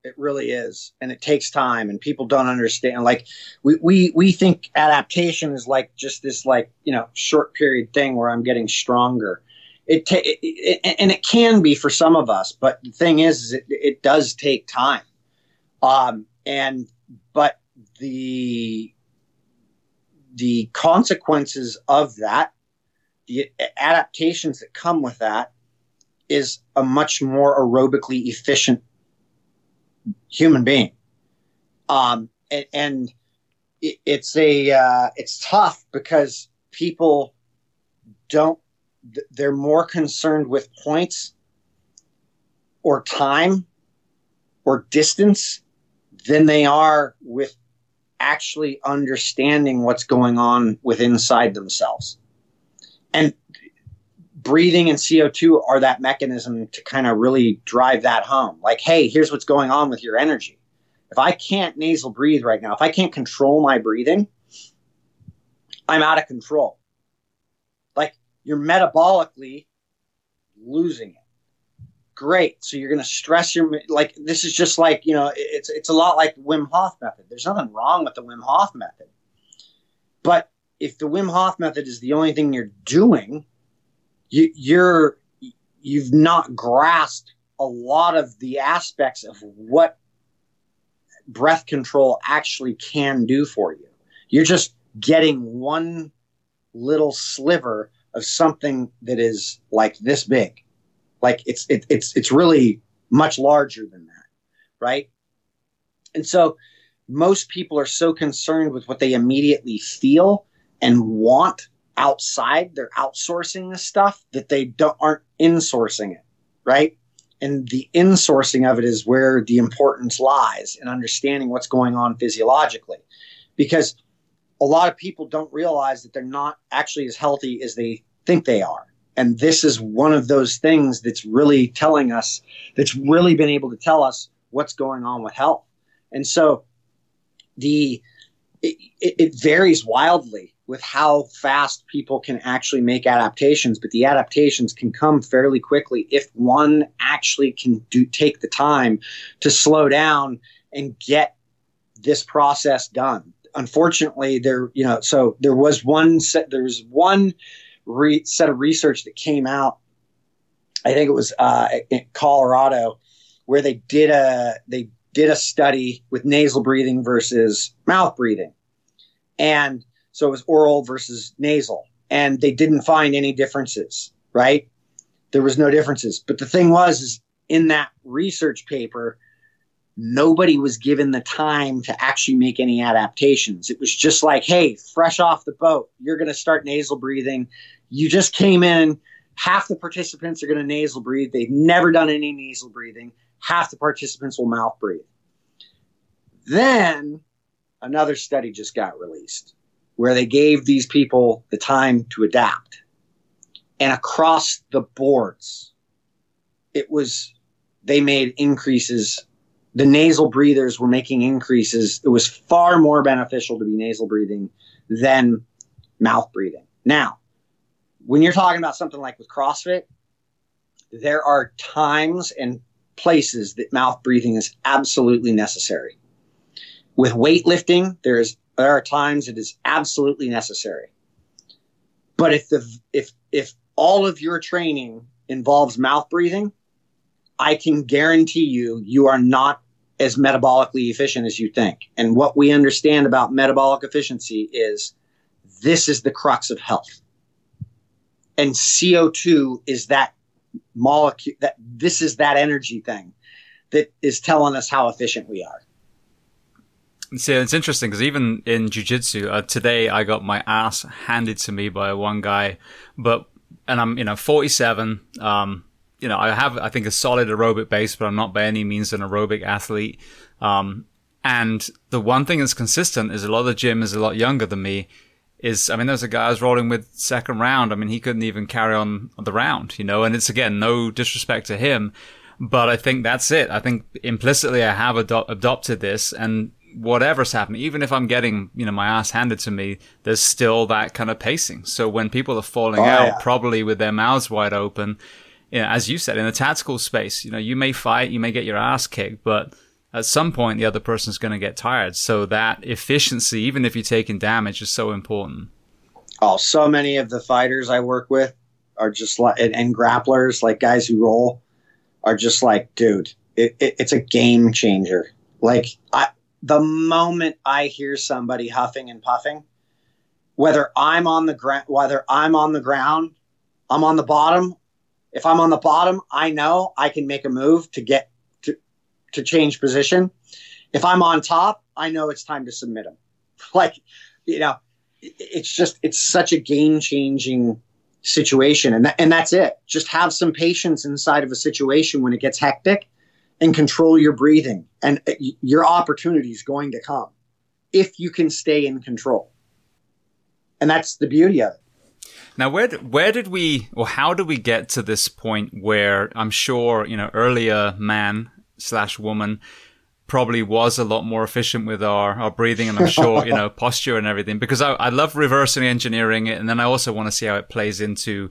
It 0.04 0.14
really 0.18 0.52
is. 0.52 0.94
And 1.02 1.12
it 1.12 1.20
takes 1.20 1.50
time 1.50 1.90
and 1.90 2.00
people 2.00 2.28
don't 2.28 2.48
understand. 2.48 3.04
Like 3.04 3.26
we, 3.64 3.78
we, 3.82 4.12
we 4.14 4.32
think 4.32 4.70
adaptation 4.76 5.54
is 5.54 5.68
like 5.68 5.96
just 5.96 6.22
this 6.22 6.46
like, 6.46 6.72
you 6.84 6.94
know, 6.94 7.08
short 7.14 7.56
period 7.56 7.92
thing 7.92 8.16
where 8.16 8.30
I'm 8.30 8.44
getting 8.44 8.68
stronger. 8.68 9.42
It, 9.88 10.06
ta- 10.06 10.22
it, 10.24 10.40
it 10.44 10.96
and 11.00 11.12
it 11.12 11.26
can 11.26 11.64
be 11.64 11.74
for 11.74 11.90
some 11.90 12.16
of 12.16 12.30
us, 12.30 12.52
but 12.52 12.80
the 12.84 12.92
thing 12.92 13.20
is, 13.20 13.46
is 13.46 13.54
it, 13.54 13.66
it 13.70 14.04
does 14.04 14.36
take 14.36 14.68
time. 14.68 15.02
Um, 15.82 16.28
and, 16.46 16.88
but 17.34 17.60
the, 18.00 18.94
the 20.36 20.70
consequences 20.74 21.80
of 21.88 22.16
that, 22.18 22.54
the 23.28 23.50
adaptations 23.78 24.60
that 24.60 24.74
come 24.74 25.02
with 25.02 25.18
that 25.18 25.52
is 26.30 26.60
a 26.76 26.84
much 26.84 27.22
more 27.22 27.60
aerobically 27.60 28.26
efficient 28.26 28.84
human 30.30 30.64
being. 30.64 30.92
Um, 31.90 32.30
and, 32.52 32.66
and 32.74 33.14
it, 33.82 33.98
it's 34.06 34.36
a 34.36 34.72
uh, 34.72 35.10
it's 35.16 35.40
tough 35.48 35.84
because 35.92 36.50
people 36.72 37.34
don't 38.30 38.60
they're 39.32 39.52
more 39.52 39.86
concerned 39.86 40.48
with 40.48 40.68
points 40.84 41.34
or 42.82 43.04
time 43.04 43.66
or 44.64 44.88
distance 44.90 45.62
than 46.28 46.48
they 46.48 46.66
are 46.66 47.16
with 47.22 47.56
actually 48.20 48.80
understanding 48.84 49.84
what's 49.84 50.04
going 50.04 50.40
on 50.40 50.80
with 50.82 51.00
inside 51.00 51.54
themselves. 51.54 52.18
And 53.14 53.34
breathing 54.46 54.90
and 54.90 54.98
CO2 54.98 55.62
are 55.68 55.82
that 55.82 56.00
mechanism 56.00 56.68
to 56.68 56.84
kind 56.84 57.08
of 57.08 57.18
really 57.18 57.60
drive 57.66 58.04
that 58.04 58.24
home. 58.24 58.60
Like, 58.62 58.80
hey, 58.80 59.10
here's 59.10 59.32
what's 59.32 59.44
going 59.44 59.72
on 59.72 59.90
with 59.90 60.04
your 60.04 60.18
energy. 60.18 60.60
If 61.12 61.20
I 61.20 61.32
can't 61.32 61.76
nasal 61.76 62.12
breathe 62.12 62.44
right 62.44 62.62
now, 62.62 62.74
if 62.74 62.82
I 62.82 62.90
can't 62.90 63.12
control 63.12 63.62
my 63.62 63.80
breathing, 63.80 64.28
I'm 65.90 66.04
out 66.04 66.20
of 66.20 66.28
control. 66.28 66.80
Like, 67.96 68.14
you're 68.44 68.60
metabolically 68.60 69.66
losing 70.64 71.10
it. 71.10 71.16
Great. 72.14 72.64
So 72.64 72.78
you're 72.78 72.90
going 72.90 73.02
to 73.02 73.06
stress 73.06 73.56
your 73.56 73.82
like 73.90 74.16
this 74.16 74.46
is 74.46 74.54
just 74.54 74.78
like, 74.78 75.06
you 75.06 75.14
know, 75.14 75.34
it's 75.36 75.70
it's 75.70 75.90
a 75.90 75.94
lot 75.94 76.16
like 76.16 76.36
the 76.36 76.42
Wim 76.42 76.70
Hof 76.72 76.96
method. 77.02 77.26
There's 77.30 77.46
nothing 77.46 77.74
wrong 77.74 78.06
with 78.06 78.14
the 78.14 78.24
Wim 78.24 78.42
Hof 78.42 78.74
method. 78.74 79.08
But 80.24 80.50
if 80.80 80.98
the 80.98 81.10
Wim 81.10 81.30
Hof 81.30 81.60
method 81.60 81.88
is 81.88 82.00
the 82.00 82.14
only 82.14 82.32
thing 82.32 82.54
you're 82.54 82.72
doing, 82.86 83.46
you, 84.30 84.52
you're 84.56 85.18
you've 85.82 86.14
not 86.14 86.56
grasped 86.56 87.34
a 87.60 87.66
lot 87.66 88.18
of 88.18 88.38
the 88.40 88.60
aspects 88.60 89.24
of 89.24 89.38
what 89.42 89.98
breath 91.28 91.66
control 91.66 92.20
actually 92.28 92.76
can 92.76 93.26
do 93.26 93.46
for 93.46 93.74
you. 93.74 93.88
You're 94.30 94.46
just 94.46 94.76
getting 95.00 95.42
one 95.42 96.12
little 96.74 97.12
sliver 97.12 97.92
of 98.14 98.26
something 98.26 98.92
that 99.04 99.20
is 99.20 99.60
like 99.72 99.98
this 100.00 100.24
big. 100.24 100.64
Like 101.22 101.42
it's 101.46 101.66
it, 101.70 101.86
it's 101.90 102.16
it's 102.16 102.32
really 102.32 102.82
much 103.10 103.40
larger 103.40 103.86
than 103.86 104.06
that, 104.08 104.26
right? 104.80 105.10
And 106.14 106.26
so 106.26 106.58
most 107.08 107.50
people 107.50 107.80
are 107.80 107.86
so 107.86 108.14
concerned 108.14 108.72
with 108.72 108.88
what 108.88 109.00
they 109.00 109.14
immediately 109.14 109.78
feel 109.78 110.46
and 110.82 111.02
want 111.08 111.70
outside, 111.98 112.72
they're 112.76 112.90
outsourcing 112.98 113.72
this 113.72 113.86
stuff 113.86 114.24
that 114.32 114.50
they 114.50 114.66
don't 114.66 114.98
aren't 115.00 115.24
insourcing 115.40 116.12
it, 116.12 116.24
right? 116.64 116.98
And 117.42 117.68
the 117.70 117.90
insourcing 117.94 118.70
of 118.70 118.80
it 118.80 118.86
is 118.86 119.06
where 119.06 119.44
the 119.44 119.58
importance 119.58 120.20
lies 120.20 120.78
in 120.82 120.88
understanding 120.88 121.50
what's 121.50 121.68
going 121.68 121.96
on 121.96 122.18
physiologically. 122.18 122.98
Because 123.56 123.96
a 124.62 124.66
lot 124.66 124.90
of 124.90 124.98
people 124.98 125.28
don't 125.28 125.52
realize 125.54 126.04
that 126.04 126.14
they're 126.14 126.24
not 126.24 126.58
actually 126.72 127.06
as 127.06 127.16
healthy 127.16 127.62
as 127.62 127.76
they 127.76 128.04
think 128.26 128.46
they 128.46 128.62
are. 128.62 128.88
And 129.18 129.40
this 129.40 129.64
is 129.64 129.80
one 129.80 130.14
of 130.14 130.28
those 130.28 130.58
things 130.58 131.02
that's 131.02 131.26
really 131.26 131.68
telling 131.68 132.12
us, 132.12 132.42
that's 132.76 132.96
really 132.96 133.36
been 133.36 133.50
able 133.50 133.70
to 133.70 133.78
tell 133.78 134.04
us 134.04 134.30
what's 134.52 134.74
going 134.74 135.04
on 135.04 135.24
with 135.24 135.34
health. 135.34 135.64
And 136.12 136.26
so 136.26 136.64
the, 137.58 138.02
it, 138.62 138.78
it 139.02 139.36
varies 139.36 139.86
wildly 139.86 140.55
with 140.68 140.82
how 140.82 141.24
fast 141.24 141.86
people 141.88 142.20
can 142.20 142.40
actually 142.40 142.82
make 142.82 143.06
adaptations, 143.06 143.78
but 143.78 143.92
the 143.92 144.06
adaptations 144.06 144.74
can 144.74 144.92
come 144.92 145.22
fairly 145.22 145.60
quickly 145.60 146.08
if 146.10 146.30
one 146.34 146.88
actually 147.00 147.52
can 147.52 147.78
do 147.90 148.06
take 148.06 148.40
the 148.40 148.48
time 148.48 149.00
to 149.42 149.52
slow 149.52 149.88
down 149.88 150.40
and 150.74 150.98
get 151.00 151.36
this 152.02 152.24
process 152.24 152.88
done. 152.88 153.34
Unfortunately, 153.54 154.40
there 154.40 154.72
you 154.74 154.84
know 154.84 155.00
so 155.02 155.38
there 155.40 155.56
was 155.56 155.86
one 155.86 156.20
set 156.20 156.50
there 156.50 156.64
was 156.64 156.84
one 156.90 157.34
re- 157.86 158.24
set 158.26 158.50
of 158.50 158.60
research 158.60 159.04
that 159.06 159.16
came 159.16 159.48
out. 159.48 159.78
I 160.84 160.94
think 160.94 161.08
it 161.08 161.14
was 161.14 161.34
uh, 161.40 161.68
in 161.90 162.06
Colorado 162.14 163.00
where 163.46 163.62
they 163.62 163.76
did 163.76 164.10
a 164.10 164.56
they 164.68 164.90
did 165.14 165.30
a 165.30 165.36
study 165.36 166.04
with 166.10 166.26
nasal 166.26 166.64
breathing 166.64 167.04
versus 167.04 167.74
mouth 167.86 168.18
breathing, 168.18 168.54
and 169.40 169.86
so 170.16 170.28
it 170.28 170.32
was 170.32 170.46
oral 170.48 170.82
versus 170.82 171.36
nasal. 171.40 171.90
And 172.10 172.40
they 172.40 172.52
didn't 172.54 172.84
find 172.84 173.14
any 173.14 173.34
differences, 173.34 174.14
right? 174.32 174.66
There 175.32 175.42
was 175.42 175.58
no 175.58 175.70
differences. 175.70 176.24
But 176.26 176.38
the 176.38 176.46
thing 176.46 176.70
was, 176.70 177.02
is 177.02 177.22
in 177.50 177.68
that 177.68 177.90
research 178.06 178.66
paper, 178.66 179.18
nobody 179.98 180.58
was 180.58 180.78
given 180.78 181.12
the 181.12 181.20
time 181.20 181.82
to 181.82 182.02
actually 182.02 182.38
make 182.38 182.62
any 182.62 182.82
adaptations. 182.82 183.70
It 183.70 183.78
was 183.82 183.94
just 183.94 184.24
like, 184.24 184.46
hey, 184.46 184.78
fresh 184.94 185.20
off 185.20 185.44
the 185.44 185.52
boat, 185.52 185.90
you're 186.00 186.16
going 186.16 186.30
to 186.30 186.34
start 186.34 186.64
nasal 186.64 186.96
breathing. 186.96 187.50
You 187.90 188.10
just 188.10 188.34
came 188.34 188.64
in. 188.64 188.98
Half 189.34 189.68
the 189.68 189.76
participants 189.76 190.42
are 190.42 190.48
going 190.48 190.60
to 190.60 190.66
nasal 190.66 191.02
breathe. 191.02 191.34
They've 191.34 191.52
never 191.52 191.92
done 191.92 192.10
any 192.10 192.32
nasal 192.32 192.70
breathing. 192.70 193.12
Half 193.42 193.70
the 193.70 193.76
participants 193.76 194.40
will 194.40 194.46
mouth 194.46 194.78
breathe. 194.80 195.02
Then 196.46 197.20
another 197.82 198.16
study 198.16 198.54
just 198.54 198.74
got 198.76 198.98
released 198.98 199.56
where 199.96 200.14
they 200.14 200.26
gave 200.26 200.66
these 200.66 200.86
people 200.86 201.44
the 201.50 201.58
time 201.58 202.06
to 202.12 202.24
adapt. 202.24 202.82
And 203.80 203.92
across 203.92 204.62
the 204.72 204.82
boards, 204.82 205.74
it 206.74 206.90
was, 206.90 207.34
they 207.84 208.02
made 208.02 208.34
increases. 208.38 209.26
The 209.74 209.86
nasal 209.86 210.30
breathers 210.30 210.80
were 210.80 210.88
making 210.88 211.22
increases. 211.22 212.02
It 212.04 212.10
was 212.10 212.28
far 212.28 212.80
more 212.80 213.04
beneficial 213.04 213.60
to 213.60 213.66
be 213.66 213.76
nasal 213.76 214.08
breathing 214.08 214.50
than 214.90 215.46
mouth 216.00 216.32
breathing. 216.32 216.66
Now, 216.84 217.20
when 218.06 218.22
you're 218.22 218.34
talking 218.34 218.60
about 218.60 218.76
something 218.76 219.00
like 219.00 219.18
with 219.18 219.28
CrossFit, 219.28 219.84
there 220.92 221.24
are 221.24 221.52
times 221.58 222.32
and 222.32 222.62
places 222.96 223.56
that 223.56 223.74
mouth 223.74 224.02
breathing 224.04 224.36
is 224.36 224.56
absolutely 224.64 225.32
necessary. 225.32 225.98
With 226.96 227.14
weightlifting, 227.14 227.98
there's 228.04 228.38
there 228.58 228.72
are 228.72 228.82
times 228.82 229.28
it 229.28 229.38
is 229.38 229.58
absolutely 229.66 230.30
necessary. 230.30 230.88
But 232.18 232.34
if 232.34 232.50
the 232.50 232.66
if 232.94 233.12
if 233.32 233.54
all 233.76 234.08
of 234.08 234.22
your 234.22 234.40
training 234.40 235.08
involves 235.28 235.78
mouth 235.78 236.10
breathing, 236.10 236.52
I 237.38 237.56
can 237.56 237.84
guarantee 237.84 238.46
you 238.46 238.82
you 238.86 239.08
are 239.08 239.20
not 239.20 239.62
as 240.00 240.16
metabolically 240.16 240.90
efficient 240.90 241.26
as 241.26 241.40
you 241.40 241.50
think. 241.50 241.80
And 241.98 242.16
what 242.16 242.36
we 242.36 242.52
understand 242.52 243.06
about 243.06 243.34
metabolic 243.34 243.84
efficiency 243.84 244.50
is 244.52 244.94
this 245.62 245.88
is 245.88 246.02
the 246.02 246.12
crux 246.12 246.50
of 246.50 246.60
health. 246.60 247.02
And 248.38 248.52
CO2 248.52 249.62
is 249.66 249.88
that 249.88 250.14
molecule 250.74 251.36
that 251.40 251.56
this 251.60 252.02
is 252.02 252.18
that 252.18 252.38
energy 252.38 252.82
thing 252.82 253.14
that 253.72 253.92
is 254.02 254.20
telling 254.20 254.56
us 254.56 254.70
how 254.70 254.90
efficient 254.90 255.30
we 255.30 255.44
are. 255.44 255.62
See, 257.18 257.34
it's 257.34 257.54
interesting 257.54 257.90
because 257.90 258.02
even 258.02 258.42
in 258.46 258.70
jujitsu, 258.70 259.32
uh, 259.32 259.42
today 259.44 259.90
I 259.90 260.04
got 260.04 260.24
my 260.24 260.44
ass 260.46 260.84
handed 261.06 261.38
to 261.40 261.52
me 261.52 261.70
by 261.70 261.94
one 261.94 262.22
guy, 262.22 262.58
but, 262.98 263.26
and 263.68 263.80
I'm, 263.80 263.98
you 263.98 264.04
know, 264.04 264.16
47. 264.16 265.00
Um, 265.22 265.64
you 266.00 266.10
know, 266.10 266.18
I 266.18 266.34
have, 266.34 266.58
I 266.58 266.70
think, 266.70 266.86
a 266.86 266.92
solid 266.92 267.28
aerobic 267.28 267.70
base, 267.70 267.96
but 267.96 268.06
I'm 268.06 268.16
not 268.16 268.34
by 268.34 268.44
any 268.44 268.64
means 268.64 268.92
an 268.92 269.02
aerobic 269.02 269.44
athlete. 269.44 270.00
Um, 270.42 270.86
and 271.24 271.68
the 271.90 272.02
one 272.02 272.26
thing 272.26 272.40
that's 272.40 272.54
consistent 272.54 273.12
is 273.12 273.24
a 273.24 273.32
lot 273.32 273.40
of 273.40 273.46
the 273.46 273.56
gym 273.56 273.82
is 273.82 273.94
a 273.94 274.00
lot 274.00 274.18
younger 274.18 274.46
than 274.46 274.62
me. 274.62 274.88
Is, 275.40 275.70
I 275.70 275.76
mean, 275.76 275.88
there's 275.88 276.04
a 276.04 276.08
guy 276.08 276.28
I 276.28 276.30
was 276.30 276.42
rolling 276.42 276.70
with 276.70 276.90
second 276.94 277.40
round. 277.40 277.72
I 277.72 277.76
mean, 277.76 277.90
he 277.90 278.00
couldn't 278.00 278.24
even 278.24 278.46
carry 278.48 278.76
on 278.76 279.10
the 279.22 279.32
round, 279.32 279.78
you 279.78 279.86
know, 279.86 280.04
and 280.04 280.16
it's 280.16 280.30
again, 280.30 280.60
no 280.60 280.92
disrespect 280.92 281.48
to 281.48 281.58
him, 281.58 281.94
But 282.40 282.70
I 282.70 282.78
think 282.78 283.04
that's 283.04 283.32
it. 283.32 283.50
I 283.50 283.60
think 283.60 283.86
implicitly 284.04 284.64
I 284.64 284.74
have 284.74 284.98
ado- 284.98 285.26
adopted 285.30 285.80
this 285.80 286.12
and 286.14 286.52
whatever's 286.78 287.32
happening, 287.32 287.62
even 287.62 287.82
if 287.82 287.92
I'm 287.92 288.08
getting, 288.08 288.50
you 288.56 288.66
know, 288.66 288.72
my 288.72 288.88
ass 288.88 289.12
handed 289.12 289.40
to 289.40 289.52
me, 289.52 289.80
there's 290.04 290.20
still 290.20 290.66
that 290.68 290.94
kind 290.94 291.10
of 291.10 291.20
pacing. 291.20 291.66
So 291.66 291.88
when 291.88 292.10
people 292.10 292.38
are 292.38 292.44
falling 292.44 292.82
oh, 292.82 292.86
out, 292.86 293.08
yeah. 293.08 293.18
probably 293.20 293.64
with 293.64 293.78
their 293.78 293.92
mouths 293.92 294.30
wide 294.30 294.54
open, 294.54 294.98
you 295.52 295.62
know, 295.62 295.68
as 295.68 295.90
you 295.90 295.98
said, 295.98 296.18
in 296.18 296.26
the 296.26 296.32
tactical 296.32 296.78
space, 296.80 297.24
you 297.24 297.32
know, 297.32 297.38
you 297.38 297.56
may 297.56 297.72
fight, 297.72 298.12
you 298.12 298.20
may 298.20 298.32
get 298.32 298.44
your 298.44 298.58
ass 298.58 298.88
kicked, 298.88 299.24
but 299.24 299.54
at 299.94 300.06
some 300.06 300.32
point 300.32 300.60
the 300.60 300.66
other 300.66 300.80
person's 300.80 301.18
going 301.18 301.32
to 301.32 301.40
get 301.40 301.56
tired. 301.56 301.96
So 301.96 302.26
that 302.26 302.66
efficiency, 302.66 303.42
even 303.42 303.64
if 303.64 303.76
you're 303.76 303.84
taking 303.84 304.20
damage, 304.20 304.62
is 304.62 304.70
so 304.70 304.92
important. 304.92 305.50
Oh, 306.22 306.38
so 306.38 306.68
many 306.68 306.98
of 306.98 307.10
the 307.10 307.22
fighters 307.22 307.70
I 307.70 307.80
work 307.80 308.08
with 308.10 308.34
are 308.78 308.92
just 308.92 309.20
like, 309.20 309.40
and, 309.40 309.56
and 309.56 309.76
grapplers, 309.76 310.44
like 310.44 310.60
guys 310.60 310.88
who 310.88 311.04
roll, 311.04 311.42
are 312.04 312.16
just 312.16 312.44
like, 312.44 312.74
dude, 312.76 313.14
it, 313.36 313.56
it, 313.60 313.76
it's 313.80 313.92
a 313.92 314.00
game 314.00 314.52
changer. 314.52 315.12
Like, 315.42 315.68
I, 315.94 316.08
the 316.46 316.60
moment 316.60 317.38
I 317.44 317.66
hear 317.66 317.98
somebody 317.98 318.48
huffing 318.48 318.92
and 318.92 319.02
puffing, 319.02 319.44
whether 320.36 320.70
I'm 320.78 321.08
on 321.08 321.26
the 321.26 321.34
ground, 321.34 321.64
whether 321.66 322.06
I'm 322.08 322.36
on 322.36 322.54
the 322.54 322.62
ground, 322.62 323.16
I'm 323.68 323.84
on 323.84 323.96
the 323.96 324.04
bottom. 324.04 324.56
If 325.12 325.26
I'm 325.26 325.40
on 325.40 325.50
the 325.50 325.58
bottom, 325.58 326.02
I 326.12 326.30
know 326.30 326.74
I 326.78 326.90
can 326.90 327.08
make 327.08 327.26
a 327.26 327.30
move 327.30 327.72
to 327.72 327.82
get 327.82 328.12
to 328.44 328.56
to 329.14 329.24
change 329.24 329.60
position. 329.60 330.12
If 330.72 330.86
I'm 330.86 331.02
on 331.02 331.22
top, 331.22 331.64
I 331.76 331.90
know 331.90 332.12
it's 332.12 332.24
time 332.24 332.46
to 332.46 332.52
submit 332.52 332.86
him. 332.86 332.98
Like, 333.54 333.76
you 334.26 334.40
know, 334.40 334.56
it's 335.02 335.52
just 335.52 335.80
it's 335.82 336.00
such 336.00 336.32
a 336.32 336.40
game 336.40 336.80
changing 336.80 337.60
situation, 338.02 338.74
and 338.74 338.94
and 339.00 339.12
that's 339.12 339.34
it. 339.34 339.58
Just 339.66 339.88
have 339.88 340.14
some 340.14 340.32
patience 340.32 340.86
inside 340.86 341.24
of 341.24 341.32
a 341.32 341.36
situation 341.36 342.02
when 342.02 342.14
it 342.14 342.22
gets 342.22 342.38
hectic, 342.38 342.88
and 343.42 343.54
control 343.54 343.98
your 343.98 344.14
breathing, 344.14 344.66
and 344.82 345.02
uh, 345.08 345.14
your 345.42 345.66
opportunity 345.66 346.32
is 346.32 346.44
going 346.44 346.72
to 346.72 346.82
come 346.82 347.10
if 347.74 348.00
you 348.00 348.10
can 348.10 348.30
stay 348.30 348.66
in 348.66 348.82
control. 348.82 349.32
And 350.62 350.70
that's 350.70 350.98
the 350.98 351.08
beauty 351.08 351.42
of 351.42 351.54
it. 351.54 352.10
Now, 352.38 352.50
where 352.50 352.68
did, 352.68 352.94
where 352.94 353.12
did 353.12 353.28
we, 353.28 353.68
or 353.74 353.88
how 353.88 354.14
did 354.14 354.28
we 354.28 354.38
get 354.38 354.70
to 354.70 354.82
this 354.82 355.08
point 355.08 355.54
where 355.54 356.12
I'm 356.16 356.30
sure, 356.30 356.86
you 356.86 356.98
know, 356.98 357.10
earlier 357.14 357.76
man 357.78 358.32
slash 358.58 359.00
woman 359.00 359.40
probably 360.08 360.44
was 360.44 360.78
a 360.78 360.84
lot 360.84 361.04
more 361.04 361.24
efficient 361.24 361.66
with 361.66 361.82
our, 361.84 362.14
our 362.14 362.32
breathing 362.32 362.70
and 362.70 362.78
I'm 362.78 362.88
sure, 362.88 363.26
you 363.26 363.34
know, 363.34 363.50
posture 363.64 363.98
and 363.98 364.06
everything 364.06 364.38
because 364.38 364.62
I, 364.62 364.74
I 364.74 364.90
love 364.90 365.16
reversing 365.16 365.64
engineering 365.64 366.28
it. 366.28 366.40
And 366.40 366.48
then 366.48 366.60
I 366.60 366.64
also 366.64 366.94
want 366.94 367.08
to 367.08 367.12
see 367.12 367.26
how 367.26 367.36
it 367.36 367.50
plays 367.50 367.82
into 367.82 368.30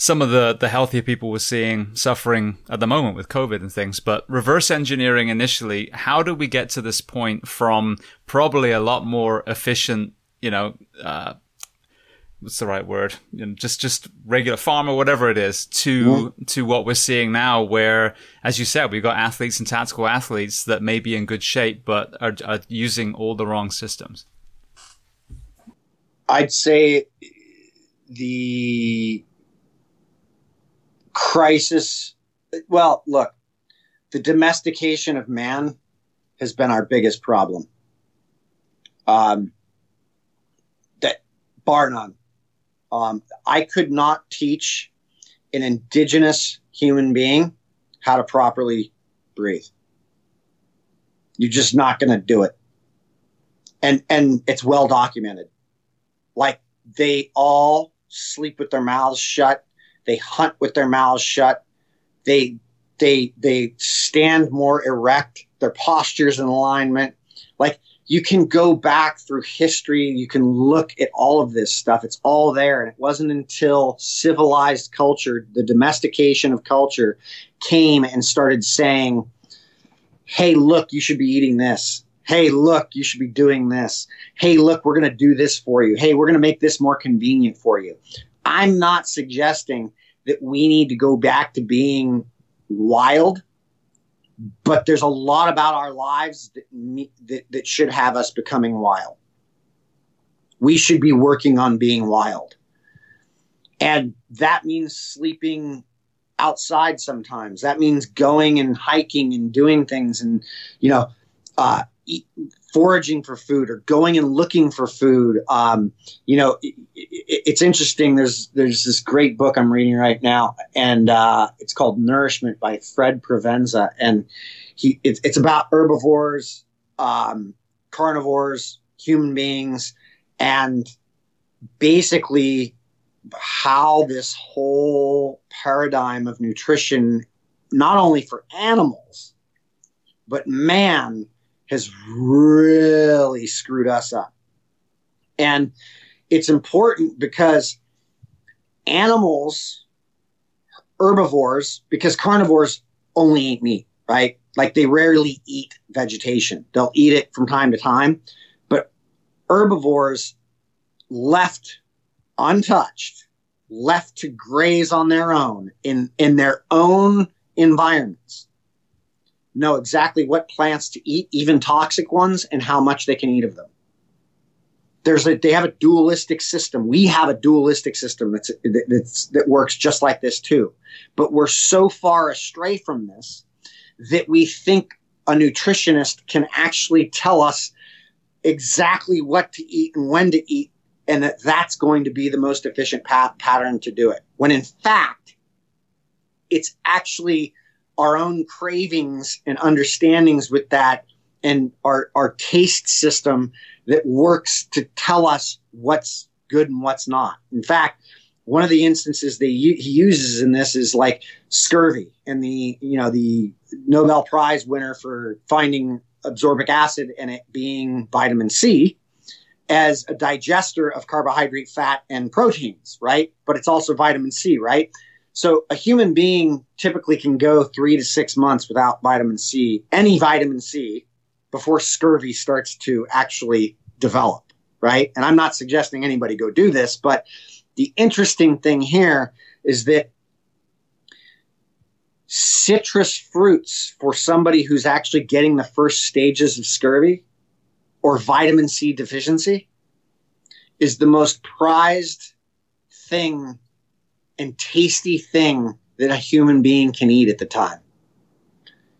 some 0.00 0.22
of 0.22 0.30
the, 0.30 0.56
the 0.58 0.70
healthier 0.70 1.02
people 1.02 1.30
we're 1.30 1.38
seeing 1.38 1.94
suffering 1.94 2.56
at 2.70 2.80
the 2.80 2.86
moment 2.86 3.14
with 3.14 3.28
COVID 3.28 3.60
and 3.60 3.70
things. 3.70 4.00
But 4.00 4.24
reverse 4.30 4.70
engineering 4.70 5.28
initially, 5.28 5.90
how 5.92 6.22
do 6.22 6.34
we 6.34 6.46
get 6.46 6.70
to 6.70 6.80
this 6.80 7.02
point 7.02 7.46
from 7.46 7.98
probably 8.24 8.70
a 8.70 8.80
lot 8.80 9.04
more 9.04 9.44
efficient, 9.46 10.14
you 10.40 10.50
know, 10.50 10.78
uh, 11.04 11.34
what's 12.40 12.58
the 12.58 12.66
right 12.66 12.86
word? 12.86 13.16
You 13.30 13.44
know, 13.44 13.52
just 13.52 13.78
just 13.78 14.08
regular 14.24 14.56
farmer, 14.56 14.94
whatever 14.94 15.30
it 15.30 15.36
is, 15.36 15.66
to 15.66 16.32
yeah. 16.38 16.44
to 16.46 16.64
what 16.64 16.86
we're 16.86 16.94
seeing 16.94 17.30
now, 17.30 17.62
where, 17.62 18.14
as 18.42 18.58
you 18.58 18.64
said, 18.64 18.90
we've 18.90 19.02
got 19.02 19.18
athletes 19.18 19.58
and 19.58 19.66
tactical 19.66 20.08
athletes 20.08 20.64
that 20.64 20.82
may 20.82 20.98
be 20.98 21.14
in 21.14 21.26
good 21.26 21.42
shape, 21.42 21.84
but 21.84 22.16
are, 22.22 22.34
are 22.46 22.60
using 22.68 23.12
all 23.12 23.34
the 23.34 23.46
wrong 23.46 23.70
systems. 23.70 24.24
I'd 26.26 26.54
say 26.54 27.04
the 28.08 29.26
crisis. 31.12 32.14
Well, 32.68 33.02
look, 33.06 33.32
the 34.12 34.20
domestication 34.20 35.16
of 35.16 35.28
man 35.28 35.76
has 36.38 36.52
been 36.52 36.70
our 36.70 36.84
biggest 36.84 37.22
problem. 37.22 37.68
Um, 39.06 39.52
that 41.00 41.22
bar 41.64 41.90
none 41.90 42.14
um, 42.92 43.22
I 43.46 43.62
could 43.62 43.90
not 43.90 44.28
teach 44.30 44.90
an 45.52 45.62
indigenous 45.62 46.58
human 46.72 47.12
being 47.12 47.54
how 48.00 48.16
to 48.16 48.24
properly 48.24 48.92
breathe. 49.36 49.64
You're 51.36 51.50
just 51.50 51.74
not 51.74 51.98
going 51.98 52.10
to 52.10 52.18
do 52.18 52.42
it. 52.42 52.56
And, 53.82 54.02
and 54.10 54.42
it's 54.46 54.62
well 54.62 54.88
documented. 54.88 55.48
Like 56.36 56.60
they 56.96 57.30
all 57.34 57.92
sleep 58.08 58.58
with 58.58 58.70
their 58.70 58.82
mouths 58.82 59.18
shut. 59.18 59.64
They 60.04 60.16
hunt 60.16 60.54
with 60.60 60.74
their 60.74 60.88
mouths 60.88 61.22
shut. 61.22 61.64
They, 62.24 62.56
they, 62.98 63.32
they 63.36 63.74
stand 63.78 64.50
more 64.50 64.86
erect. 64.86 65.46
Their 65.58 65.72
postures 65.72 66.38
in 66.38 66.46
alignment. 66.46 67.14
Like 67.58 67.78
you 68.06 68.22
can 68.22 68.46
go 68.46 68.74
back 68.74 69.20
through 69.20 69.42
history. 69.42 70.08
You 70.08 70.26
can 70.26 70.44
look 70.44 70.92
at 71.00 71.10
all 71.14 71.40
of 71.40 71.52
this 71.52 71.72
stuff. 71.72 72.02
It's 72.02 72.18
all 72.24 72.52
there. 72.52 72.82
And 72.82 72.90
it 72.90 72.98
wasn't 72.98 73.30
until 73.30 73.96
civilized 74.00 74.90
culture, 74.92 75.46
the 75.52 75.62
domestication 75.62 76.52
of 76.52 76.64
culture, 76.64 77.18
came 77.60 78.04
and 78.04 78.24
started 78.24 78.64
saying, 78.64 79.30
hey, 80.24 80.54
look, 80.54 80.92
you 80.92 81.00
should 81.00 81.18
be 81.18 81.30
eating 81.30 81.56
this. 81.56 82.04
Hey, 82.24 82.50
look, 82.50 82.88
you 82.92 83.02
should 83.02 83.20
be 83.20 83.28
doing 83.28 83.68
this. 83.68 84.06
Hey, 84.34 84.56
look, 84.56 84.84
we're 84.84 84.98
going 84.98 85.10
to 85.10 85.16
do 85.16 85.34
this 85.34 85.58
for 85.58 85.82
you. 85.82 85.96
Hey, 85.96 86.14
we're 86.14 86.26
going 86.26 86.34
to 86.34 86.40
make 86.40 86.60
this 86.60 86.80
more 86.80 86.96
convenient 86.96 87.56
for 87.56 87.78
you. 87.78 87.96
I'm 88.50 88.78
not 88.78 89.08
suggesting 89.08 89.92
that 90.26 90.42
we 90.42 90.68
need 90.68 90.88
to 90.88 90.96
go 90.96 91.16
back 91.16 91.54
to 91.54 91.60
being 91.62 92.24
wild 92.68 93.42
but 94.64 94.86
there's 94.86 95.02
a 95.02 95.06
lot 95.06 95.48
about 95.48 95.74
our 95.74 95.92
lives 95.92 96.50
that, 96.54 97.08
that, 97.26 97.44
that 97.50 97.66
should 97.66 97.90
have 97.90 98.16
us 98.16 98.30
becoming 98.30 98.78
wild. 98.78 99.16
We 100.60 100.76
should 100.76 101.00
be 101.00 101.12
working 101.12 101.58
on 101.58 101.78
being 101.78 102.06
wild. 102.06 102.56
And 103.80 104.14
that 104.30 104.64
means 104.64 104.96
sleeping 104.96 105.84
outside 106.38 107.00
sometimes. 107.00 107.62
That 107.62 107.78
means 107.78 108.06
going 108.06 108.58
and 108.58 108.76
hiking 108.76 109.34
and 109.34 109.52
doing 109.52 109.86
things 109.86 110.20
and, 110.20 110.42
you 110.80 110.90
know, 110.90 111.08
uh, 111.58 111.84
eat, 112.06 112.26
foraging 112.72 113.22
for 113.22 113.36
food 113.36 113.70
or 113.70 113.78
going 113.86 114.16
and 114.16 114.28
looking 114.28 114.70
for 114.70 114.86
food. 114.86 115.40
Um, 115.48 115.92
you 116.26 116.36
know, 116.36 116.58
it, 116.62 116.74
it, 116.94 117.42
it's 117.46 117.62
interesting. 117.62 118.16
There's 118.16 118.48
there's 118.48 118.84
this 118.84 119.00
great 119.00 119.36
book 119.36 119.56
I'm 119.56 119.72
reading 119.72 119.96
right 119.96 120.22
now, 120.22 120.56
and 120.74 121.10
uh, 121.10 121.50
it's 121.58 121.72
called 121.72 121.98
Nourishment 121.98 122.60
by 122.60 122.78
Fred 122.78 123.22
Provenza, 123.22 123.90
and 123.98 124.26
he 124.76 125.00
it's, 125.04 125.20
it's 125.24 125.36
about 125.36 125.66
herbivores, 125.70 126.64
um, 126.98 127.54
carnivores, 127.90 128.78
human 128.98 129.34
beings, 129.34 129.94
and 130.38 130.86
basically 131.78 132.74
how 133.34 134.04
this 134.06 134.34
whole 134.34 135.42
paradigm 135.50 136.26
of 136.26 136.40
nutrition, 136.40 137.24
not 137.70 137.98
only 137.98 138.22
for 138.22 138.44
animals, 138.56 139.34
but 140.26 140.46
man 140.46 141.26
has 141.70 141.88
really 142.08 143.46
screwed 143.46 143.86
us 143.86 144.12
up. 144.12 144.34
And 145.38 145.72
it's 146.28 146.48
important 146.48 147.18
because 147.18 147.78
animals, 148.88 149.84
herbivores, 150.98 151.82
because 151.88 152.16
carnivores 152.16 152.82
only 153.14 153.42
eat 153.42 153.62
meat, 153.62 153.86
right? 154.08 154.38
Like 154.56 154.74
they 154.74 154.86
rarely 154.86 155.40
eat 155.46 155.78
vegetation. 155.90 156.64
They'll 156.74 156.90
eat 156.92 157.12
it 157.12 157.32
from 157.32 157.46
time 157.46 157.70
to 157.70 157.78
time. 157.78 158.20
But 158.68 158.90
herbivores 159.48 160.34
left 161.08 161.78
untouched, 162.36 163.26
left 163.68 164.16
to 164.16 164.28
graze 164.28 164.90
on 164.90 165.08
their 165.08 165.32
own 165.32 165.70
in, 165.84 166.10
in 166.18 166.34
their 166.34 166.64
own 166.72 167.28
environments, 167.54 168.48
know 169.54 169.76
exactly 169.76 170.26
what 170.26 170.48
plants 170.48 170.88
to 170.90 171.10
eat, 171.10 171.28
even 171.32 171.60
toxic 171.60 172.12
ones, 172.12 172.44
and 172.46 172.62
how 172.62 172.80
much 172.80 173.06
they 173.06 173.14
can 173.14 173.30
eat 173.30 173.44
of 173.44 173.56
them. 173.56 173.66
There's 175.02 175.26
a, 175.26 175.36
they 175.36 175.52
have 175.52 175.64
a 175.64 175.72
dualistic 175.72 176.40
system. 176.42 176.86
We 176.86 177.06
have 177.06 177.28
a 177.28 177.34
dualistic 177.34 177.96
system 177.96 178.32
that's, 178.32 178.50
that's, 178.88 179.26
that 179.28 179.48
works 179.48 179.76
just 179.76 180.02
like 180.02 180.20
this 180.20 180.40
too. 180.40 180.72
But 181.16 181.32
we're 181.32 181.46
so 181.46 181.88
far 181.88 182.30
astray 182.30 182.76
from 182.76 183.06
this 183.06 183.44
that 184.10 184.28
we 184.28 184.46
think 184.46 184.92
a 185.26 185.32
nutritionist 185.32 186.26
can 186.26 186.46
actually 186.54 187.08
tell 187.08 187.40
us 187.40 187.72
exactly 188.44 189.20
what 189.20 189.52
to 189.54 189.62
eat 189.64 189.92
and 189.94 190.08
when 190.08 190.30
to 190.30 190.52
eat 190.52 190.70
and 191.08 191.22
that 191.22 191.42
that's 191.42 191.76
going 191.76 192.04
to 192.04 192.10
be 192.10 192.28
the 192.28 192.38
most 192.38 192.64
efficient 192.66 193.04
path, 193.04 193.36
pattern 193.38 193.80
to 193.80 193.90
do 193.90 194.10
it. 194.10 194.20
When 194.36 194.50
in 194.50 194.62
fact, 194.62 195.34
it's 196.50 196.76
actually 196.84 197.54
our 198.00 198.16
own 198.16 198.44
cravings 198.46 199.40
and 199.46 199.58
understandings 199.58 200.50
with 200.50 200.68
that 200.70 201.04
and 201.42 201.70
our, 201.84 202.10
our 202.14 202.32
taste 202.38 202.88
system 202.88 203.52
that 203.86 204.04
works 204.06 204.64
to 204.72 204.84
tell 204.96 205.26
us 205.26 205.58
what's 205.72 206.28
good 206.48 206.68
and 206.68 206.82
what's 206.82 207.06
not. 207.06 207.36
In 207.52 207.62
fact, 207.62 208.02
one 208.44 208.62
of 208.62 208.70
the 208.70 208.84
instances 208.84 209.38
that 209.38 209.46
he 209.46 209.74
uses 209.78 210.42
in 210.42 210.52
this 210.52 210.74
is 210.74 210.94
like 210.94 211.22
scurvy 211.50 212.10
and 212.26 212.42
the 212.42 212.76
you 212.80 212.96
know 212.96 213.10
the 213.10 213.52
Nobel 213.86 214.24
Prize 214.24 214.66
winner 214.66 214.94
for 214.94 215.38
finding 215.48 216.00
absorbic 216.24 216.68
acid 216.68 217.12
and 217.18 217.30
it 217.30 217.42
being 217.52 218.08
vitamin 218.10 218.50
C 218.50 218.98
as 219.68 220.04
a 220.08 220.14
digester 220.14 220.88
of 220.92 221.06
carbohydrate, 221.06 221.68
fat, 221.68 222.02
and 222.10 222.32
proteins, 222.32 222.98
right? 223.00 223.32
But 223.46 223.56
it's 223.56 223.68
also 223.68 223.94
vitamin 223.94 224.32
C, 224.32 224.58
right? 224.58 224.90
So 225.32 225.64
a 225.70 225.74
human 225.74 226.14
being 226.14 226.64
typically 226.76 227.16
can 227.16 227.38
go 227.38 227.64
three 227.64 227.96
to 227.96 228.04
six 228.04 228.36
months 228.36 228.68
without 228.68 229.02
vitamin 229.02 229.38
C, 229.38 229.84
any 229.92 230.18
vitamin 230.18 230.60
C, 230.60 231.06
before 231.50 231.80
scurvy 231.80 232.32
starts 232.32 232.76
to 232.76 233.06
actually 233.10 233.76
develop, 233.98 234.52
right? 234.80 235.12
And 235.16 235.24
I'm 235.24 235.36
not 235.36 235.54
suggesting 235.54 236.04
anybody 236.04 236.36
go 236.36 236.50
do 236.50 236.70
this, 236.70 236.96
but 236.96 237.26
the 237.76 237.92
interesting 237.96 238.58
thing 238.58 238.80
here 238.80 239.32
is 239.64 239.84
that 239.84 240.10
citrus 242.26 243.16
fruits 243.16 243.94
for 243.98 244.14
somebody 244.14 244.62
who's 244.62 244.86
actually 244.86 245.24
getting 245.24 245.56
the 245.56 245.64
first 245.64 246.04
stages 246.04 246.58
of 246.58 246.66
scurvy 246.66 247.24
or 248.02 248.18
vitamin 248.18 248.68
C 248.68 248.92
deficiency 248.92 249.68
is 250.78 250.98
the 250.98 251.06
most 251.06 251.42
prized 251.42 252.34
thing 253.08 253.58
and 254.40 254.56
tasty 254.56 255.18
thing 255.18 255.78
that 255.98 256.10
a 256.10 256.16
human 256.16 256.62
being 256.62 256.92
can 256.94 257.10
eat 257.10 257.28
at 257.28 257.36
the 257.36 257.44
time. 257.44 257.78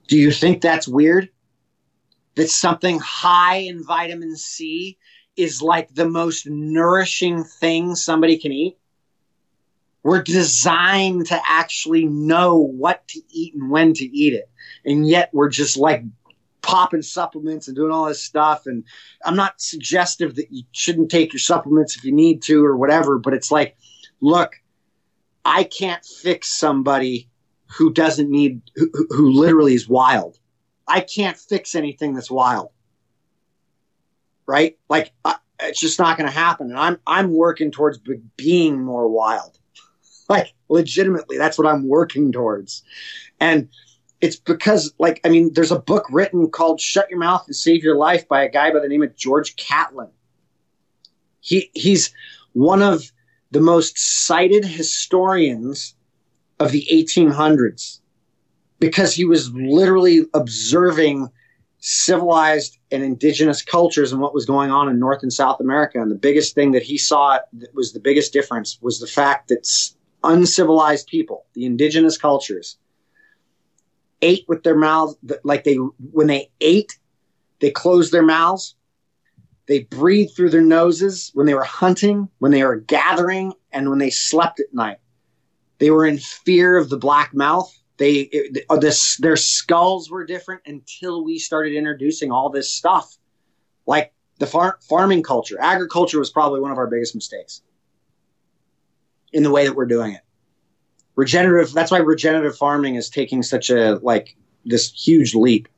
Do 0.07 0.19
you 0.19 0.31
think 0.31 0.61
that's 0.61 0.87
weird? 0.87 1.31
That 2.35 2.51
something 2.51 2.99
high 2.99 3.57
in 3.57 3.83
vitamin 3.83 4.37
C 4.37 4.99
is 5.37 5.63
like 5.63 5.95
the 5.95 6.07
most 6.07 6.47
nourishing 6.47 7.43
thing 7.45 7.95
somebody 7.95 8.37
can 8.37 8.53
eat? 8.53 8.77
We're 10.03 10.23
designed 10.23 11.29
to 11.29 11.41
actually 11.47 12.05
know 12.05 12.59
what 12.59 13.09
to 13.09 13.21
eat 13.31 13.55
and 13.55 13.71
when 13.71 13.95
to 13.95 14.05
eat 14.05 14.35
it. 14.35 14.51
And 14.85 15.09
yet 15.09 15.31
we're 15.33 15.49
just 15.49 15.79
like 15.79 16.05
popping 16.61 17.03
supplements 17.03 17.67
and 17.67 17.75
doing 17.75 17.93
all 17.93 18.05
this 18.05 18.23
stuff. 18.23 18.67
And 18.67 18.85
I'm 19.25 19.37
not 19.37 19.59
suggestive 19.59 20.35
that 20.35 20.53
you 20.53 20.65
shouldn't 20.73 21.11
take 21.11 21.33
your 21.33 21.41
supplements 21.41 21.97
if 21.97 22.05
you 22.05 22.13
need 22.13 22.43
to 22.43 22.63
or 22.63 22.77
whatever, 22.77 23.19
but 23.19 23.33
it's 23.33 23.51
like, 23.51 23.79
look, 24.21 24.61
I 25.45 25.65
can't 25.65 26.05
fix 26.05 26.49
somebody 26.49 27.29
who 27.67 27.93
doesn't 27.93 28.31
need, 28.31 28.63
who, 28.75 28.91
who 29.11 29.31
literally 29.31 29.75
is 29.75 29.89
wild. 29.89 30.39
I 30.87 31.01
can't 31.01 31.37
fix 31.37 31.75
anything 31.75 32.15
that's 32.15 32.31
wild. 32.31 32.71
Right? 34.47 34.79
Like, 34.89 35.13
it's 35.61 35.81
just 35.81 35.99
not 35.99 36.19
going 36.19 36.29
to 36.29 36.37
happen. 36.37 36.71
And 36.71 36.79
I'm, 36.79 36.99
I'm 37.07 37.33
working 37.33 37.71
towards 37.71 37.99
be- 37.99 38.21
being 38.37 38.81
more 38.81 39.09
wild. 39.09 39.59
Like, 40.29 40.55
legitimately, 40.69 41.39
that's 41.39 41.59
what 41.59 41.67
I'm 41.67 41.89
working 41.89 42.31
towards. 42.31 42.85
And, 43.41 43.69
it's 44.21 44.37
because 44.37 44.93
like 44.99 45.21
i 45.25 45.29
mean 45.29 45.53
there's 45.55 45.73
a 45.73 45.79
book 45.79 46.05
written 46.11 46.51
called 46.51 46.81
shut 46.81 47.09
your 47.11 47.19
mouth 47.19 47.43
and 47.47 47.57
save 47.57 47.83
your 47.83 47.97
life 47.97 48.29
by 48.29 48.43
a 48.43 48.51
guy 48.51 48.71
by 48.71 48.81
the 48.81 48.89
name 48.89 49.03
of 49.03 49.17
george 49.17 49.57
catlin 49.57 50.11
he 51.41 51.71
he's 51.75 52.15
one 52.53 52.83
of 52.83 53.11
the 53.51 53.61
most 53.61 53.99
cited 53.99 54.65
historians 54.65 55.95
of 56.59 56.73
the 56.73 56.87
1800s 56.91 58.01
because 58.79 59.15
he 59.15 59.25
was 59.25 59.53
literally 59.53 60.25
observing 60.35 61.29
civilized 61.79 62.79
and 62.91 63.03
indigenous 63.03 63.63
cultures 63.63 64.13
and 64.13 64.21
what 64.21 64.35
was 64.35 64.45
going 64.45 64.71
on 64.71 64.89
in 64.89 64.99
north 64.99 65.23
and 65.23 65.33
south 65.33 65.61
america. 65.61 66.01
And 66.01 66.11
the 66.11 66.17
biggest 66.17 66.55
thing 66.55 66.73
that 66.73 66.83
he 66.83 66.99
saw 66.99 67.39
that 67.55 67.75
was 67.75 67.93
the 67.93 68.01
biggest 68.01 68.33
difference 68.33 68.79
was 68.83 69.01
the 69.01 69.07
fact 69.07 69.49
that 69.49 69.67
uncivilized 70.23 71.07
people 71.07 71.47
the 71.55 71.65
indigenous 71.65 72.19
cultures 72.19 72.77
ate 74.21 74.45
with 74.47 74.63
their 74.63 74.77
mouths 74.77 75.17
like 75.45 75.65
they 75.65 75.77
when 75.77 76.27
they 76.27 76.51
ate 76.61 76.99
they 77.61 77.71
closed 77.71 78.13
their 78.13 78.23
mouths 78.23 78.75
they 79.71 79.85
breathed 79.85 80.35
through 80.35 80.51
their 80.51 80.61
noses 80.61 81.31
when 81.33 81.47
they 81.47 81.55
were 81.55 81.63
hunting 81.63 82.29
when 82.41 82.51
they 82.51 82.65
were 82.65 82.75
gathering 82.75 83.53
and 83.71 83.89
when 83.89 84.01
they 84.01 84.11
slept 84.11 84.59
at 84.59 84.75
night. 84.75 84.97
They 85.79 85.93
were 85.93 86.05
in 86.05 86.19
fear 86.19 86.77
of 86.77 86.91
the 86.91 86.97
black 86.97 87.33
mouth. 87.35 87.73
They 87.97 88.15
it, 88.33 88.65
uh, 88.69 88.79
this, 88.79 89.17
their 89.19 89.37
skulls 89.37 90.11
were 90.11 90.27
different 90.27 90.63
until 90.67 91.23
we 91.23 91.39
started 91.39 91.77
introducing 91.77 92.33
all 92.33 92.51
this 92.51 92.69
stuff 92.73 93.17
like 93.87 94.13
the 94.41 94.47
far, 94.49 94.81
farming 94.89 95.23
culture. 95.23 95.57
Agriculture 95.61 96.19
was 96.19 96.31
probably 96.31 96.59
one 96.59 96.73
of 96.73 96.79
our 96.79 96.89
biggest 96.89 97.15
mistakes 97.15 97.63
in 99.33 99.45
the 99.45 99.53
way 99.53 99.67
that 99.67 99.77
we're 99.77 99.87
doing 99.87 100.15
it. 100.15 100.23
Regenerative 101.15 101.73
that's 101.73 101.93
why 101.93 101.99
regenerative 101.99 102.57
farming 102.57 102.97
is 102.97 103.09
taking 103.09 103.45
such 103.45 103.71
a 103.71 104.01
like 104.03 104.37
this 104.65 104.91
huge 104.93 105.33
leap. 105.33 105.69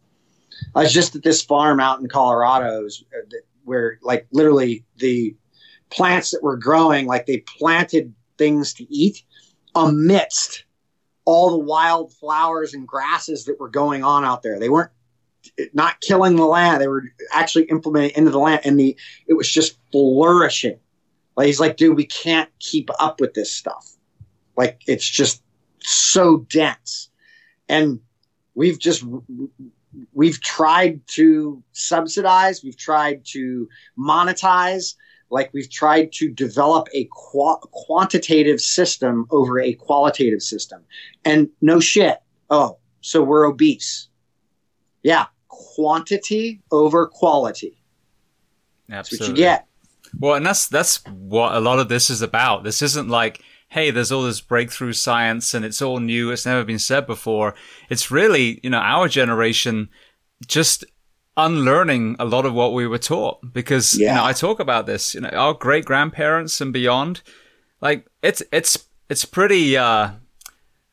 I 0.75 0.85
was 0.85 0.95
just 0.95 1.15
at 1.15 1.23
this 1.23 1.43
farm 1.43 1.79
out 1.79 2.01
in 2.01 2.09
colorado 2.09 2.87
uh, 2.87 3.37
where 3.65 3.99
like 4.03 4.27
literally 4.33 4.85
the 4.97 5.35
plants 5.91 6.31
that 6.31 6.43
were 6.43 6.57
growing 6.57 7.07
like 7.07 7.27
they 7.27 7.39
planted 7.39 8.15
things 8.39 8.73
to 8.75 8.93
eat 8.93 9.23
amidst 9.75 10.65
all 11.25 11.51
the 11.51 11.59
wild 11.59 12.13
flowers 12.15 12.75
and 12.75 12.87
grasses 12.87 13.45
that 13.45 13.61
were 13.61 13.69
going 13.69 14.03
on 14.03 14.25
out 14.25 14.43
there. 14.43 14.59
They 14.59 14.69
weren't 14.69 14.91
eh, 15.59 15.67
not 15.73 16.01
killing 16.01 16.37
the 16.37 16.47
land. 16.47 16.81
They 16.81 16.89
were 16.89 17.05
actually 17.33 17.65
implementing 17.65 18.17
into 18.17 18.31
the 18.31 18.39
land 18.39 18.63
and 18.65 18.79
the 18.79 18.97
it 19.27 19.35
was 19.35 19.51
just 19.51 19.79
flourishing. 19.91 20.79
Like 21.37 21.47
he's 21.47 21.61
like 21.61 21.77
dude 21.77 21.97
we 21.97 22.07
can't 22.07 22.51
keep 22.59 22.91
up 22.99 23.21
with 23.21 23.35
this 23.35 23.53
stuff. 23.53 23.87
Like 24.57 24.83
it's 24.87 25.09
just 25.09 25.43
so 25.81 26.39
dense. 26.51 27.11
And 27.69 28.01
we've 28.55 28.79
just 28.79 29.05
we've 30.13 30.41
tried 30.41 31.01
to 31.09 31.63
subsidize, 31.73 32.63
we've 32.63 32.77
tried 32.77 33.25
to 33.27 33.69
monetize, 33.99 34.95
like 35.31 35.51
we've 35.53 35.71
tried 35.71 36.13
to 36.13 36.31
develop 36.31 36.89
a 36.95 37.09
qu- 37.13 37.59
quantitative 37.73 38.61
system 38.61 39.27
over 39.31 39.61
a 39.61 39.73
qualitative 39.75 40.43
system. 40.43 40.83
And 41.25 41.49
no 41.61 41.81
shit. 41.81 42.19
Oh, 42.51 42.79
so 43.01 43.23
we're 43.23 43.47
obese. 43.47 44.09
Yeah, 45.03 45.27
quantity 45.49 46.61
over 46.71 47.07
quality. 47.07 47.83
Absolutely. 48.91 48.95
That's 48.95 49.21
what 49.21 49.29
you 49.29 49.35
get. 49.35 49.67
Well, 50.19 50.35
and 50.35 50.45
that's 50.45 50.69
that's 50.69 51.03
what 51.07 51.55
a 51.55 51.61
lot 51.61 51.79
of 51.79 51.89
this 51.89 52.11
is 52.11 52.21
about. 52.21 52.65
This 52.65 52.83
isn't 52.83 53.09
like 53.09 53.43
hey, 53.73 53.91
there's 53.91 54.13
all 54.13 54.25
this 54.25 54.43
breakthrough 54.43 54.93
science 54.93 55.55
and 55.55 55.65
it's 55.65 55.81
all 55.81 55.99
new. 55.99 56.31
It's 56.31 56.45
never 56.45 56.63
been 56.63 56.79
said 56.79 57.07
before. 57.07 57.55
It's 57.89 58.11
really, 58.11 58.61
you 58.63 58.69
know, 58.69 58.77
our 58.79 59.09
generation 59.09 59.89
just 60.47 60.85
unlearning 61.39 62.17
a 62.19 62.27
lot 62.27 62.45
of 62.45 62.53
what 62.53 62.75
we 62.75 62.87
were 62.87 62.99
taught 62.99 63.41
because, 63.55 63.99
yeah. 63.99 64.11
you 64.11 64.15
know, 64.17 64.25
I 64.25 64.35
talk 64.35 64.61
about 64.61 64.85
this, 64.85 65.15
you 65.15 65.23
know, 65.23 65.31
our 65.31 65.55
great 65.55 65.87
grandparents 65.87 66.61
and 66.61 66.71
beyond, 66.71 67.23
like 67.81 68.07
it's, 68.23 68.43
it's, 68.53 68.91
it's 69.09 69.25
pretty, 69.25 69.75
uh, 69.79 70.11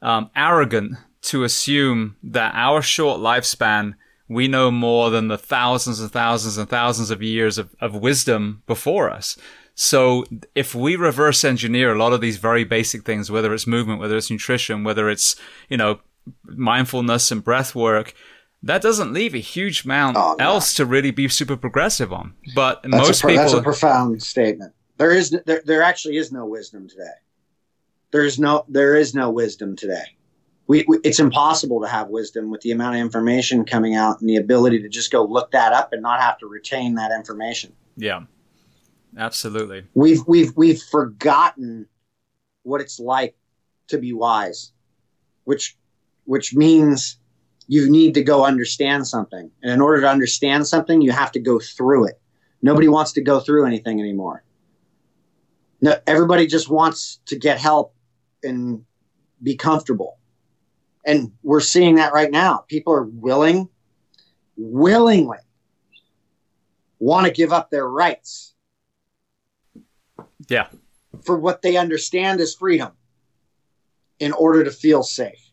um, 0.02 0.30
arrogant 0.34 0.94
to 1.24 1.44
assume 1.44 2.16
that 2.24 2.54
our 2.56 2.82
short 2.82 3.20
lifespan 3.20 3.96
we 4.30 4.48
know 4.48 4.72
more 4.72 5.10
than 5.10 5.28
the 5.28 5.38
thousands 5.38 6.00
and 6.00 6.12
thousands 6.12 6.58
and 6.58 6.70
thousands 6.70 7.12
of 7.12 7.22
years 7.22 7.58
of, 7.58 7.76
of 7.82 7.94
wisdom 7.94 8.64
before 8.68 9.10
us. 9.10 9.38
So 9.82 10.26
if 10.56 10.76
we 10.76 10.98
reverse 10.98 11.46
engineer 11.46 11.94
a 11.94 11.98
lot 11.98 12.12
of 12.12 12.20
these 12.20 12.36
very 12.36 12.66
basic 12.66 13.06
things, 13.06 13.32
whether 13.32 13.54
it's 13.54 13.66
movement, 13.66 14.02
whether 14.02 14.18
it's 14.18 14.30
nutrition, 14.30 14.84
whether 14.84 15.10
it's, 15.10 15.38
you 15.70 15.78
know, 15.78 16.02
mindfulness 16.44 17.32
and 17.32 17.42
breath 17.42 17.76
work, 17.76 18.14
that 18.62 18.82
doesn't 18.82 19.14
leave 19.14 19.34
a 19.34 19.38
huge 19.38 19.86
amount 19.86 20.18
oh, 20.18 20.36
no. 20.38 20.44
else 20.44 20.74
to 20.74 20.86
really 20.86 21.12
be 21.12 21.30
super 21.30 21.56
progressive 21.56 22.12
on. 22.12 22.34
But 22.54 22.82
that's 22.84 22.94
most 22.94 23.22
pro- 23.22 23.30
people. 23.30 23.44
That's 23.46 23.54
a 23.54 23.62
profound 23.62 24.22
statement. 24.22 24.74
There 24.98 25.12
is, 25.12 25.34
there, 25.46 25.62
there 25.64 25.82
actually 25.82 26.18
is 26.18 26.30
no 26.30 26.46
wisdom 26.46 26.90
today. 26.90 27.06
There 28.12 28.26
is 28.26 28.38
no, 28.38 28.66
there 28.68 28.98
is 28.98 29.16
no 29.16 29.30
wisdom 29.30 29.78
today. 29.78 30.04
We, 30.68 30.84
we, 30.90 31.00
it's 31.06 31.22
impossible 31.22 31.80
to 31.84 31.88
have 31.88 32.10
wisdom 32.10 32.52
with 32.52 32.60
the 32.62 32.72
amount 32.72 32.96
of 32.96 33.02
information 33.02 33.64
coming 33.64 33.96
out 33.96 34.20
and 34.20 34.30
the 34.30 34.36
ability 34.36 34.82
to 34.82 34.90
just 34.90 35.10
go 35.10 35.24
look 35.24 35.52
that 35.52 35.72
up 35.72 35.94
and 35.94 36.02
not 36.02 36.20
have 36.20 36.38
to 36.40 36.48
retain 36.48 36.96
that 36.96 37.14
information. 37.14 37.72
Yeah. 37.96 38.24
Absolutely. 39.18 39.84
We've 39.94 40.22
we've 40.28 40.56
we've 40.56 40.82
forgotten 40.82 41.88
what 42.64 42.82
it's 42.82 43.00
like 43.00 43.36
to 43.88 43.98
be 43.98 44.14
wise, 44.14 44.72
which 45.46 45.78
which 46.26 46.54
means 46.54 47.18
you 47.68 47.90
need 47.90 48.14
to 48.16 48.24
go 48.24 48.46
understand 48.46 49.08
something. 49.08 49.52
And 49.62 49.72
in 49.72 49.82
order 49.82 50.02
to 50.02 50.10
understand 50.10 50.68
something, 50.68 51.02
you 51.02 51.12
have 51.12 51.32
to 51.34 51.40
go 51.40 51.60
through 51.60 52.08
it. 52.08 52.20
Nobody 52.62 52.88
wants 52.88 53.14
to 53.14 53.22
go 53.22 53.40
through 53.40 53.66
anything 53.66 54.00
anymore. 54.00 54.44
No, 55.82 55.96
everybody 56.08 56.46
just 56.46 56.70
wants 56.70 57.20
to 57.28 57.38
get 57.38 57.58
help 57.58 57.94
and 58.44 58.84
be 59.42 59.56
comfortable. 59.56 60.18
And 61.06 61.32
we're 61.44 61.62
seeing 61.62 61.96
that 61.96 62.12
right 62.12 62.30
now. 62.30 62.66
People 62.68 62.94
are 62.94 63.06
willing, 63.06 63.70
willingly 64.58 65.38
want 67.00 67.26
to 67.26 67.32
give 67.32 67.54
up 67.54 67.72
their 67.72 67.88
rights 67.88 68.49
yeah. 70.50 70.68
for 71.24 71.38
what 71.38 71.62
they 71.62 71.78
understand 71.78 72.42
as 72.42 72.56
freedom 72.56 72.92
in 74.20 74.34
order 74.34 74.64
to 74.64 74.72
feel 74.72 75.04
safe. 75.04 75.52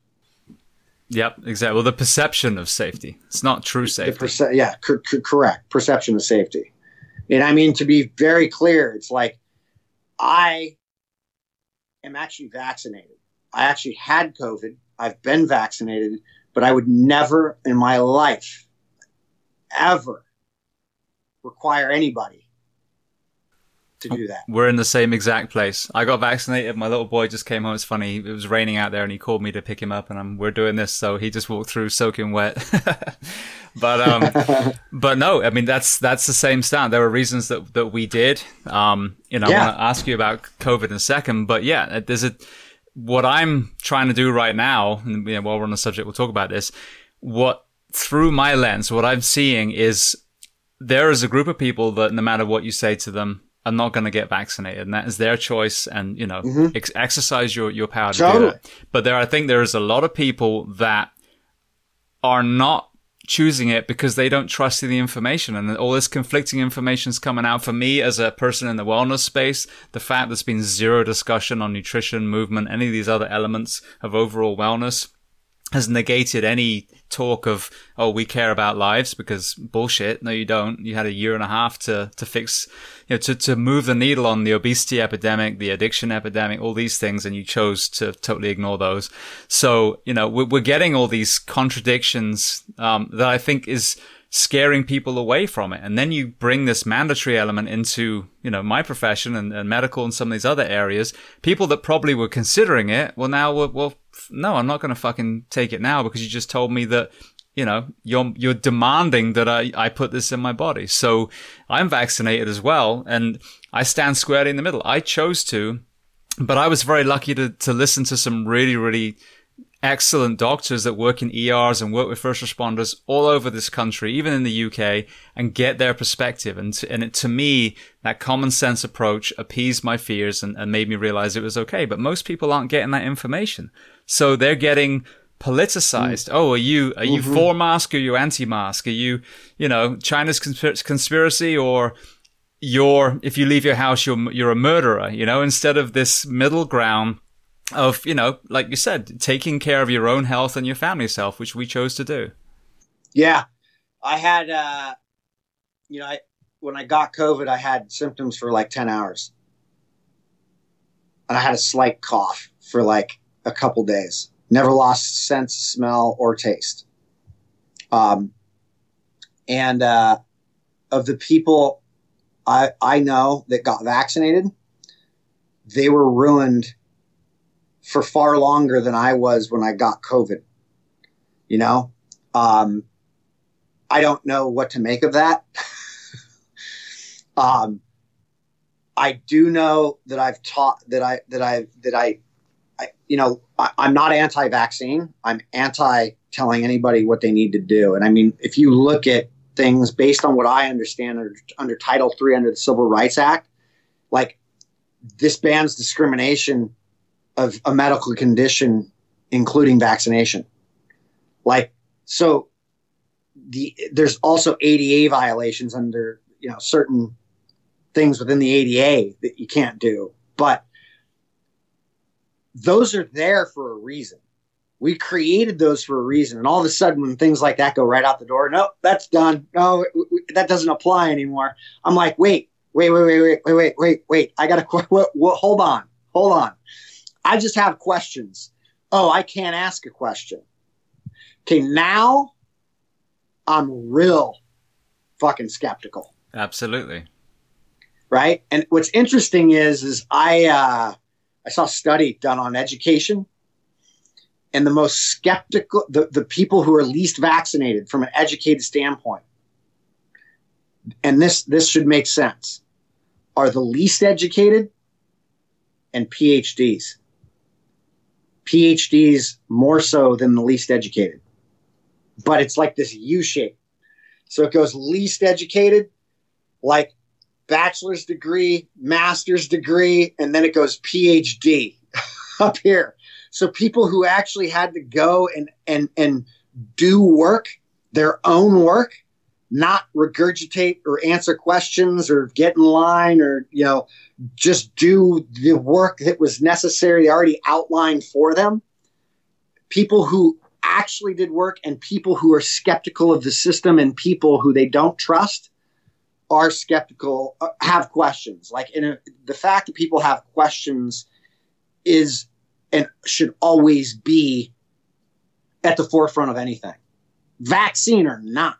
Yep, 1.09 1.47
exactly. 1.47 1.75
Well, 1.75 1.85
the 1.85 1.93
perception 1.93 2.59
of 2.59 2.69
safety. 2.69 3.19
It's 3.27 3.45
not 3.45 3.65
true 3.65 3.87
safety. 3.87 4.19
Perce- 4.19 4.53
yeah, 4.53 4.75
c- 4.85 4.95
c- 5.07 5.21
correct. 5.21 5.71
Perception 5.71 6.17
of 6.17 6.23
safety. 6.23 6.73
And 7.31 7.45
I 7.45 7.53
mean, 7.53 7.73
to 7.75 7.85
be 7.85 8.11
very 8.19 8.49
clear, 8.49 8.93
it's 8.93 9.11
like 9.11 9.39
I 10.19 10.77
am 12.03 12.17
actually 12.17 12.49
vaccinated. 12.49 13.17
I 13.53 13.65
actually 13.65 13.95
had 13.95 14.37
COVID. 14.37 14.77
I've 14.99 15.21
been 15.23 15.47
vaccinated, 15.47 16.19
but 16.55 16.65
I 16.65 16.73
would 16.73 16.89
never 16.89 17.59
in 17.65 17.77
my 17.77 17.99
life 17.99 18.67
ever 19.77 20.25
require 21.43 21.91
anybody 21.91 22.46
to 24.01 24.09
do 24.09 24.27
that. 24.29 24.45
We're 24.49 24.69
in 24.69 24.77
the 24.77 24.85
same 24.85 25.13
exact 25.13 25.51
place. 25.51 25.91
I 25.95 26.05
got 26.05 26.21
vaccinated. 26.21 26.77
My 26.77 26.89
little 26.89 27.05
boy 27.05 27.29
just 27.29 27.47
came 27.47 27.65
home. 27.65 27.75
It's 27.75 27.85
funny. 27.85 28.17
It 28.17 28.25
was 28.25 28.49
raining 28.49 28.77
out 28.77 28.93
there, 28.93 29.03
and 29.03 29.13
he 29.13 29.19
called 29.19 29.43
me 29.43 29.53
to 29.53 29.63
pick 29.63 29.81
him 29.81 29.93
up, 29.93 30.11
and 30.11 30.19
I'm, 30.19 30.39
we're 30.39 30.51
doing 30.51 30.77
this. 30.77 30.93
So 30.93 31.17
he 31.17 31.31
just 31.31 31.49
walked 31.49 31.71
through 31.71 31.89
soaking 31.91 32.33
wet. 32.33 32.57
but 33.81 34.01
um, 34.01 34.73
but 34.93 35.19
no, 35.19 35.43
I 35.43 35.51
mean 35.51 35.65
that's 35.65 35.99
that's 35.99 36.27
the 36.27 36.33
same 36.33 36.63
stand. 36.63 36.93
There 36.93 37.01
were 37.01 37.11
reasons 37.11 37.49
that 37.49 37.75
that 37.75 37.87
we 37.87 38.07
did. 38.07 38.43
Um, 38.67 39.17
you 39.29 39.39
know, 39.39 39.49
yeah. 39.49 39.63
I 39.63 39.67
want 39.67 39.77
to 39.77 39.83
ask 39.83 40.07
you 40.07 40.15
about 40.15 40.43
COVID 40.61 40.87
in 40.87 40.93
a 40.93 41.01
second, 41.01 41.47
but 41.47 41.65
yeah, 41.65 42.01
there's 42.01 42.25
a 42.25 42.35
what 42.95 43.27
I'm 43.27 43.73
trying 43.83 44.09
to 44.09 44.15
do 44.15 44.31
right 44.33 44.57
now. 44.57 45.03
And 45.05 45.27
you 45.27 45.35
know, 45.35 45.43
while 45.43 45.59
we're 45.59 45.65
on 45.65 45.71
the 45.71 45.77
subject, 45.77 46.07
we'll 46.07 46.15
talk 46.15 46.31
about 46.31 46.51
this. 46.51 46.73
What 47.21 47.67
through 47.93 48.33
my 48.33 48.55
lens, 48.55 48.91
what 48.91 49.05
I'm 49.05 49.21
seeing 49.21 49.71
is 49.71 50.17
there 50.81 51.11
is 51.11 51.23
a 51.23 51.29
group 51.29 51.47
of 51.47 51.59
people 51.59 51.93
that 51.93 52.13
no 52.13 52.23
matter 52.23 52.45
what 52.45 52.65
you 52.65 52.71
say 52.71 52.95
to 52.97 53.11
them, 53.11 53.43
are 53.67 53.73
not 53.73 53.93
going 53.93 54.05
to 54.05 54.11
get 54.11 54.29
vaccinated, 54.29 54.83
and 54.83 54.95
that 54.95 55.09
is 55.09 55.19
their 55.19 55.37
choice. 55.37 55.89
And 55.89 56.17
you 56.17 56.27
know, 56.27 56.41
mm-hmm. 56.41 56.69
ex- 56.75 56.93
exercise 56.95 57.55
your 57.55 57.71
your 57.71 57.89
power 57.89 58.13
to 58.13 58.19
totally. 58.19 58.47
do 58.47 58.53
that. 58.53 58.71
But 58.93 59.05
there, 59.05 59.17
I 59.17 59.27
think 59.27 59.49
there 59.49 59.61
is 59.61 59.75
a 59.75 59.81
lot 59.81 60.05
of 60.05 60.15
people 60.15 60.67
that 60.75 61.11
are 62.23 62.45
not 62.45 62.91
choosing 63.27 63.69
it 63.69 63.89
because 63.89 64.15
they 64.15 64.29
don't 64.29 64.47
trust 64.47 64.81
the 64.81 64.99
information 64.99 65.57
and 65.57 65.77
all 65.77 65.91
this 65.91 66.07
conflicting 66.07 66.61
information 66.61 67.11
is 67.11 67.19
coming 67.19 67.45
out 67.45 67.65
for 67.65 67.73
me 67.73 68.01
as 68.01 68.21
a 68.21 68.31
person 68.31 68.69
in 68.69 68.77
the 68.77 68.85
wellness 68.85 69.19
space 69.19 69.67
the 69.91 69.99
fact 69.99 70.29
there's 70.29 70.45
been 70.45 70.63
zero 70.63 71.03
discussion 71.03 71.61
on 71.61 71.73
nutrition 71.73 72.29
movement 72.29 72.71
any 72.71 72.87
of 72.87 72.93
these 72.93 73.09
other 73.09 73.27
elements 73.27 73.83
of 74.01 74.15
overall 74.15 74.57
wellness 74.57 75.09
has 75.73 75.89
negated 75.89 76.45
any 76.45 76.87
talk 77.09 77.47
of 77.47 77.71
oh 77.97 78.11
we 78.11 78.25
care 78.25 78.51
about 78.51 78.77
lives 78.77 79.15
because 79.15 79.55
bullshit 79.55 80.23
no 80.23 80.31
you 80.31 80.45
don't 80.45 80.81
you 80.81 80.95
had 80.95 81.07
a 81.07 81.13
year 81.13 81.35
and 81.35 81.43
a 81.43 81.49
half 81.49 81.79
to 81.79 82.11
to 82.17 82.27
fix 82.27 82.67
you 83.09 83.15
know 83.15 83.19
to 83.19 83.35
to 83.35 83.57
move 83.57 83.87
the 83.87 83.95
needle 83.95 84.27
on 84.27 84.45
the 84.45 84.53
obesity 84.53 85.01
epidemic 85.01 85.59
the 85.59 85.71
addiction 85.71 86.11
epidemic 86.11 86.61
all 86.61 86.75
these 86.75 86.99
things 86.99 87.25
and 87.25 87.35
you 87.37 87.45
chose 87.45 87.89
to 87.89 88.13
totally 88.13 88.49
ignore 88.49 88.79
those 88.79 89.11
so 89.49 90.01
you 90.05 90.15
know 90.15 90.29
we're, 90.29 90.47
we're 90.47 90.61
getting 90.61 90.95
all 90.95 91.09
these 91.09 91.39
contradictions 91.39 92.65
um, 92.79 93.09
that 93.13 93.29
i 93.29 93.39
think 93.39 93.67
is 93.69 93.97
scaring 94.31 94.85
people 94.85 95.19
away 95.19 95.47
from 95.47 95.73
it. 95.73 95.81
And 95.83 95.99
then 95.99 96.13
you 96.13 96.29
bring 96.29 96.65
this 96.65 96.85
mandatory 96.85 97.39
element 97.39 97.69
into, 97.69 98.29
you 98.43 98.51
know, 98.51 98.63
my 98.63 98.83
profession 98.83 99.35
and, 99.37 99.53
and 99.53 99.69
medical 99.69 100.05
and 100.05 100.13
some 100.13 100.29
of 100.29 100.33
these 100.33 100.45
other 100.45 100.65
areas. 100.65 101.15
People 101.43 101.67
that 101.69 101.83
probably 101.83 102.15
were 102.15 102.29
considering 102.29 102.89
it, 102.89 103.17
well, 103.17 103.29
now, 103.29 103.53
well, 103.53 103.95
no, 104.31 104.57
I'm 104.57 104.67
not 104.67 104.81
going 104.81 104.95
to 104.95 105.01
fucking 105.01 105.47
take 105.51 105.73
it 105.73 105.81
now 105.81 106.03
because 106.03 106.23
you 106.23 106.29
just 106.29 106.51
told 106.51 106.73
me 106.73 106.85
that, 106.87 107.11
you 107.55 107.65
know, 107.65 107.87
you're, 108.03 108.33
you're 108.37 108.55
demanding 108.55 109.33
that 109.35 109.49
I, 109.49 109.73
I 109.75 109.89
put 109.89 110.13
this 110.13 110.33
in 110.33 110.41
my 110.41 110.53
body. 110.53 110.87
So 110.87 111.31
I'm 111.69 111.89
vaccinated 111.89 112.49
as 112.49 112.61
well. 112.61 113.05
And 113.07 113.41
I 113.73 113.83
stand 113.83 114.17
squarely 114.17 114.51
in 114.51 114.57
the 114.57 114.63
middle. 114.63 114.83
I 114.85 115.01
chose 115.01 115.45
to, 115.45 115.81
but 116.39 116.59
I 116.59 116.69
was 116.69 116.83
very 116.83 117.05
lucky 117.05 117.35
to, 117.35 117.51
to 117.51 117.73
listen 117.73 118.05
to 118.05 118.17
some 118.17 118.47
really, 118.47 118.77
really 118.77 119.17
excellent 119.83 120.39
doctors 120.39 120.85
that 120.85 120.95
work 120.95 121.23
in 121.23 121.35
ERs 121.35 121.81
and 121.81 121.93
work 121.93 122.09
with 122.09 122.19
first 122.19 122.43
responders 122.43 122.95
all 123.07 123.27
over 123.27 123.51
this 123.51 123.69
country, 123.69 124.13
even 124.13 124.33
in 124.33 124.43
the 124.43 124.65
UK, 124.65 125.05
and 125.35 125.55
get 125.55 125.79
their 125.79 125.95
perspective. 125.95 126.59
And 126.59 126.73
to, 126.75 126.91
and 126.91 127.05
it, 127.05 127.15
to 127.15 127.29
me, 127.29 127.77
that 128.03 128.21
common 128.21 128.51
sense 128.51 128.85
approach 128.85 129.33
appeased 129.39 129.85
my 129.85 129.97
fears 129.97 130.43
and, 130.43 130.57
and 130.57 130.73
made 130.73 130.89
me 130.89 130.97
realize 130.97 131.37
it 131.37 131.43
was 131.43 131.57
okay. 131.57 131.85
But 131.85 131.99
most 131.99 132.25
people 132.25 132.53
aren't 132.53 132.71
getting 132.71 132.91
that 132.93 133.05
information, 133.05 133.71
so 134.07 134.37
they're 134.37 134.55
getting 134.55 135.05
politicized. 135.39 136.29
Mm. 136.29 136.35
Oh, 136.35 136.53
are 136.53 136.57
you 136.57 136.95
are 136.97 137.05
you 137.05 137.21
mm-hmm. 137.21 137.35
for 137.35 137.55
mask? 137.55 137.95
Or 137.95 137.99
are 137.99 138.01
you 138.01 138.17
anti-mask? 138.17 138.87
Are 138.87 138.91
you 138.91 139.21
you 139.59 139.69
know 139.69 139.97
China's 139.97 140.41
conspiracy 140.41 141.57
or 141.57 141.95
you're 142.61 143.21
if 143.23 143.37
you 143.37 143.45
leave 143.47 143.65
your 143.65 143.75
house 143.75 144.07
you're 144.07 144.33
you're 144.33 144.51
a 144.51 144.57
murderer? 144.57 145.11
You 145.11 145.27
know 145.27 145.43
instead 145.43 145.77
of 145.77 145.93
this 145.93 146.27
middle 146.27 146.65
ground 146.65 147.19
of, 147.73 148.05
you 148.07 148.15
know, 148.15 148.39
like 148.49 148.69
you 148.69 148.77
said, 148.77 149.21
taking 149.21 149.59
care 149.59 149.83
of 149.83 149.91
your 149.91 150.09
own 150.09 150.25
health 150.25 150.57
and 150.57 150.67
your 150.67 150.77
family's 150.77 151.17
health, 151.17 151.39
which 151.39 151.55
we 151.55 151.67
chose 151.67 151.95
to 151.97 152.05
do. 152.05 152.31
Yeah. 153.13 153.45
I 154.03 154.19
had, 154.19 154.51
uh, 154.51 154.95
you 155.89 156.01
know, 156.01 156.07
I, 156.07 156.21
when 156.61 156.77
I 156.77 156.85
got 156.85 157.13
COVID, 157.13 157.49
I 157.49 157.57
had 157.57 157.91
symptoms 157.91 158.37
for 158.37 158.53
like 158.53 158.71
10 158.71 158.89
hours. 158.89 159.33
And 161.29 161.37
I 161.37 161.41
had 161.41 161.55
a 161.55 161.59
slight 161.59 162.01
cough 162.03 162.49
for 162.71 162.83
like 162.83 163.19
a 163.45 163.53
couple 163.53 163.85
days. 163.85 164.31
Never 164.49 164.71
lost 164.71 165.27
sense, 165.27 165.57
smell, 165.57 166.17
or 166.21 166.37
taste. 166.37 166.87
Um, 167.91 168.33
and 169.49 169.83
uh, 169.83 170.19
of 170.93 171.07
the 171.07 171.17
people 171.17 171.83
I, 172.47 172.71
I 172.81 173.01
know 173.01 173.45
that 173.49 173.65
got 173.65 173.85
vaccinated, 173.85 174.47
they 175.75 175.89
were 175.89 176.11
ruined 176.11 176.75
for 177.87 178.03
far 178.03 178.37
longer 178.37 178.81
than 178.81 178.97
I 178.97 179.13
was 179.13 179.49
when 179.49 179.63
I 179.63 179.73
got 179.73 180.03
COVID. 180.03 180.43
You 181.47 181.59
know, 181.59 181.93
um, 182.35 182.83
I 183.89 184.01
don't 184.01 184.25
know 184.27 184.49
what 184.49 184.71
to 184.71 184.81
make 184.81 185.05
of 185.05 185.13
that. 185.13 185.45
um, 187.37 187.81
I 188.97 189.13
do 189.13 189.51
know 189.51 189.99
that 190.07 190.19
I've 190.19 190.43
taught 190.43 190.83
that 190.89 191.01
I 191.01 191.21
that 191.29 191.43
I 191.43 191.69
that 191.83 191.95
I, 191.95 192.19
I 192.81 192.89
you 193.07 193.17
know, 193.17 193.41
I, 193.57 193.71
I'm 193.79 193.95
not 193.95 194.11
anti-vaccine. 194.11 195.15
I'm 195.23 195.41
anti 195.53 196.11
telling 196.33 196.65
anybody 196.65 197.05
what 197.05 197.21
they 197.21 197.31
need 197.31 197.53
to 197.53 197.61
do. 197.61 197.95
And 197.95 198.05
I 198.05 198.09
mean, 198.09 198.33
if 198.41 198.59
you 198.59 198.75
look 198.75 199.07
at 199.07 199.31
things 199.55 199.93
based 199.93 200.25
on 200.25 200.35
what 200.35 200.47
I 200.47 200.69
understand 200.69 201.21
under, 201.21 201.37
under 201.57 201.77
Title 201.77 202.13
Three 202.19 202.35
under 202.35 202.51
the 202.51 202.57
Civil 202.57 202.89
Rights 202.89 203.17
Act, 203.17 203.49
like 204.11 204.41
this 205.19 205.37
bans 205.37 205.77
discrimination 205.77 206.75
of 207.37 207.61
a 207.65 207.75
medical 207.75 208.15
condition, 208.15 208.91
including 209.31 209.79
vaccination. 209.79 210.45
Like, 211.45 211.73
so 212.05 212.49
the, 213.49 213.77
there's 213.93 214.17
also 214.17 214.57
ADA 214.61 215.11
violations 215.11 215.75
under, 215.75 216.21
you 216.41 216.49
know, 216.49 216.59
certain 216.59 217.15
things 217.95 218.19
within 218.19 218.39
the 218.39 218.51
ADA 218.51 219.15
that 219.23 219.39
you 219.39 219.47
can't 219.47 219.79
do, 219.79 220.13
but 220.37 220.65
those 222.55 222.95
are 222.95 223.05
there 223.13 223.47
for 223.47 223.73
a 223.73 223.75
reason. 223.75 224.19
We 224.79 224.97
created 224.97 225.59
those 225.59 225.83
for 225.83 225.99
a 225.99 226.03
reason. 226.03 226.39
And 226.39 226.47
all 226.47 226.61
of 226.61 226.67
a 226.67 226.71
sudden, 226.71 227.01
when 227.01 227.17
things 227.17 227.41
like 227.41 227.57
that 227.57 227.75
go 227.75 227.85
right 227.85 228.05
out 228.05 228.19
the 228.19 228.27
door, 228.27 228.51
no, 228.51 228.69
that's 228.83 229.09
done. 229.09 229.47
No, 229.55 229.87
that 230.35 230.49
doesn't 230.49 230.69
apply 230.69 231.11
anymore. 231.11 231.57
I'm 231.85 231.95
like, 231.95 232.19
wait, 232.19 232.51
wait, 232.75 232.91
wait, 232.91 233.05
wait, 233.05 233.21
wait, 233.21 233.41
wait, 233.45 233.55
wait, 233.55 233.75
wait, 233.79 234.05
wait. 234.09 234.33
I 234.39 234.47
got 234.47 234.57
to, 234.71 235.07
hold 235.19 235.61
on, 235.61 235.85
hold 236.13 236.33
on. 236.33 236.53
I 237.27 237.39
just 237.39 237.57
have 237.57 237.79
questions. 237.79 238.53
Oh, 238.93 239.11
I 239.11 239.23
can't 239.23 239.57
ask 239.57 239.85
a 239.85 239.91
question. 239.91 240.41
Okay, 241.43 241.61
now 241.61 242.33
I'm 243.47 243.91
real 243.91 244.37
fucking 245.21 245.49
skeptical. 245.49 246.15
Absolutely. 246.33 247.05
Right? 248.11 248.45
And 248.51 248.65
what's 248.69 248.91
interesting 248.91 249.51
is 249.51 249.83
is 249.83 250.07
I 250.11 250.47
uh 250.47 250.95
I 251.45 251.51
saw 251.51 251.65
a 251.65 251.69
study 251.69 252.19
done 252.21 252.39
on 252.39 252.55
education 252.55 253.27
and 254.53 254.65
the 254.65 254.71
most 254.71 254.99
skeptical 254.99 255.85
the, 255.89 256.09
the 256.13 256.25
people 256.25 256.63
who 256.63 256.75
are 256.77 256.85
least 256.85 257.19
vaccinated 257.19 257.89
from 257.89 258.05
an 258.05 258.11
educated 258.15 258.63
standpoint 258.63 259.25
and 261.03 261.21
this 261.21 261.43
this 261.43 261.69
should 261.69 261.87
make 261.87 262.07
sense 262.07 262.63
are 263.37 263.51
the 263.51 263.61
least 263.61 264.03
educated 264.03 264.71
and 265.93 266.11
PhDs. 266.11 266.97
PhDs 268.47 269.37
more 269.49 269.81
so 269.81 270.17
than 270.17 270.35
the 270.35 270.43
least 270.43 270.71
educated. 270.71 271.21
But 272.25 272.41
it's 272.41 272.57
like 272.57 272.77
this 272.77 272.95
U 272.95 273.23
shape. 273.23 273.59
So 274.29 274.45
it 274.45 274.53
goes 274.53 274.75
least 274.75 275.23
educated, 275.23 275.91
like 276.63 276.95
bachelor's 277.47 278.05
degree, 278.05 278.69
master's 278.81 279.49
degree, 279.49 280.15
and 280.19 280.35
then 280.35 280.45
it 280.45 280.55
goes 280.55 280.81
PhD 280.81 281.77
up 282.41 282.57
here. 282.59 282.97
So 283.31 283.49
people 283.49 283.89
who 283.89 284.05
actually 284.05 284.49
had 284.49 284.73
to 284.75 284.81
go 284.81 285.29
and 285.37 285.51
and 285.67 285.89
and 285.97 286.25
do 286.77 287.03
work, 287.03 287.49
their 287.93 288.19
own 288.27 288.63
work, 288.63 288.95
not 289.51 289.85
regurgitate 289.95 290.81
or 290.87 291.05
answer 291.05 291.37
questions 291.37 292.11
or 292.11 292.27
get 292.35 292.57
in 292.57 292.63
line 292.63 293.21
or, 293.21 293.47
you 293.51 293.65
know, 293.65 293.87
just 294.35 294.75
do 294.77 295.27
the 295.33 295.53
work 295.53 295.99
that 295.99 296.19
was 296.19 296.41
necessary, 296.41 297.09
already 297.09 297.41
outlined 297.47 298.03
for 298.03 298.35
them. 298.35 298.61
People 299.69 300.05
who 300.05 300.39
actually 300.63 301.15
did 301.15 301.31
work 301.31 301.59
and 301.65 301.81
people 301.81 302.17
who 302.17 302.35
are 302.35 302.41
skeptical 302.41 303.13
of 303.13 303.23
the 303.23 303.31
system 303.31 303.79
and 303.79 303.97
people 303.97 304.41
who 304.41 304.53
they 304.53 304.67
don't 304.67 304.99
trust 304.99 305.51
are 306.29 306.51
skeptical, 306.51 307.37
uh, 307.41 307.49
have 307.61 307.91
questions. 307.91 308.51
Like 308.53 308.71
in 308.71 308.85
a, 308.85 308.99
the 309.27 309.35
fact 309.35 309.67
that 309.67 309.77
people 309.77 310.01
have 310.01 310.25
questions 310.35 311.07
is 311.85 312.27
and 312.73 312.89
should 313.05 313.33
always 313.41 313.97
be 313.97 314.53
at 315.63 315.77
the 315.77 315.85
forefront 315.85 316.31
of 316.31 316.37
anything, 316.37 316.75
vaccine 317.41 318.07
or 318.07 318.21
not. 318.23 318.59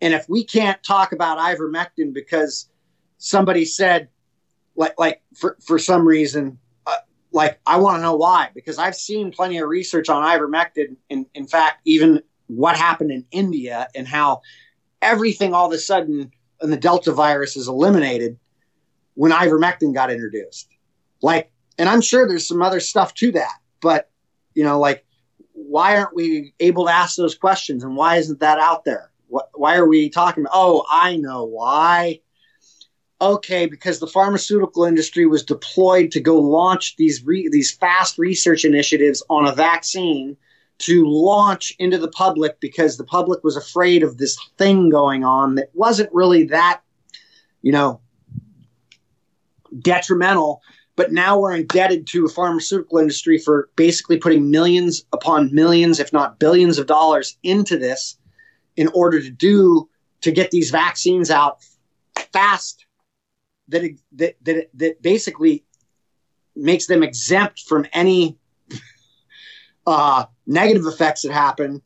And 0.00 0.14
if 0.14 0.28
we 0.28 0.44
can't 0.44 0.82
talk 0.82 1.12
about 1.12 1.38
ivermectin 1.38 2.12
because 2.12 2.68
somebody 3.18 3.64
said, 3.64 4.08
like, 4.76 4.98
like 4.98 5.22
for, 5.36 5.56
for 5.64 5.78
some 5.78 6.06
reason, 6.06 6.58
uh, 6.86 6.96
like 7.32 7.60
I 7.66 7.78
want 7.78 7.98
to 7.98 8.02
know 8.02 8.16
why, 8.16 8.50
because 8.54 8.78
I've 8.78 8.94
seen 8.94 9.30
plenty 9.30 9.58
of 9.58 9.68
research 9.68 10.08
on 10.08 10.22
ivermectin. 10.22 10.96
In, 11.08 11.26
in 11.34 11.46
fact, 11.46 11.80
even 11.84 12.22
what 12.46 12.76
happened 12.76 13.10
in 13.10 13.26
India 13.30 13.88
and 13.94 14.08
how 14.08 14.40
everything 15.02 15.54
all 15.54 15.66
of 15.66 15.72
a 15.72 15.78
sudden 15.78 16.32
and 16.60 16.72
the 16.72 16.76
Delta 16.76 17.12
virus 17.12 17.56
is 17.56 17.68
eliminated 17.68 18.38
when 19.14 19.32
ivermectin 19.32 19.94
got 19.94 20.10
introduced. 20.10 20.68
Like, 21.22 21.50
and 21.78 21.88
I'm 21.88 22.00
sure 22.00 22.26
there's 22.26 22.46
some 22.46 22.62
other 22.62 22.80
stuff 22.80 23.14
to 23.14 23.32
that, 23.32 23.58
but 23.80 24.10
you 24.54 24.64
know, 24.64 24.78
like, 24.78 25.04
why 25.52 25.96
aren't 25.96 26.14
we 26.14 26.54
able 26.60 26.86
to 26.86 26.92
ask 26.92 27.16
those 27.16 27.34
questions 27.34 27.84
and 27.84 27.96
why 27.96 28.16
isn't 28.16 28.40
that 28.40 28.58
out 28.58 28.84
there? 28.84 29.09
Why 29.30 29.76
are 29.76 29.86
we 29.86 30.10
talking 30.10 30.44
about? 30.44 30.52
Oh, 30.54 30.84
I 30.90 31.16
know 31.16 31.44
why. 31.44 32.20
Okay, 33.20 33.66
because 33.66 33.98
the 33.98 34.06
pharmaceutical 34.06 34.84
industry 34.84 35.26
was 35.26 35.44
deployed 35.44 36.10
to 36.12 36.20
go 36.20 36.38
launch 36.38 36.96
these 36.96 37.24
re- 37.24 37.48
these 37.50 37.70
fast 37.70 38.18
research 38.18 38.64
initiatives 38.64 39.22
on 39.28 39.46
a 39.46 39.52
vaccine 39.52 40.36
to 40.78 41.04
launch 41.06 41.74
into 41.78 41.98
the 41.98 42.08
public 42.08 42.58
because 42.60 42.96
the 42.96 43.04
public 43.04 43.44
was 43.44 43.56
afraid 43.56 44.02
of 44.02 44.16
this 44.16 44.38
thing 44.56 44.88
going 44.88 45.24
on 45.24 45.56
that 45.56 45.68
wasn't 45.74 46.10
really 46.14 46.44
that, 46.44 46.80
you 47.60 47.70
know, 47.70 48.00
detrimental. 49.80 50.62
But 50.96 51.12
now 51.12 51.38
we're 51.38 51.54
indebted 51.54 52.06
to 52.08 52.24
a 52.24 52.30
pharmaceutical 52.30 52.98
industry 52.98 53.36
for 53.36 53.68
basically 53.76 54.16
putting 54.16 54.50
millions 54.50 55.04
upon 55.12 55.54
millions, 55.54 56.00
if 56.00 56.12
not 56.12 56.38
billions 56.38 56.78
of 56.78 56.86
dollars 56.86 57.36
into 57.42 57.76
this 57.78 58.16
in 58.80 58.88
order 58.94 59.20
to 59.20 59.28
do 59.28 59.90
to 60.22 60.32
get 60.32 60.50
these 60.50 60.70
vaccines 60.70 61.30
out 61.30 61.58
fast 62.32 62.86
that 63.68 63.82
that 64.12 64.36
that, 64.42 64.70
that 64.72 65.02
basically 65.02 65.64
makes 66.56 66.86
them 66.86 67.02
exempt 67.02 67.60
from 67.68 67.86
any 67.92 68.38
uh, 69.86 70.24
negative 70.46 70.86
effects 70.86 71.22
that 71.22 71.32
happen. 71.32 71.82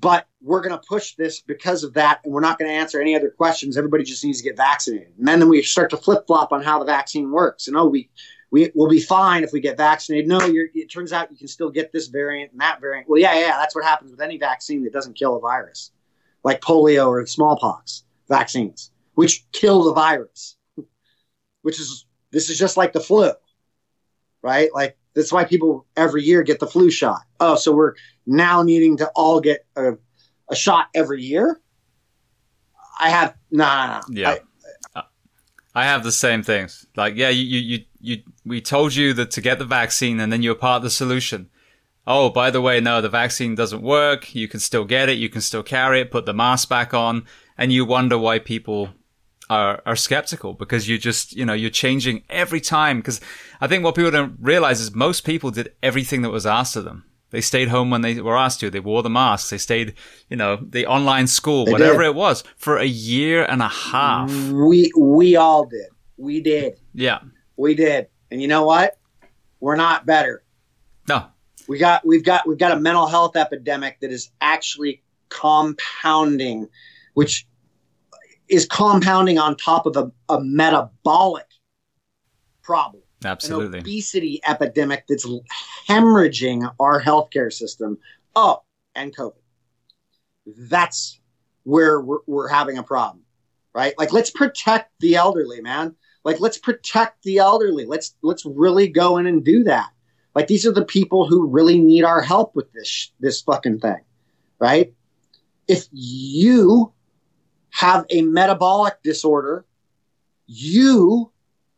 But 0.00 0.26
we're 0.40 0.62
going 0.62 0.74
to 0.74 0.82
push 0.88 1.14
this 1.16 1.40
because 1.40 1.84
of 1.84 1.92
that, 1.94 2.20
and 2.24 2.32
we're 2.32 2.40
not 2.40 2.58
going 2.58 2.70
to 2.70 2.74
answer 2.74 2.98
any 2.98 3.14
other 3.14 3.30
questions. 3.30 3.76
Everybody 3.76 4.02
just 4.02 4.24
needs 4.24 4.38
to 4.38 4.44
get 4.44 4.56
vaccinated, 4.56 5.12
and 5.18 5.28
then 5.28 5.48
we 5.50 5.62
start 5.62 5.90
to 5.90 5.98
flip 5.98 6.26
flop 6.26 6.50
on 6.50 6.62
how 6.62 6.78
the 6.78 6.86
vaccine 6.86 7.30
works. 7.30 7.68
And 7.68 7.76
oh, 7.76 7.88
we 7.88 8.08
we 8.50 8.72
will 8.74 8.88
be 8.88 9.00
fine 9.00 9.44
if 9.44 9.52
we 9.52 9.60
get 9.60 9.76
vaccinated. 9.76 10.28
No, 10.28 10.40
it 10.42 10.90
turns 10.90 11.12
out 11.12 11.30
you 11.30 11.36
can 11.36 11.46
still 11.46 11.70
get 11.70 11.92
this 11.92 12.06
variant 12.08 12.52
and 12.52 12.60
that 12.62 12.80
variant. 12.80 13.06
Well, 13.06 13.20
yeah, 13.20 13.38
yeah, 13.38 13.58
that's 13.58 13.74
what 13.74 13.84
happens 13.84 14.10
with 14.10 14.22
any 14.22 14.38
vaccine 14.38 14.82
that 14.84 14.94
doesn't 14.94 15.14
kill 15.14 15.36
a 15.36 15.40
virus 15.40 15.92
like 16.44 16.60
polio 16.60 17.08
or 17.08 17.24
smallpox 17.26 18.04
vaccines, 18.28 18.90
which 19.14 19.44
kill 19.52 19.84
the 19.84 19.92
virus, 19.92 20.56
which 21.62 21.80
is, 21.80 22.06
this 22.30 22.50
is 22.50 22.58
just 22.58 22.76
like 22.76 22.92
the 22.92 23.00
flu, 23.00 23.32
right? 24.42 24.70
Like, 24.74 24.96
that's 25.14 25.32
why 25.32 25.44
people 25.44 25.86
every 25.96 26.22
year 26.22 26.42
get 26.42 26.58
the 26.58 26.66
flu 26.66 26.90
shot. 26.90 27.20
Oh, 27.38 27.54
so 27.54 27.72
we're 27.72 27.94
now 28.26 28.62
needing 28.62 28.96
to 28.98 29.10
all 29.14 29.40
get 29.40 29.66
a, 29.76 29.92
a 30.50 30.56
shot 30.56 30.88
every 30.94 31.22
year? 31.22 31.60
I 32.98 33.10
have, 33.10 33.36
nah, 33.50 33.86
nah, 33.86 33.86
nah. 33.86 34.02
Yeah. 34.08 34.36
I, 34.94 35.02
I 35.74 35.84
have 35.84 36.04
the 36.04 36.12
same 36.12 36.42
things. 36.42 36.86
Like, 36.96 37.16
yeah, 37.16 37.30
you, 37.30 37.44
you, 37.58 37.84
you, 38.00 38.22
we 38.44 38.60
told 38.60 38.94
you 38.94 39.12
that 39.14 39.30
to 39.32 39.40
get 39.40 39.58
the 39.58 39.64
vaccine 39.64 40.20
and 40.20 40.32
then 40.32 40.42
you're 40.42 40.54
part 40.54 40.78
of 40.78 40.82
the 40.82 40.90
solution 40.90 41.50
oh, 42.06 42.30
by 42.30 42.50
the 42.50 42.60
way, 42.60 42.80
no, 42.80 43.00
the 43.00 43.08
vaccine 43.08 43.54
doesn't 43.54 43.82
work. 43.82 44.34
You 44.34 44.48
can 44.48 44.60
still 44.60 44.84
get 44.84 45.08
it. 45.08 45.18
You 45.18 45.28
can 45.28 45.40
still 45.40 45.62
carry 45.62 46.00
it. 46.00 46.10
Put 46.10 46.26
the 46.26 46.34
mask 46.34 46.68
back 46.68 46.94
on. 46.94 47.24
And 47.56 47.72
you 47.72 47.84
wonder 47.84 48.18
why 48.18 48.38
people 48.38 48.90
are, 49.50 49.82
are 49.84 49.96
skeptical 49.96 50.54
because 50.54 50.88
you 50.88 50.98
just, 50.98 51.34
you 51.34 51.44
know, 51.44 51.52
you're 51.52 51.70
changing 51.70 52.24
every 52.28 52.60
time. 52.60 52.98
Because 52.98 53.20
I 53.60 53.66
think 53.66 53.84
what 53.84 53.94
people 53.94 54.10
don't 54.10 54.36
realize 54.40 54.80
is 54.80 54.94
most 54.94 55.24
people 55.24 55.50
did 55.50 55.72
everything 55.82 56.22
that 56.22 56.30
was 56.30 56.46
asked 56.46 56.76
of 56.76 56.84
them. 56.84 57.04
They 57.30 57.40
stayed 57.40 57.68
home 57.68 57.90
when 57.90 58.02
they 58.02 58.20
were 58.20 58.36
asked 58.36 58.60
to. 58.60 58.70
They 58.70 58.80
wore 58.80 59.02
the 59.02 59.08
masks. 59.08 59.48
They 59.48 59.58
stayed, 59.58 59.94
you 60.28 60.36
know, 60.36 60.56
the 60.56 60.86
online 60.86 61.26
school, 61.26 61.64
they 61.64 61.72
whatever 61.72 62.02
did. 62.02 62.08
it 62.08 62.14
was, 62.14 62.44
for 62.56 62.76
a 62.76 62.84
year 62.84 63.42
and 63.44 63.62
a 63.62 63.68
half. 63.68 64.30
We 64.50 64.92
we 64.96 65.36
all 65.36 65.64
did. 65.64 65.88
We 66.18 66.42
did. 66.42 66.78
Yeah, 66.92 67.20
we 67.56 67.74
did. 67.74 68.08
And 68.30 68.42
you 68.42 68.48
know 68.48 68.64
what? 68.64 68.98
We're 69.60 69.76
not 69.76 70.04
better. 70.04 70.41
We 71.72 71.78
got 71.78 72.06
we've 72.06 72.22
got 72.22 72.46
we've 72.46 72.58
got 72.58 72.72
a 72.72 72.78
mental 72.78 73.06
health 73.06 73.34
epidemic 73.34 73.98
that 74.00 74.12
is 74.12 74.30
actually 74.42 75.02
compounding, 75.30 76.68
which 77.14 77.46
is 78.46 78.66
compounding 78.66 79.38
on 79.38 79.56
top 79.56 79.86
of 79.86 79.96
a, 79.96 80.12
a 80.28 80.38
metabolic 80.44 81.46
problem. 82.62 83.02
Absolutely. 83.24 83.78
An 83.78 83.84
obesity 83.84 84.42
epidemic 84.46 85.04
that's 85.08 85.26
hemorrhaging 85.88 86.70
our 86.78 87.00
healthcare 87.00 87.50
system. 87.50 87.96
Oh, 88.36 88.64
and 88.94 89.16
COVID. 89.16 89.32
That's 90.44 91.20
where 91.62 92.02
we're, 92.02 92.18
we're 92.26 92.48
having 92.48 92.76
a 92.76 92.82
problem, 92.82 93.24
right? 93.74 93.94
Like, 93.96 94.12
let's 94.12 94.30
protect 94.30 94.90
the 95.00 95.14
elderly, 95.14 95.62
man. 95.62 95.96
Like, 96.22 96.38
let's 96.38 96.58
protect 96.58 97.22
the 97.22 97.38
elderly. 97.38 97.86
Let's 97.86 98.14
let's 98.20 98.44
really 98.44 98.88
go 98.88 99.16
in 99.16 99.26
and 99.26 99.42
do 99.42 99.64
that. 99.64 99.88
Like 100.34 100.46
these 100.46 100.66
are 100.66 100.72
the 100.72 100.84
people 100.84 101.26
who 101.26 101.46
really 101.46 101.78
need 101.78 102.04
our 102.04 102.22
help 102.22 102.54
with 102.54 102.72
this 102.72 103.12
this 103.20 103.42
fucking 103.42 103.80
thing, 103.80 104.00
right? 104.58 104.92
If 105.68 105.86
you 105.92 106.92
have 107.70 108.06
a 108.10 108.22
metabolic 108.22 109.02
disorder, 109.02 109.64
you 110.46 111.30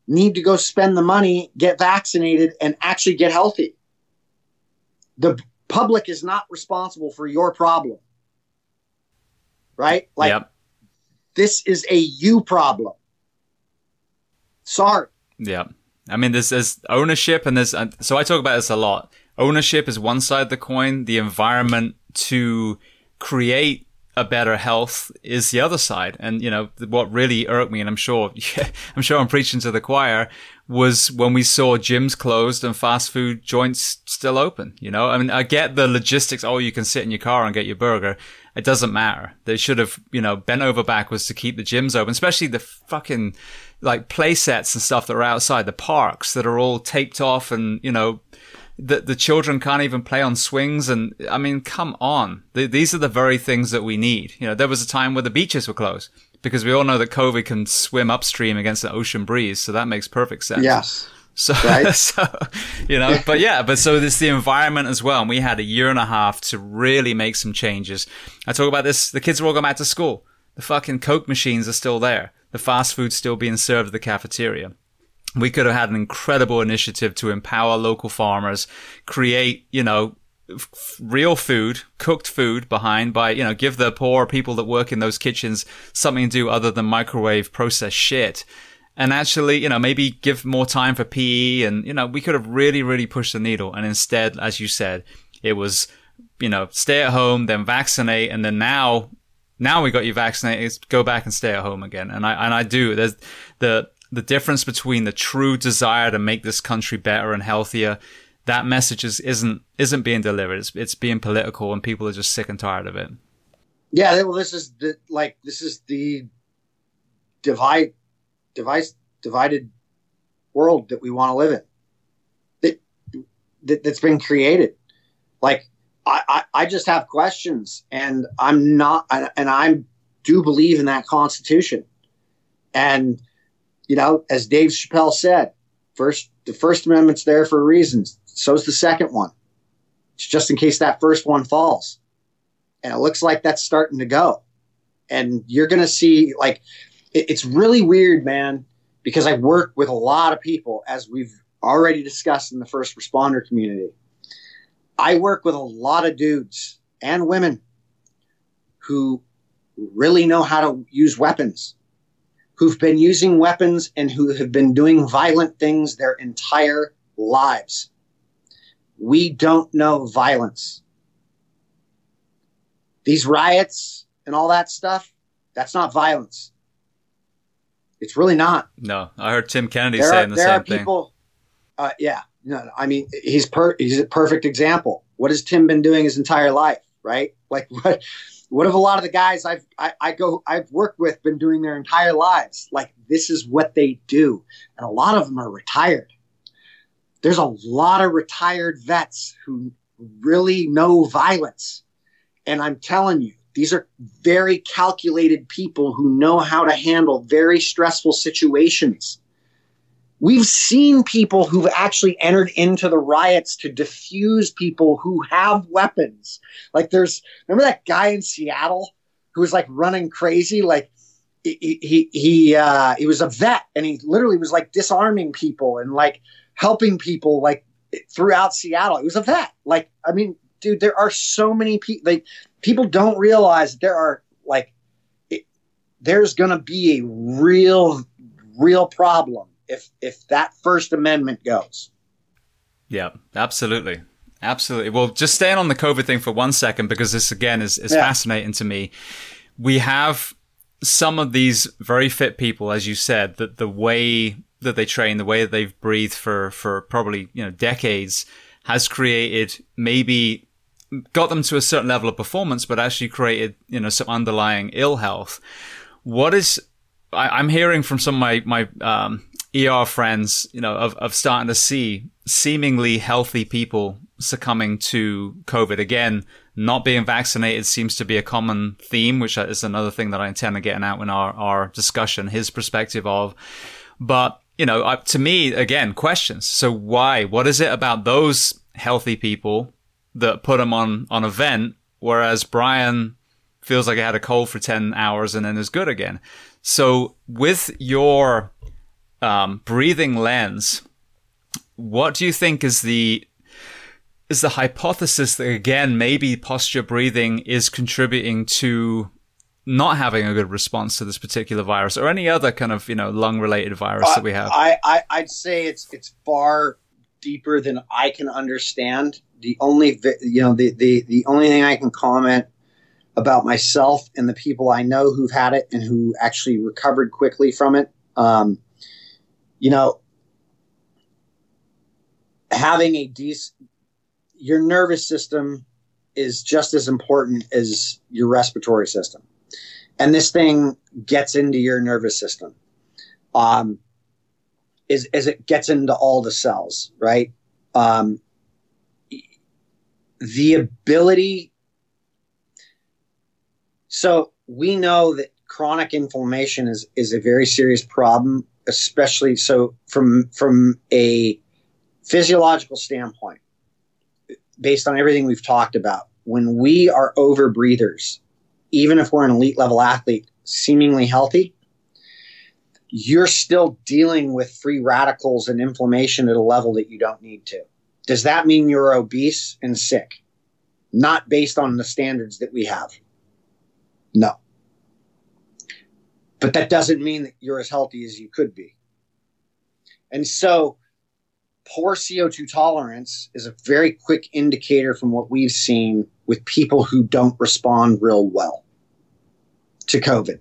need 0.07 0.35
to 0.35 0.43
go 0.43 0.57
spend 0.57 0.97
the 0.97 1.03
money, 1.03 1.51
get 1.57 1.79
vaccinated, 1.79 2.55
and 2.61 2.77
actually 2.81 3.17
get 3.17 3.33
healthy. 3.33 3.77
The 5.19 5.39
public 5.69 6.09
is 6.09 6.23
not 6.23 6.45
responsible 6.51 7.11
for 7.11 7.27
your 7.27 7.53
problem, 7.53 7.99
right? 9.77 10.09
Like 10.17 10.31
yep. 10.31 10.53
this 11.35 11.63
is 11.67 11.87
a 11.91 11.97
you 11.97 12.43
problem. 12.43 12.95
Sorry. 14.65 15.09
Yeah. 15.39 15.65
I 16.09 16.17
mean, 16.17 16.33
there's, 16.33 16.51
there's 16.51 16.81
ownership 16.89 17.47
and 17.47 17.57
there's, 17.57 17.75
so 18.01 18.17
I 18.17 18.23
talk 18.25 18.41
about 18.41 18.57
this 18.57 18.71
a 18.71 18.77
lot. 18.77 19.13
Ownership 19.39 19.89
is 19.89 19.99
one 19.99 20.21
side 20.21 20.43
of 20.43 20.49
the 20.51 20.57
coin. 20.57 21.07
The 21.07 21.19
environment 21.19 21.97
to 22.15 22.79
create 23.19 23.87
a 24.17 24.25
better 24.25 24.57
health 24.57 25.11
is 25.23 25.51
the 25.51 25.61
other 25.61 25.79
side. 25.79 26.17
And, 26.21 26.41
you 26.41 26.51
know, 26.51 26.69
what 26.89 27.13
really 27.13 27.49
irked 27.49 27.73
me, 27.73 27.81
and 27.81 27.89
I'm 27.89 27.97
sure, 27.97 28.33
yeah, 28.35 28.69
I'm 28.97 29.03
sure 29.03 29.19
I'm 29.19 29.29
preaching 29.29 29.61
to 29.61 29.71
the 29.71 29.81
choir, 29.81 30.29
was 30.69 31.11
when 31.11 31.33
we 31.33 31.43
saw 31.43 31.77
gyms 31.77 32.17
closed 32.17 32.65
and 32.65 32.77
fast 32.77 33.11
food 33.11 33.43
joints 33.43 33.99
still 34.07 34.39
open. 34.39 34.75
You 34.81 34.91
know, 34.91 35.11
I 35.11 35.19
mean, 35.19 35.31
I 35.31 35.43
get 35.43 35.75
the 35.75 35.89
logistics. 35.89 36.45
Oh, 36.45 36.59
you 36.59 36.73
can 36.73 36.85
sit 36.85 37.03
in 37.03 37.11
your 37.11 37.19
car 37.19 37.45
and 37.45 37.55
get 37.55 37.67
your 37.67 37.77
burger. 37.77 38.17
It 38.55 38.65
doesn't 38.65 38.93
matter. 38.93 39.33
They 39.47 39.57
should 39.57 39.79
have, 39.79 39.99
you 40.13 40.21
know, 40.21 40.37
bent 40.37 40.63
over 40.63 40.85
backwards 40.85 41.27
to 41.27 41.35
keep 41.35 41.57
the 41.57 41.65
gyms 41.65 41.97
open, 41.97 42.13
especially 42.13 42.47
the 42.47 42.61
fucking 42.61 43.35
like 43.85 44.09
play 44.09 44.35
sets 44.35 44.75
and 44.75 44.83
stuff 44.83 45.07
that 45.07 45.15
are 45.15 45.23
outside 45.23 45.67
the 45.67 45.73
parks 45.73 46.35
that 46.35 46.47
are 46.47 46.59
all 46.59 46.79
taped 46.79 47.21
off 47.21 47.53
and, 47.53 47.81
you 47.83 47.93
know, 47.93 48.21
the, 48.79 49.01
the 49.01 49.15
children 49.15 49.61
can't 49.61 49.83
even 49.83 50.03
play 50.03 50.21
on 50.21 50.35
swings. 50.35 50.89
And 50.89 51.15
I 51.31 51.39
mean, 51.39 51.61
come 51.61 51.97
on. 52.01 52.43
The, 52.55 52.67
these 52.67 52.93
are 52.93 52.99
the 52.99 53.09
very 53.09 53.39
things 53.39 53.71
that 53.71 53.85
we 53.85 53.97
need. 53.97 54.35
You 54.39 54.49
know, 54.49 54.55
there 54.55 54.69
was 54.69 54.83
a 54.83 54.89
time 54.89 55.15
where 55.15 55.23
the 55.23 55.31
beaches 55.31 55.69
were 55.69 55.75
closed 55.75 56.09
because 56.43 56.65
we 56.65 56.73
all 56.73 56.85
know 56.85 56.99
that 56.99 57.11
COVID 57.11 57.45
can 57.45 57.67
swim 57.67 58.11
upstream 58.11 58.57
against 58.57 58.83
the 58.83 58.91
ocean 58.91 59.25
breeze. 59.25 59.61
So 59.61 59.73
that 59.73 59.87
makes 59.87 60.09
perfect 60.09 60.45
sense. 60.45 60.65
Yes. 60.65 61.09
So, 61.35 61.55
right? 61.65 61.95
so, 61.95 62.27
you 62.89 62.99
know, 62.99 63.19
but 63.27 63.39
yeah, 63.39 63.63
but 63.63 63.79
so 63.79 64.01
there's 64.01 64.19
the 64.19 64.29
environment 64.29 64.89
as 64.89 65.03
well. 65.03 65.21
And 65.21 65.29
we 65.29 65.41
had 65.41 65.61
a 65.61 65.65
year 65.65 65.89
and 65.89 65.99
a 65.99 66.07
half 66.07 66.41
to 66.43 66.59
really 66.59 67.15
make 67.15 67.37
some 67.37 67.53
changes. 67.53 68.07
I 68.47 68.53
talk 68.53 68.69
about 68.69 68.85
this. 68.85 69.11
The 69.11 69.21
kids 69.21 69.41
are 69.41 69.47
all 69.47 69.53
going 69.53 69.63
back 69.63 69.77
to 69.77 69.85
school. 69.85 70.25
The 70.57 70.63
fucking 70.63 71.01
Coke 71.01 71.29
machines 71.29 71.69
are 71.69 71.73
still 71.73 71.99
there 72.01 72.33
the 72.55 72.59
fast 72.61 72.95
food 72.95 73.13
still 73.13 73.35
being 73.35 73.57
served 73.57 73.89
at 73.89 73.93
the 73.93 73.99
cafeteria. 73.99 74.71
We 75.35 75.51
could 75.51 75.67
have 75.67 75.75
had 75.75 75.91
an 75.91 75.97
incredible 75.97 76.61
initiative 76.61 77.13
to 77.17 77.33
empower 77.33 77.77
local 77.77 78.09
farmers, 78.09 78.69
create, 79.07 79.67
you 79.73 79.83
know, 79.83 80.15
real 81.01 81.35
food, 81.35 81.83
cooked 81.99 82.29
food 82.29 82.69
behind 82.69 83.13
by, 83.13 83.31
you 83.31 83.43
know, 83.43 83.55
give 83.55 83.77
the 83.77 83.91
poor 83.91 84.25
people 84.25 84.55
that 84.55 84.69
work 84.69 84.93
in 84.93 85.01
those 85.01 85.19
kitchens 85.19 85.67
something 85.93 86.29
to 86.29 86.33
do 86.33 86.49
other 86.49 86.71
than 86.71 86.87
microwave 86.87 87.53
processed 87.53 87.97
shit. 87.97 88.45
And 88.97 89.13
actually, 89.13 89.57
you 89.57 89.69
know, 89.69 89.81
maybe 89.81 90.13
give 90.13 90.45
more 90.45 90.65
time 90.65 90.95
for 90.95 91.03
PE 91.03 91.63
and, 91.63 91.85
you 91.85 91.93
know, 91.93 92.07
we 92.07 92.21
could 92.21 92.35
have 92.35 92.47
really, 92.47 92.85
really 92.85 93.07
pushed 93.07 93.33
the 93.33 93.41
needle. 93.41 93.75
And 93.75 93.85
instead, 93.85 94.39
as 94.39 94.61
you 94.61 94.69
said, 94.69 95.03
it 95.43 95.55
was, 95.55 95.89
you 96.39 96.51
know, 96.51 96.69
stay 96.71 97.03
at 97.03 97.11
home, 97.11 97.47
then 97.47 97.65
vaccinate. 97.65 98.31
And 98.31 98.45
then 98.45 98.59
now, 98.59 99.11
now 99.59 99.83
we 99.83 99.91
got 99.91 100.05
you 100.05 100.13
vaccinated, 100.13 100.89
go 100.89 101.03
back 101.03 101.25
and 101.25 101.33
stay 101.33 101.53
at 101.53 101.63
home 101.63 101.83
again. 101.83 102.11
And 102.11 102.27
I, 102.27 102.45
and 102.45 102.55
I 102.55 102.63
do. 102.63 102.95
There's 102.95 103.17
the, 103.59 103.91
the 104.11 104.23
difference 104.23 104.65
between 104.65 105.05
the 105.05 105.13
true 105.13 105.57
desire 105.57 106.11
to 106.11 106.19
make 106.19 106.43
this 106.43 106.61
country 106.61 106.99
better 106.99 107.33
and 107.33 107.43
healthier 107.43 107.99
that 108.47 108.67
message 108.67 109.05
is, 109.05 109.21
isn't 109.21 109.63
isn't 109.79 110.03
being 110.03 110.21
delivered. 110.21 110.59
It's 110.59 110.75
it's 110.75 110.95
being 110.95 111.21
political, 111.21 111.73
and 111.73 111.83
people 111.83 112.07
are 112.07 112.13
just 112.13 112.33
sick 112.33 112.49
and 112.49 112.59
tired 112.59 112.87
of 112.87 112.97
it. 112.97 113.11
Yeah, 113.91 114.23
well, 114.23 114.33
this 114.33 114.53
is 114.53 114.73
the 114.79 114.97
like 115.09 115.39
this 115.45 115.63
is 115.63 115.81
the 115.87 116.27
divide, 117.43 117.95
device, 118.55 118.95
divided 119.23 119.71
world 120.53 120.89
that 120.91 121.01
we 121.01 121.11
want 121.11 121.31
to 121.31 121.35
live 121.35 121.53
in. 121.53 121.63
That, 122.63 122.81
that 123.65 123.85
that's 123.85 124.01
been 124.01 124.21
created. 124.21 124.75
Like 125.41 125.69
I, 126.07 126.45
I, 126.53 126.67
just 126.67 126.87
have 126.87 127.09
questions, 127.09 127.85
and 127.91 128.27
I'm 128.39 128.77
not, 128.77 129.07
and 129.11 129.49
I 129.49 129.79
do 130.23 130.43
believe 130.43 130.79
in 130.79 130.85
that 130.85 131.07
Constitution. 131.07 131.85
And 132.75 133.23
you 133.89 133.97
know, 133.97 134.25
as 134.31 134.47
Dave 134.47 134.71
Chappelle 134.71 135.13
said, 135.13 135.53
first 135.95 136.31
the 136.45 136.53
First 136.53 136.87
Amendment's 136.87 137.25
there 137.25 137.47
for 137.47 137.61
a 137.61 137.65
reason. 137.65 138.05
So's 138.27 138.65
the 138.65 138.73
second 138.73 139.13
one. 139.13 139.31
It's 140.15 140.27
just 140.27 140.51
in 140.51 140.57
case 140.57 140.79
that 140.79 141.01
first 141.01 141.27
one 141.27 141.45
falls. 141.45 141.99
And 142.83 142.93
it 142.93 142.99
looks 142.99 143.23
like 143.23 143.43
that's 143.43 143.63
starting 143.63 143.99
to 143.99 144.07
go. 144.07 144.43
And 145.09 145.43
you're 145.47 145.67
going 145.67 145.83
to 145.83 145.89
see, 145.89 146.35
like, 146.39 146.61
it, 147.13 147.31
it's 147.31 147.45
really 147.45 147.83
weird, 147.83 148.25
man, 148.25 148.65
because 149.03 149.27
I 149.27 149.35
work 149.35 149.73
with 149.77 149.89
a 149.89 149.95
lot 149.95 150.33
of 150.33 150.41
people, 150.41 150.85
as 150.87 151.09
we've 151.09 151.33
already 151.63 152.03
discussed 152.03 152.53
in 152.53 152.59
the 152.59 152.67
first 152.67 152.97
responder 152.99 153.47
community. 153.47 153.91
I 154.99 155.17
work 155.17 155.45
with 155.45 155.55
a 155.55 155.59
lot 155.59 156.07
of 156.07 156.17
dudes 156.17 156.79
and 157.03 157.27
women 157.27 157.61
who 158.79 159.23
really 159.77 160.27
know 160.27 160.43
how 160.43 160.61
to 160.61 160.87
use 160.91 161.19
weapons, 161.19 161.75
who've 162.55 162.79
been 162.79 162.99
using 162.99 163.39
weapons 163.39 163.91
and 163.97 164.11
who 164.11 164.35
have 164.35 164.53
been 164.53 164.75
doing 164.75 165.09
violent 165.09 165.59
things 165.59 165.97
their 165.97 166.13
entire 166.13 166.95
lives. 167.17 167.91
We 168.99 169.31
don't 169.31 169.73
know 169.75 170.07
violence. 170.07 170.83
These 173.05 173.27
riots 173.27 174.07
and 174.27 174.35
all 174.35 174.49
that 174.49 174.71
stuff, 174.71 175.13
that's 175.55 175.75
not 175.75 175.93
violence. 175.93 176.53
It's 178.01 178.17
really 178.17 178.37
not. 178.37 178.69
No, 178.79 179.11
I 179.19 179.33
heard 179.33 179.49
Tim 179.49 179.69
Kennedy 179.69 179.99
there 179.99 180.11
saying 180.11 180.27
are, 180.27 180.29
the 180.31 180.37
there 180.37 180.47
same 180.47 180.61
are 180.61 180.65
people, 180.65 181.05
thing. 181.77 181.87
Uh, 181.87 181.91
yeah, 181.99 182.21
no, 182.45 182.69
I 182.77 182.87
mean, 182.87 183.09
he's 183.23 183.47
per, 183.47 183.75
he's 183.79 183.99
a 183.99 184.07
perfect 184.07 184.45
example. 184.45 185.05
What 185.17 185.31
has 185.31 185.43
Tim 185.43 185.67
been 185.67 185.83
doing 185.83 186.05
his 186.05 186.19
entire 186.19 186.53
life, 186.53 186.81
right? 187.03 187.35
Like 187.51 187.69
what? 187.83 188.03
What 188.51 188.67
have 188.67 188.75
a 188.75 188.79
lot 188.79 188.99
of 188.99 189.03
the 189.03 189.11
guys 189.11 189.45
I've 189.45 189.65
I, 189.79 189.95
I 190.01 190.13
go 190.13 190.43
I've 190.47 190.71
worked 190.71 190.99
with 190.99 191.23
been 191.23 191.39
doing 191.39 191.63
their 191.63 191.77
entire 191.77 192.13
lives? 192.13 192.69
Like 192.71 192.95
this 193.09 193.31
is 193.31 193.49
what 193.49 193.75
they 193.75 194.01
do, 194.07 194.45
and 194.79 194.87
a 194.87 194.91
lot 194.91 195.17
of 195.17 195.27
them 195.27 195.39
are 195.39 195.51
retired 195.51 196.13
there's 197.25 197.39
a 197.39 197.55
lot 197.65 198.05
of 198.05 198.13
retired 198.13 198.79
vets 198.85 199.35
who 199.47 199.73
really 200.21 200.67
know 200.67 201.05
violence. 201.05 201.83
And 202.45 202.61
I'm 202.61 202.77
telling 202.77 203.23
you, 203.23 203.33
these 203.55 203.73
are 203.73 203.89
very 204.21 204.59
calculated 204.59 205.49
people 205.49 205.95
who 205.95 206.19
know 206.19 206.39
how 206.39 206.67
to 206.67 206.75
handle 206.75 207.23
very 207.23 207.61
stressful 207.61 208.13
situations. 208.13 209.23
We've 210.25 210.47
seen 210.47 211.03
people 211.03 211.45
who've 211.45 211.71
actually 211.77 212.19
entered 212.19 212.51
into 212.57 212.89
the 212.89 212.97
riots 212.97 213.57
to 213.59 213.71
defuse 213.71 214.57
people 214.57 214.97
who 214.97 215.21
have 215.29 215.67
weapons. 215.69 216.41
Like 216.73 216.89
there's, 216.89 217.21
remember 217.47 217.65
that 217.65 217.85
guy 217.85 218.07
in 218.09 218.23
Seattle 218.23 218.89
who 219.35 219.43
was 219.43 219.53
like 219.53 219.67
running 219.69 220.09
crazy? 220.09 220.63
Like 220.63 220.91
he, 221.43 221.79
he, 221.83 222.09
he, 222.11 222.57
uh, 222.57 222.95
he 222.97 223.07
was 223.07 223.21
a 223.21 223.29
vet 223.29 223.65
and 223.77 223.85
he 223.85 224.01
literally 224.03 224.39
was 224.39 224.51
like 224.51 224.73
disarming 224.73 225.33
people 225.33 225.77
and 225.77 225.93
like, 225.93 226.23
helping 226.55 226.97
people 226.97 227.43
like 227.43 227.67
throughout 228.11 228.55
Seattle. 228.55 228.97
He 228.97 229.05
was 229.05 229.17
a 229.17 229.21
vet. 229.21 229.53
Like, 229.67 229.91
I 230.07 230.13
mean, 230.13 230.37
dude, 230.61 230.81
there 230.81 230.99
are 230.99 231.11
so 231.11 231.53
many 231.53 231.77
people. 231.77 232.11
Like, 232.11 232.25
people 232.63 232.85
don't 232.87 233.19
realize 233.19 233.77
there 233.77 233.95
are 233.95 234.23
like, 234.47 234.73
it, 235.29 235.43
there's 236.01 236.33
going 236.33 236.49
to 236.49 236.59
be 236.59 236.99
a 236.99 237.05
real, 237.05 238.03
real 238.57 238.87
problem 238.87 239.49
if 239.69 239.89
if 240.01 240.27
that 240.29 240.53
First 240.63 240.93
Amendment 240.93 241.45
goes. 241.45 241.91
Yeah, 242.89 243.11
absolutely. 243.35 244.03
Absolutely. 244.43 244.91
Well, 244.91 245.09
just 245.09 245.35
staying 245.35 245.57
on 245.57 245.69
the 245.69 245.75
COVID 245.75 246.05
thing 246.05 246.19
for 246.19 246.31
one 246.31 246.53
second, 246.53 246.89
because 246.89 247.13
this 247.13 247.33
again 247.33 247.63
is, 247.63 247.79
is 247.79 247.93
yeah. 247.93 248.01
fascinating 248.01 248.53
to 248.53 248.65
me. 248.65 248.91
We 249.59 249.79
have 249.79 250.35
some 250.83 251.19
of 251.19 251.33
these 251.33 251.67
very 251.81 252.11
fit 252.11 252.37
people, 252.37 252.71
as 252.71 252.87
you 252.87 252.95
said, 252.95 253.37
that 253.37 253.57
the 253.57 253.69
way 253.69 254.37
that 254.61 254.77
they 254.77 254.85
train, 254.85 255.17
the 255.17 255.25
way 255.25 255.43
that 255.43 255.51
they've 255.51 255.79
breathed 255.81 256.15
for 256.15 256.51
for 256.51 256.83
probably 256.83 257.29
you 257.33 257.45
know 257.45 257.51
decades, 257.51 258.27
has 258.65 258.87
created 258.87 259.65
maybe 259.77 260.47
got 261.13 261.29
them 261.29 261.43
to 261.43 261.57
a 261.57 261.63
certain 261.63 261.89
level 261.89 262.09
of 262.09 262.17
performance, 262.17 262.67
but 262.67 262.79
actually 262.79 263.09
created 263.09 263.55
you 263.69 263.81
know 263.81 263.89
some 263.89 264.09
underlying 264.09 264.69
ill 264.71 264.97
health. 264.97 265.41
What 266.03 266.35
is 266.35 266.61
I, 267.13 267.39
am 267.41 267.49
hearing 267.49 267.83
from 267.83 267.99
some 267.99 268.17
of 268.17 268.21
my 268.21 268.43
my 268.45 268.69
um, 268.81 269.25
ER 269.55 269.85
friends, 269.87 270.47
you 270.53 270.61
know, 270.61 270.75
of 270.75 270.95
of 270.97 271.15
starting 271.15 271.49
to 271.49 271.55
see 271.55 272.11
seemingly 272.27 272.99
healthy 272.99 273.45
people 273.45 273.99
succumbing 274.19 274.79
to 274.79 275.35
COVID 275.45 275.79
again. 275.79 276.25
Not 276.57 276.85
being 276.85 277.05
vaccinated 277.05 277.67
seems 277.67 277.97
to 277.97 278.05
be 278.05 278.17
a 278.17 278.23
common 278.23 278.77
theme, 278.81 279.19
which 279.19 279.37
is 279.37 279.65
another 279.65 279.91
thing 279.91 280.11
that 280.11 280.21
I 280.21 280.29
intend 280.29 280.57
on 280.57 280.63
getting 280.63 280.85
out 280.85 281.01
in 281.01 281.11
our, 281.11 281.33
our 281.33 281.69
discussion, 281.69 282.29
his 282.29 282.51
perspective 282.51 283.07
of. 283.07 283.35
But 283.99 284.41
you 284.59 284.67
know, 284.67 284.83
uh, 284.83 284.97
to 284.97 285.19
me, 285.19 285.53
again, 285.53 285.95
questions. 285.95 286.47
So 286.47 286.73
why? 286.73 287.25
What 287.25 287.47
is 287.47 287.61
it 287.61 287.73
about 287.73 288.05
those 288.05 288.61
healthy 288.75 289.17
people 289.17 289.73
that 290.15 290.43
put 290.43 290.59
them 290.59 290.73
on, 290.73 291.07
on 291.11 291.25
a 291.25 291.29
vent, 291.29 291.75
whereas 291.99 292.45
Brian 292.45 293.17
feels 293.63 293.89
like 293.89 293.97
he 293.97 294.03
had 294.03 294.15
a 294.15 294.21
cold 294.21 294.49
for 294.49 294.59
10 294.59 294.95
hours 294.95 295.35
and 295.35 295.45
then 295.45 295.57
is 295.57 295.71
good 295.71 295.89
again? 295.89 296.21
So 296.63 297.17
with 297.27 297.71
your 297.79 298.53
um, 299.25 299.63
breathing 299.65 300.17
lens, 300.17 300.83
what 301.77 302.15
do 302.15 302.25
you 302.27 302.33
think 302.33 302.63
is 302.63 302.83
the 302.83 303.27
is 304.31 304.41
the 304.41 304.51
hypothesis 304.51 305.35
that 305.37 305.49
again 305.49 305.99
maybe 305.99 306.37
posture 306.37 306.83
breathing 306.83 307.41
is 307.41 307.69
contributing 307.69 308.47
to 308.47 309.11
not 309.67 309.97
having 309.97 310.27
a 310.27 310.35
good 310.35 310.51
response 310.51 310.99
to 310.99 311.05
this 311.05 311.19
particular 311.19 311.63
virus 311.63 311.97
or 311.97 312.09
any 312.09 312.29
other 312.29 312.53
kind 312.53 312.73
of 312.73 312.89
you 312.89 312.95
know 312.95 313.11
lung 313.11 313.41
related 313.41 313.75
virus 313.75 314.09
uh, 314.09 314.15
that 314.17 314.25
we 314.25 314.33
have? 314.33 314.51
I, 314.53 314.79
I 314.85 315.03
I'd 315.11 315.31
say 315.31 315.67
it's 315.67 315.89
it's 315.93 316.15
far 316.25 316.79
deeper 317.21 317.61
than 317.61 317.81
I 317.91 318.11
can 318.11 318.29
understand. 318.29 319.21
The 319.41 319.57
only 319.61 320.01
you 320.21 320.43
know 320.43 320.55
the 320.55 320.73
the 320.73 321.03
the 321.03 321.25
only 321.27 321.49
thing 321.49 321.65
I 321.65 321.77
can 321.77 321.91
comment 321.91 322.47
about 323.17 323.45
myself 323.45 324.09
and 324.17 324.29
the 324.29 324.35
people 324.35 324.71
I 324.71 324.83
know 324.83 325.13
who've 325.13 325.31
had 325.31 325.55
it 325.55 325.69
and 325.73 325.83
who 325.83 326.15
actually 326.21 326.59
recovered 326.59 327.13
quickly 327.13 327.53
from 327.53 327.77
it. 327.77 327.91
Um, 328.17 328.59
you 329.65 329.71
know, 329.71 329.99
having 332.51 332.97
a 332.97 333.07
decent 333.07 333.71
your 334.35 334.61
nervous 334.61 335.09
system 335.09 335.65
is 336.15 336.43
just 336.43 336.75
as 336.75 336.87
important 336.87 337.47
as 337.51 337.99
your 338.11 338.29
respiratory 338.29 338.87
system. 338.87 339.23
And 339.99 340.15
this 340.15 340.31
thing 340.31 340.77
gets 341.07 341.35
into 341.35 341.57
your 341.57 341.81
nervous 341.81 342.21
system 342.21 342.55
um, 343.35 343.79
is 344.91 345.09
as 345.15 345.27
it 345.27 345.47
gets 345.47 345.71
into 345.71 345.95
all 345.95 346.21
the 346.21 346.31
cells 346.31 346.93
right? 346.99 347.33
Um, 347.75 348.21
the 350.21 350.55
ability 350.57 351.53
so 353.89 354.31
we 354.47 354.77
know 354.77 355.17
that 355.17 355.33
chronic 355.49 355.95
inflammation 355.95 356.69
is 356.69 356.87
is 356.97 357.15
a 357.15 357.19
very 357.19 357.47
serious 357.47 357.83
problem 357.83 358.47
especially 358.67 359.37
so 359.37 359.75
from 359.87 360.29
from 360.33 360.79
a 360.93 361.39
physiological 362.03 362.77
standpoint 362.77 363.41
based 364.61 364.87
on 364.87 364.99
everything 364.99 365.25
we've 365.25 365.45
talked 365.45 365.75
about 365.75 366.09
when 366.25 366.57
we 366.57 366.89
are 366.89 367.13
over 367.17 367.51
breathers 367.51 368.21
even 368.71 368.99
if 368.99 369.13
we're 369.13 369.25
an 369.25 369.31
elite 369.31 369.57
level 369.57 369.81
athlete, 369.81 370.29
seemingly 370.43 371.07
healthy, 371.07 371.55
you're 372.89 373.29
still 373.29 373.79
dealing 373.85 374.33
with 374.33 374.51
free 374.51 374.81
radicals 374.81 375.47
and 375.47 375.61
inflammation 375.61 376.29
at 376.29 376.35
a 376.35 376.41
level 376.41 376.73
that 376.73 376.91
you 376.91 376.99
don't 376.99 377.23
need 377.23 377.47
to. 377.47 377.63
Does 378.09 378.25
that 378.25 378.47
mean 378.47 378.69
you're 378.69 378.93
obese 378.93 379.57
and 379.63 379.79
sick? 379.79 380.25
not 380.95 381.29
based 381.29 381.59
on 381.59 381.77
the 381.77 381.85
standards 381.85 382.39
that 382.39 382.53
we 382.53 382.65
have. 382.65 382.91
No. 384.15 384.39
But 386.45 386.53
that 386.55 386.69
doesn't 386.69 387.03
mean 387.03 387.25
that 387.25 387.35
you're 387.41 387.61
as 387.61 387.69
healthy 387.69 388.05
as 388.05 388.21
you 388.21 388.29
could 388.29 388.55
be. 388.55 388.75
And 390.11 390.27
so, 390.27 390.77
poor 391.75 391.95
CO2 391.95 392.51
tolerance 392.53 393.31
is 393.35 393.47
a 393.47 393.55
very 393.65 393.93
quick 393.93 394.29
indicator 394.33 394.95
from 394.95 395.11
what 395.11 395.31
we've 395.31 395.51
seen 395.51 396.07
with 396.27 396.45
people 396.45 396.85
who 396.85 397.03
don't 397.03 397.35
respond 397.39 397.99
real 398.01 398.27
well 398.27 398.65
to 399.87 400.01
COVID. 400.01 400.39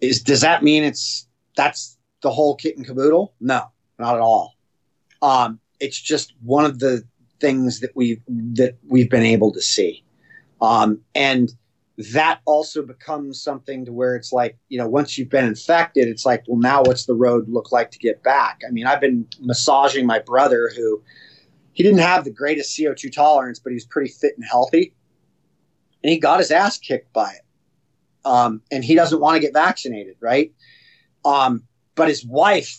Is 0.00 0.22
does 0.22 0.40
that 0.40 0.62
mean 0.62 0.82
it's 0.82 1.28
that's 1.56 1.96
the 2.22 2.30
whole 2.30 2.56
kit 2.56 2.76
and 2.76 2.86
caboodle? 2.86 3.34
No, 3.40 3.70
not 3.98 4.16
at 4.16 4.20
all. 4.20 4.54
Um, 5.22 5.60
it's 5.78 6.00
just 6.00 6.34
one 6.42 6.64
of 6.64 6.80
the 6.80 7.04
things 7.40 7.80
that 7.80 7.94
we 7.94 8.20
that 8.54 8.76
we've 8.88 9.10
been 9.10 9.22
able 9.22 9.52
to 9.52 9.60
see, 9.60 10.04
um, 10.60 11.00
and 11.14 11.52
that 12.12 12.40
also 12.44 12.82
becomes 12.82 13.42
something 13.42 13.84
to 13.84 13.92
where 13.92 14.16
it's 14.16 14.32
like 14.32 14.56
you 14.68 14.78
know 14.78 14.88
once 14.88 15.16
you've 15.16 15.30
been 15.30 15.44
infected, 15.44 16.08
it's 16.08 16.26
like 16.26 16.44
well 16.46 16.58
now 16.58 16.82
what's 16.82 17.06
the 17.06 17.14
road 17.14 17.48
look 17.48 17.72
like 17.72 17.90
to 17.92 17.98
get 17.98 18.22
back? 18.22 18.62
I 18.66 18.70
mean 18.70 18.86
I've 18.86 19.00
been 19.00 19.26
massaging 19.40 20.06
my 20.06 20.18
brother 20.18 20.70
who 20.74 21.02
he 21.72 21.82
didn't 21.82 22.00
have 22.00 22.24
the 22.24 22.30
greatest 22.30 22.78
CO2 22.78 23.12
tolerance, 23.12 23.58
but 23.58 23.70
he 23.70 23.74
was 23.74 23.86
pretty 23.86 24.10
fit 24.10 24.34
and 24.36 24.44
healthy, 24.44 24.94
and 26.02 26.10
he 26.10 26.18
got 26.18 26.38
his 26.38 26.50
ass 26.50 26.78
kicked 26.78 27.12
by 27.12 27.30
it 27.30 27.42
um, 28.24 28.62
and 28.70 28.84
he 28.84 28.94
doesn't 28.94 29.20
want 29.20 29.36
to 29.36 29.40
get 29.40 29.52
vaccinated, 29.52 30.16
right? 30.20 30.52
Um, 31.24 31.64
but 31.94 32.08
his 32.08 32.24
wife, 32.24 32.76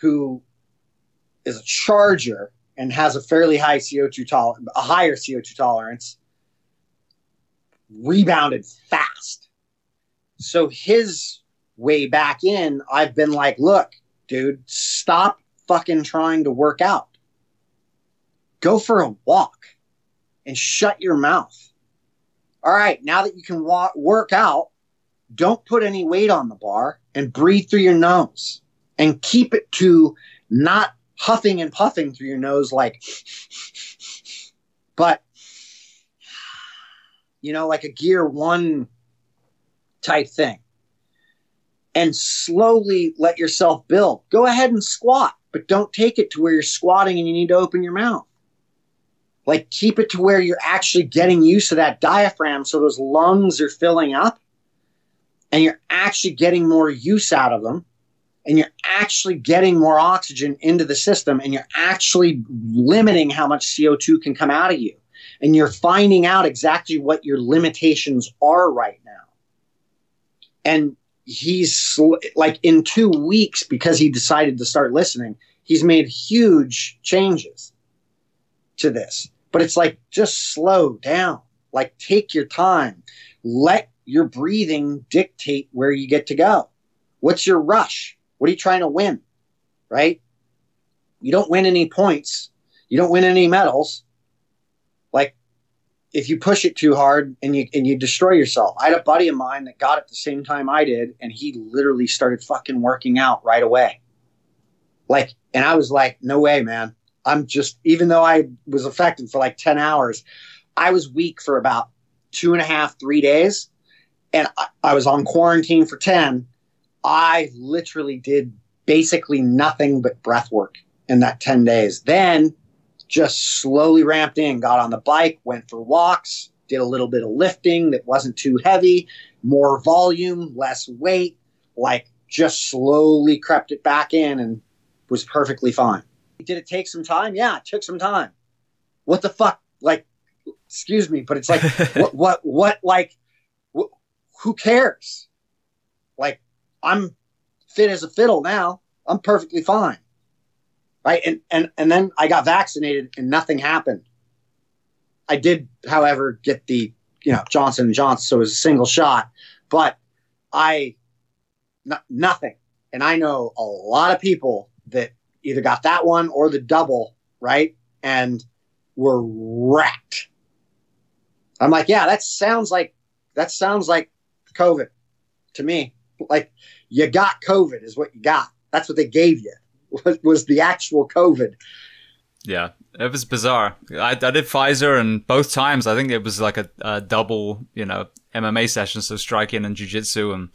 who 0.00 0.42
is 1.44 1.58
a 1.58 1.62
charger 1.62 2.52
and 2.76 2.92
has 2.92 3.16
a 3.16 3.22
fairly 3.22 3.56
high 3.56 3.78
CO2 3.78 4.26
tolerance, 4.26 4.66
a 4.76 4.80
higher 4.80 5.16
CO2 5.16 5.56
tolerance, 5.56 6.18
rebounded 7.90 8.64
fast. 8.88 9.48
So 10.38 10.68
his 10.68 11.40
way 11.76 12.06
back 12.06 12.44
in, 12.44 12.82
I've 12.92 13.14
been 13.14 13.32
like, 13.32 13.58
look, 13.58 13.92
dude, 14.28 14.62
stop 14.66 15.40
fucking 15.68 16.02
trying 16.02 16.44
to 16.44 16.50
work 16.50 16.80
out. 16.80 17.08
Go 18.60 18.78
for 18.78 19.02
a 19.02 19.14
walk 19.24 19.66
and 20.44 20.56
shut 20.56 21.00
your 21.00 21.16
mouth. 21.16 21.56
All 22.62 22.72
right, 22.72 23.02
now 23.04 23.22
that 23.22 23.36
you 23.36 23.42
can 23.42 23.62
walk, 23.64 23.94
work 23.94 24.32
out, 24.32 24.70
don't 25.34 25.64
put 25.66 25.82
any 25.82 26.04
weight 26.04 26.30
on 26.30 26.48
the 26.48 26.54
bar 26.54 27.00
and 27.14 27.32
breathe 27.32 27.68
through 27.68 27.80
your 27.80 27.94
nose 27.94 28.60
and 28.98 29.20
keep 29.22 29.54
it 29.54 29.70
to 29.72 30.14
not 30.50 30.94
huffing 31.18 31.60
and 31.60 31.72
puffing 31.72 32.12
through 32.12 32.28
your 32.28 32.38
nose 32.38 32.72
like 32.72 33.02
but 34.96 35.22
you 37.46 37.52
know 37.52 37.68
like 37.68 37.84
a 37.84 37.92
gear 37.92 38.26
1 38.26 38.86
type 40.02 40.28
thing. 40.28 40.58
And 41.94 42.14
slowly 42.14 43.14
let 43.16 43.38
yourself 43.38 43.88
build. 43.88 44.20
Go 44.28 44.44
ahead 44.44 44.70
and 44.70 44.84
squat 44.84 45.32
but 45.56 45.68
don't 45.68 45.90
take 45.90 46.18
it 46.18 46.30
to 46.30 46.42
where 46.42 46.52
you're 46.52 46.60
squatting 46.60 47.18
and 47.18 47.26
you 47.26 47.32
need 47.32 47.48
to 47.48 47.54
open 47.54 47.82
your 47.82 47.94
mouth. 47.94 48.26
Like 49.46 49.70
keep 49.70 49.98
it 49.98 50.10
to 50.10 50.20
where 50.20 50.38
you're 50.38 50.58
actually 50.62 51.04
getting 51.04 51.42
used 51.42 51.70
to 51.70 51.76
that 51.76 52.02
diaphragm 52.02 52.66
so 52.66 52.78
those 52.78 52.98
lungs 52.98 53.58
are 53.58 53.70
filling 53.70 54.14
up 54.14 54.38
and 55.50 55.62
you're 55.62 55.80
actually 55.88 56.34
getting 56.34 56.68
more 56.68 56.90
use 56.90 57.32
out 57.32 57.54
of 57.54 57.62
them 57.62 57.86
and 58.44 58.58
you're 58.58 58.68
actually 58.84 59.36
getting 59.36 59.78
more 59.78 59.98
oxygen 59.98 60.58
into 60.60 60.84
the 60.84 60.94
system 60.94 61.40
and 61.40 61.54
you're 61.54 61.68
actually 61.74 62.44
limiting 62.70 63.30
how 63.30 63.46
much 63.46 63.64
CO2 63.64 64.20
can 64.20 64.34
come 64.34 64.50
out 64.50 64.74
of 64.74 64.78
you. 64.78 64.94
And 65.42 65.54
you're 65.54 65.70
finding 65.70 66.26
out 66.26 66.46
exactly 66.46 66.98
what 66.98 67.24
your 67.24 67.40
limitations 67.40 68.32
are 68.40 68.72
right 68.72 69.00
now. 69.04 69.12
And 70.64 70.96
he's 71.24 71.98
like 72.34 72.58
in 72.62 72.82
two 72.82 73.10
weeks, 73.10 73.62
because 73.62 73.98
he 73.98 74.08
decided 74.08 74.58
to 74.58 74.64
start 74.64 74.92
listening, 74.92 75.36
he's 75.62 75.84
made 75.84 76.08
huge 76.08 76.98
changes 77.02 77.72
to 78.78 78.90
this. 78.90 79.30
But 79.52 79.62
it's 79.62 79.76
like, 79.76 79.98
just 80.10 80.52
slow 80.52 80.94
down. 80.94 81.40
Like, 81.72 81.96
take 81.98 82.34
your 82.34 82.46
time. 82.46 83.02
Let 83.44 83.90
your 84.04 84.24
breathing 84.24 85.04
dictate 85.10 85.68
where 85.72 85.90
you 85.90 86.08
get 86.08 86.26
to 86.28 86.34
go. 86.34 86.68
What's 87.20 87.46
your 87.46 87.60
rush? 87.60 88.16
What 88.38 88.48
are 88.48 88.50
you 88.50 88.56
trying 88.56 88.80
to 88.80 88.88
win? 88.88 89.20
Right? 89.88 90.20
You 91.20 91.32
don't 91.32 91.50
win 91.50 91.66
any 91.66 91.88
points. 91.88 92.50
You 92.88 92.98
don't 92.98 93.10
win 93.10 93.24
any 93.24 93.48
medals. 93.48 94.04
If 96.16 96.28
you 96.28 96.38
push 96.38 96.64
it 96.64 96.76
too 96.76 96.94
hard 96.94 97.36
and 97.42 97.54
you 97.54 97.66
and 97.74 97.86
you 97.86 97.96
destroy 97.96 98.32
yourself. 98.32 98.74
I 98.80 98.88
had 98.88 98.98
a 98.98 99.02
buddy 99.02 99.28
of 99.28 99.36
mine 99.36 99.64
that 99.64 99.78
got 99.78 99.98
it 99.98 100.08
the 100.08 100.14
same 100.14 100.44
time 100.44 100.70
I 100.70 100.84
did, 100.84 101.14
and 101.20 101.30
he 101.30 101.52
literally 101.52 102.06
started 102.06 102.42
fucking 102.42 102.80
working 102.80 103.18
out 103.18 103.44
right 103.44 103.62
away. 103.62 104.00
Like, 105.08 105.34
and 105.52 105.64
I 105.64 105.74
was 105.74 105.90
like, 105.90 106.18
no 106.22 106.40
way, 106.40 106.62
man. 106.62 106.94
I'm 107.24 107.46
just 107.46 107.78
even 107.84 108.08
though 108.08 108.24
I 108.24 108.48
was 108.66 108.84
affected 108.84 109.30
for 109.30 109.38
like 109.38 109.56
10 109.56 109.78
hours, 109.78 110.24
I 110.76 110.90
was 110.90 111.10
weak 111.10 111.42
for 111.42 111.58
about 111.58 111.90
two 112.30 112.52
and 112.52 112.62
a 112.62 112.64
half, 112.64 112.98
three 112.98 113.20
days 113.20 113.68
and 114.36 114.48
I, 114.58 114.66
I 114.82 114.94
was 114.94 115.06
on 115.06 115.24
quarantine 115.24 115.86
for 115.86 115.96
10, 115.96 116.46
I 117.04 117.50
literally 117.56 118.18
did 118.18 118.52
basically 118.84 119.40
nothing 119.40 120.02
but 120.02 120.22
breath 120.22 120.52
work 120.52 120.76
in 121.08 121.20
that 121.20 121.40
10 121.40 121.64
days. 121.64 122.02
Then 122.02 122.54
just 123.08 123.60
slowly 123.60 124.02
ramped 124.02 124.38
in, 124.38 124.60
got 124.60 124.80
on 124.80 124.90
the 124.90 124.98
bike, 124.98 125.38
went 125.44 125.68
for 125.70 125.80
walks, 125.80 126.50
did 126.68 126.76
a 126.76 126.84
little 126.84 127.08
bit 127.08 127.22
of 127.22 127.30
lifting 127.30 127.90
that 127.92 128.06
wasn't 128.06 128.36
too 128.36 128.58
heavy, 128.64 129.08
more 129.42 129.80
volume, 129.82 130.52
less 130.56 130.88
weight, 130.88 131.38
like 131.76 132.10
just 132.28 132.68
slowly 132.68 133.38
crept 133.38 133.70
it 133.70 133.82
back 133.82 134.12
in 134.12 134.40
and 134.40 134.60
was 135.08 135.24
perfectly 135.24 135.72
fine. 135.72 136.02
Did 136.44 136.58
it 136.58 136.66
take 136.66 136.88
some 136.88 137.04
time? 137.04 137.34
Yeah, 137.34 137.58
it 137.58 137.64
took 137.64 137.82
some 137.82 137.98
time. 137.98 138.30
What 139.04 139.22
the 139.22 139.30
fuck? 139.30 139.60
Like, 139.80 140.06
excuse 140.66 141.08
me, 141.08 141.22
but 141.22 141.36
it's 141.36 141.48
like, 141.48 141.62
what, 141.94 142.14
what, 142.14 142.40
what, 142.42 142.78
like, 142.82 143.16
who 144.42 144.54
cares? 144.54 145.28
Like, 146.18 146.40
I'm 146.82 147.14
fit 147.68 147.90
as 147.90 148.02
a 148.02 148.10
fiddle 148.10 148.42
now. 148.42 148.80
I'm 149.06 149.20
perfectly 149.20 149.62
fine. 149.62 149.98
Right. 151.06 151.22
And, 151.24 151.40
and, 151.52 151.70
and 151.78 151.88
then 151.88 152.10
I 152.18 152.26
got 152.26 152.44
vaccinated 152.44 153.14
and 153.16 153.30
nothing 153.30 153.58
happened. 153.58 154.02
I 155.28 155.36
did, 155.36 155.68
however, 155.88 156.40
get 156.42 156.66
the, 156.66 156.92
you 157.22 157.30
know, 157.30 157.44
Johnson 157.48 157.86
and 157.86 157.94
Johnson. 157.94 158.24
So 158.26 158.36
it 158.36 158.38
was 158.40 158.50
a 158.50 158.56
single 158.56 158.86
shot, 158.86 159.30
but 159.68 159.98
I, 160.52 160.96
n- 161.88 162.00
nothing. 162.10 162.56
And 162.92 163.04
I 163.04 163.18
know 163.18 163.52
a 163.56 163.62
lot 163.62 164.12
of 164.12 164.20
people 164.20 164.68
that 164.88 165.12
either 165.44 165.60
got 165.60 165.84
that 165.84 166.04
one 166.04 166.28
or 166.28 166.50
the 166.50 166.60
double, 166.60 167.14
right? 167.40 167.76
And 168.02 168.44
were 168.96 169.22
wrecked. 169.22 170.28
I'm 171.60 171.70
like, 171.70 171.88
yeah, 171.88 172.06
that 172.06 172.24
sounds 172.24 172.72
like, 172.72 172.96
that 173.34 173.52
sounds 173.52 173.86
like 173.86 174.10
COVID 174.54 174.88
to 175.54 175.62
me. 175.62 175.94
Like 176.28 176.52
you 176.88 177.06
got 177.06 177.42
COVID 177.42 177.84
is 177.84 177.96
what 177.96 178.12
you 178.12 178.22
got. 178.22 178.48
That's 178.72 178.88
what 178.88 178.96
they 178.96 179.06
gave 179.06 179.38
you. 179.40 179.54
Was 180.22 180.46
the 180.46 180.60
actual 180.60 181.08
COVID. 181.08 181.54
Yeah, 182.44 182.70
it 182.98 183.10
was 183.10 183.24
bizarre. 183.24 183.76
I, 183.92 184.10
I 184.10 184.14
did 184.14 184.44
Pfizer, 184.44 185.00
and 185.00 185.26
both 185.26 185.52
times 185.52 185.86
I 185.86 185.94
think 185.96 186.10
it 186.10 186.22
was 186.22 186.40
like 186.40 186.56
a, 186.56 186.70
a 186.80 187.00
double, 187.00 187.66
you 187.74 187.84
know, 187.84 188.06
MMA 188.34 188.68
session, 188.68 189.02
so 189.02 189.16
striking 189.16 189.64
and 189.64 189.76
jujitsu, 189.76 190.32
and 190.32 190.50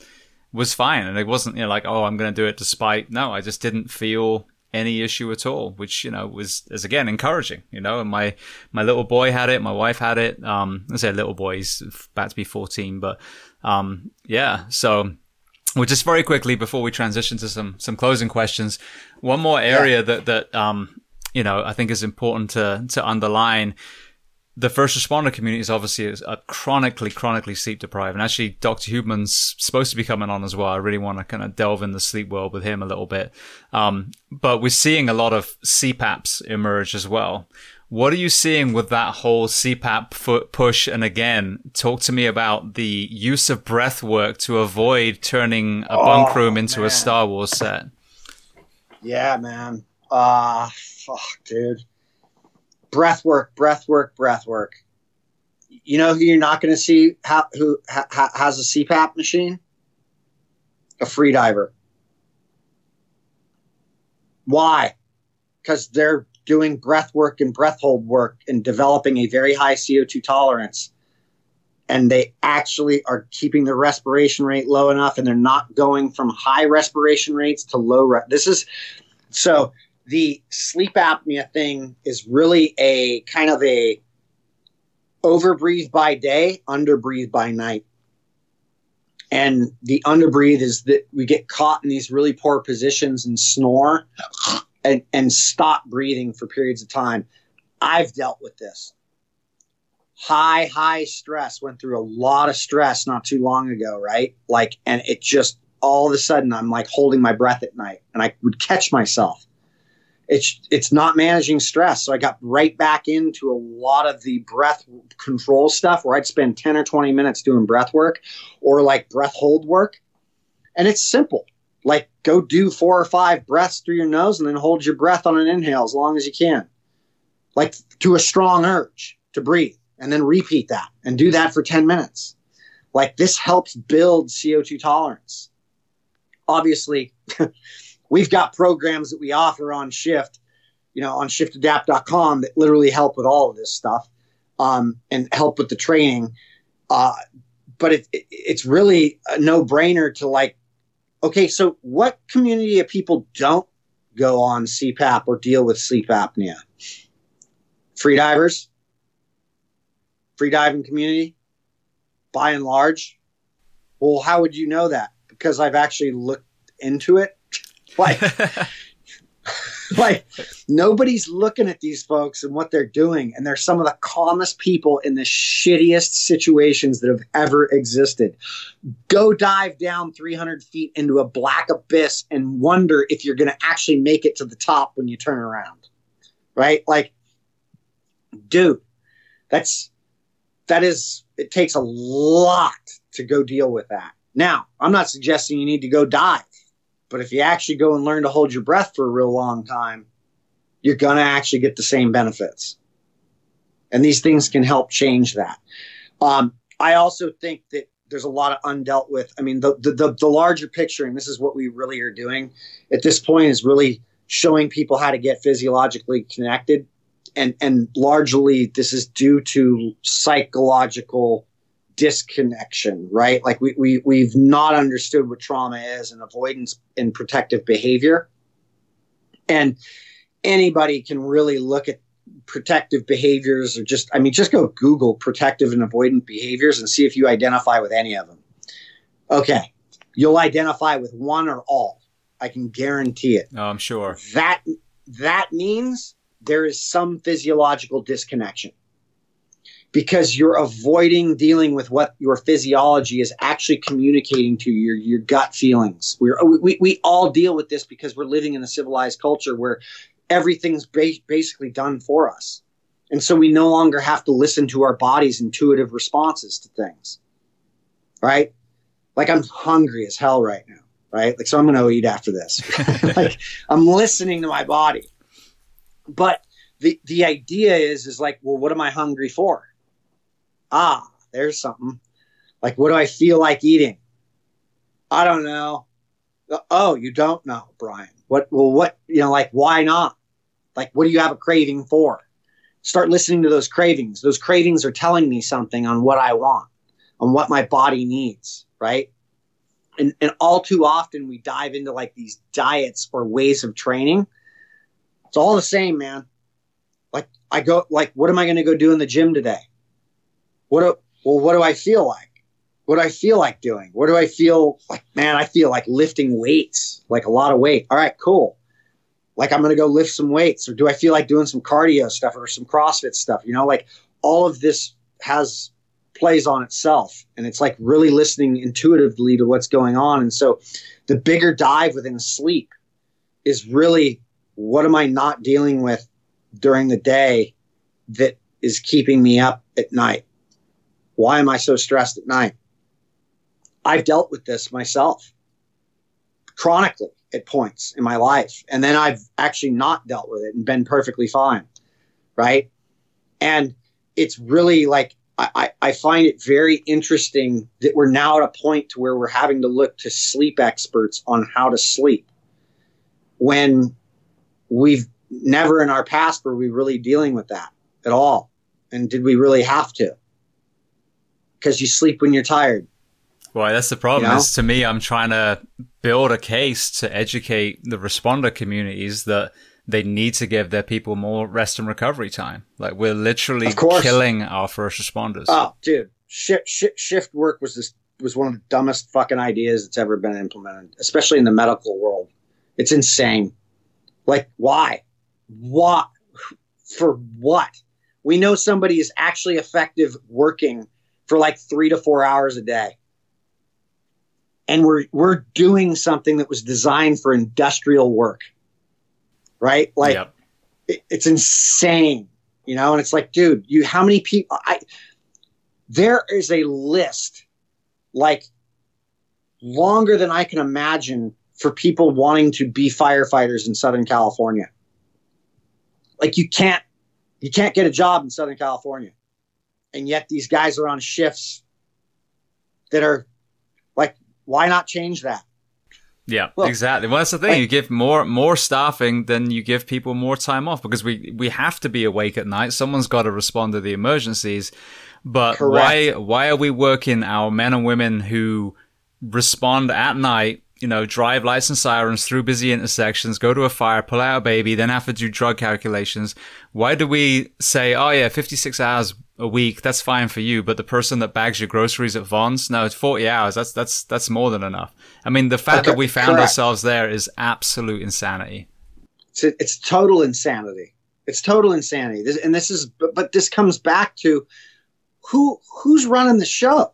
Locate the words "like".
1.70-1.86, 104.48-104.78, 106.70-106.88, 118.82-119.10, 121.84-122.10, 127.56-127.76, 132.94-133.18, 150.28-150.58, 167.98-168.20, 169.98-170.26, 186.88-187.14, 223.44-223.62, 269.16-269.30, 271.38-271.48, 273.18-273.38, 278.22-278.40, 282.62-282.78, 283.40-283.64, 289.32-289.50, 290.76-290.92, 301.92-302.16, 307.14-307.30, 307.90-308.12, 312.08-312.46, 313.38-313.60, 314.90-315.04, 315.70-315.84, 317.10-317.26, 319.36-319.52, 321.12-321.28, 323.66-323.86, 327.60-327.76, 354.86-355.16, 382.78-382.94, 394.26-394.50, 401.40-401.58, 409.96-410.16, 413.14-413.32, 418.14-418.44, 426.20-426.38, 433.96-434.16, 437.52-437.60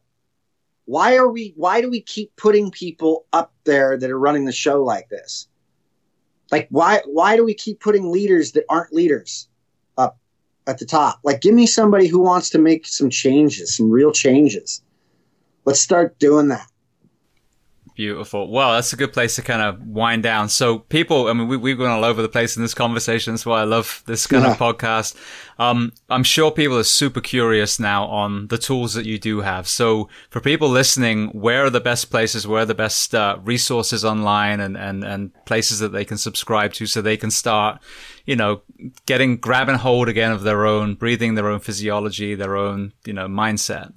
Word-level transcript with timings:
Why 0.85 1.17
are 1.17 1.27
we, 1.27 1.53
why 1.57 1.81
do 1.81 1.89
we 1.89 2.01
keep 2.01 2.35
putting 2.37 2.71
people 2.71 3.25
up 3.33 3.53
there 3.65 3.97
that 3.97 4.09
are 4.09 4.19
running 4.19 4.45
the 4.45 4.51
show 4.51 4.83
like 4.83 5.09
this? 5.09 5.47
Like, 6.49 6.67
why, 6.69 7.01
why 7.05 7.35
do 7.35 7.43
we 7.43 7.53
keep 7.53 7.81
putting 7.81 8.09
leaders 8.09 8.53
that 8.53 8.63
aren't 8.69 8.93
leaders? 8.93 9.49
At 10.67 10.77
the 10.77 10.85
top. 10.85 11.19
Like, 11.23 11.41
give 11.41 11.53
me 11.53 11.65
somebody 11.65 12.07
who 12.07 12.19
wants 12.19 12.49
to 12.51 12.59
make 12.59 12.85
some 12.85 13.09
changes, 13.09 13.75
some 13.75 13.89
real 13.89 14.11
changes. 14.11 14.81
Let's 15.65 15.81
start 15.81 16.17
doing 16.19 16.49
that. 16.49 16.67
Beautiful. 17.97 18.51
Well, 18.51 18.73
that's 18.73 18.93
a 18.93 18.95
good 18.95 19.11
place 19.11 19.37
to 19.37 19.41
kind 19.41 19.59
of 19.59 19.81
wind 19.87 20.21
down. 20.21 20.49
So, 20.49 20.77
people, 20.77 21.29
I 21.29 21.33
mean, 21.33 21.47
we, 21.47 21.57
we've 21.57 21.79
gone 21.79 21.89
all 21.89 22.05
over 22.05 22.21
the 22.21 22.29
place 22.29 22.55
in 22.55 22.61
this 22.61 22.75
conversation. 22.75 23.33
That's 23.33 23.43
why 23.43 23.61
I 23.61 23.63
love 23.63 24.03
this 24.05 24.27
kind 24.27 24.43
yeah. 24.43 24.51
of 24.51 24.57
podcast. 24.59 25.15
Um, 25.57 25.91
I'm 26.07 26.23
sure 26.23 26.51
people 26.51 26.77
are 26.77 26.83
super 26.83 27.21
curious 27.21 27.79
now 27.79 28.05
on 28.05 28.49
the 28.49 28.59
tools 28.59 28.93
that 28.93 29.07
you 29.07 29.17
do 29.17 29.41
have. 29.41 29.67
So, 29.67 30.09
for 30.29 30.39
people 30.39 30.69
listening, 30.69 31.29
where 31.29 31.65
are 31.65 31.71
the 31.71 31.79
best 31.79 32.11
places? 32.11 32.45
Where 32.45 32.61
are 32.61 32.65
the 32.67 32.75
best 32.75 33.15
uh, 33.15 33.39
resources 33.43 34.05
online 34.05 34.59
and, 34.59 34.77
and, 34.77 35.03
and 35.03 35.45
places 35.45 35.79
that 35.79 35.91
they 35.91 36.05
can 36.05 36.19
subscribe 36.19 36.73
to 36.73 36.85
so 36.85 37.01
they 37.01 37.17
can 37.17 37.31
start, 37.31 37.81
you 38.27 38.35
know, 38.35 38.61
getting, 39.07 39.37
grabbing 39.37 39.73
hold 39.73 40.07
again 40.07 40.31
of 40.31 40.43
their 40.43 40.67
own, 40.67 40.93
breathing 40.93 41.33
their 41.33 41.49
own 41.49 41.61
physiology, 41.61 42.35
their 42.35 42.57
own, 42.57 42.93
you 43.05 43.13
know, 43.13 43.27
mindset? 43.27 43.91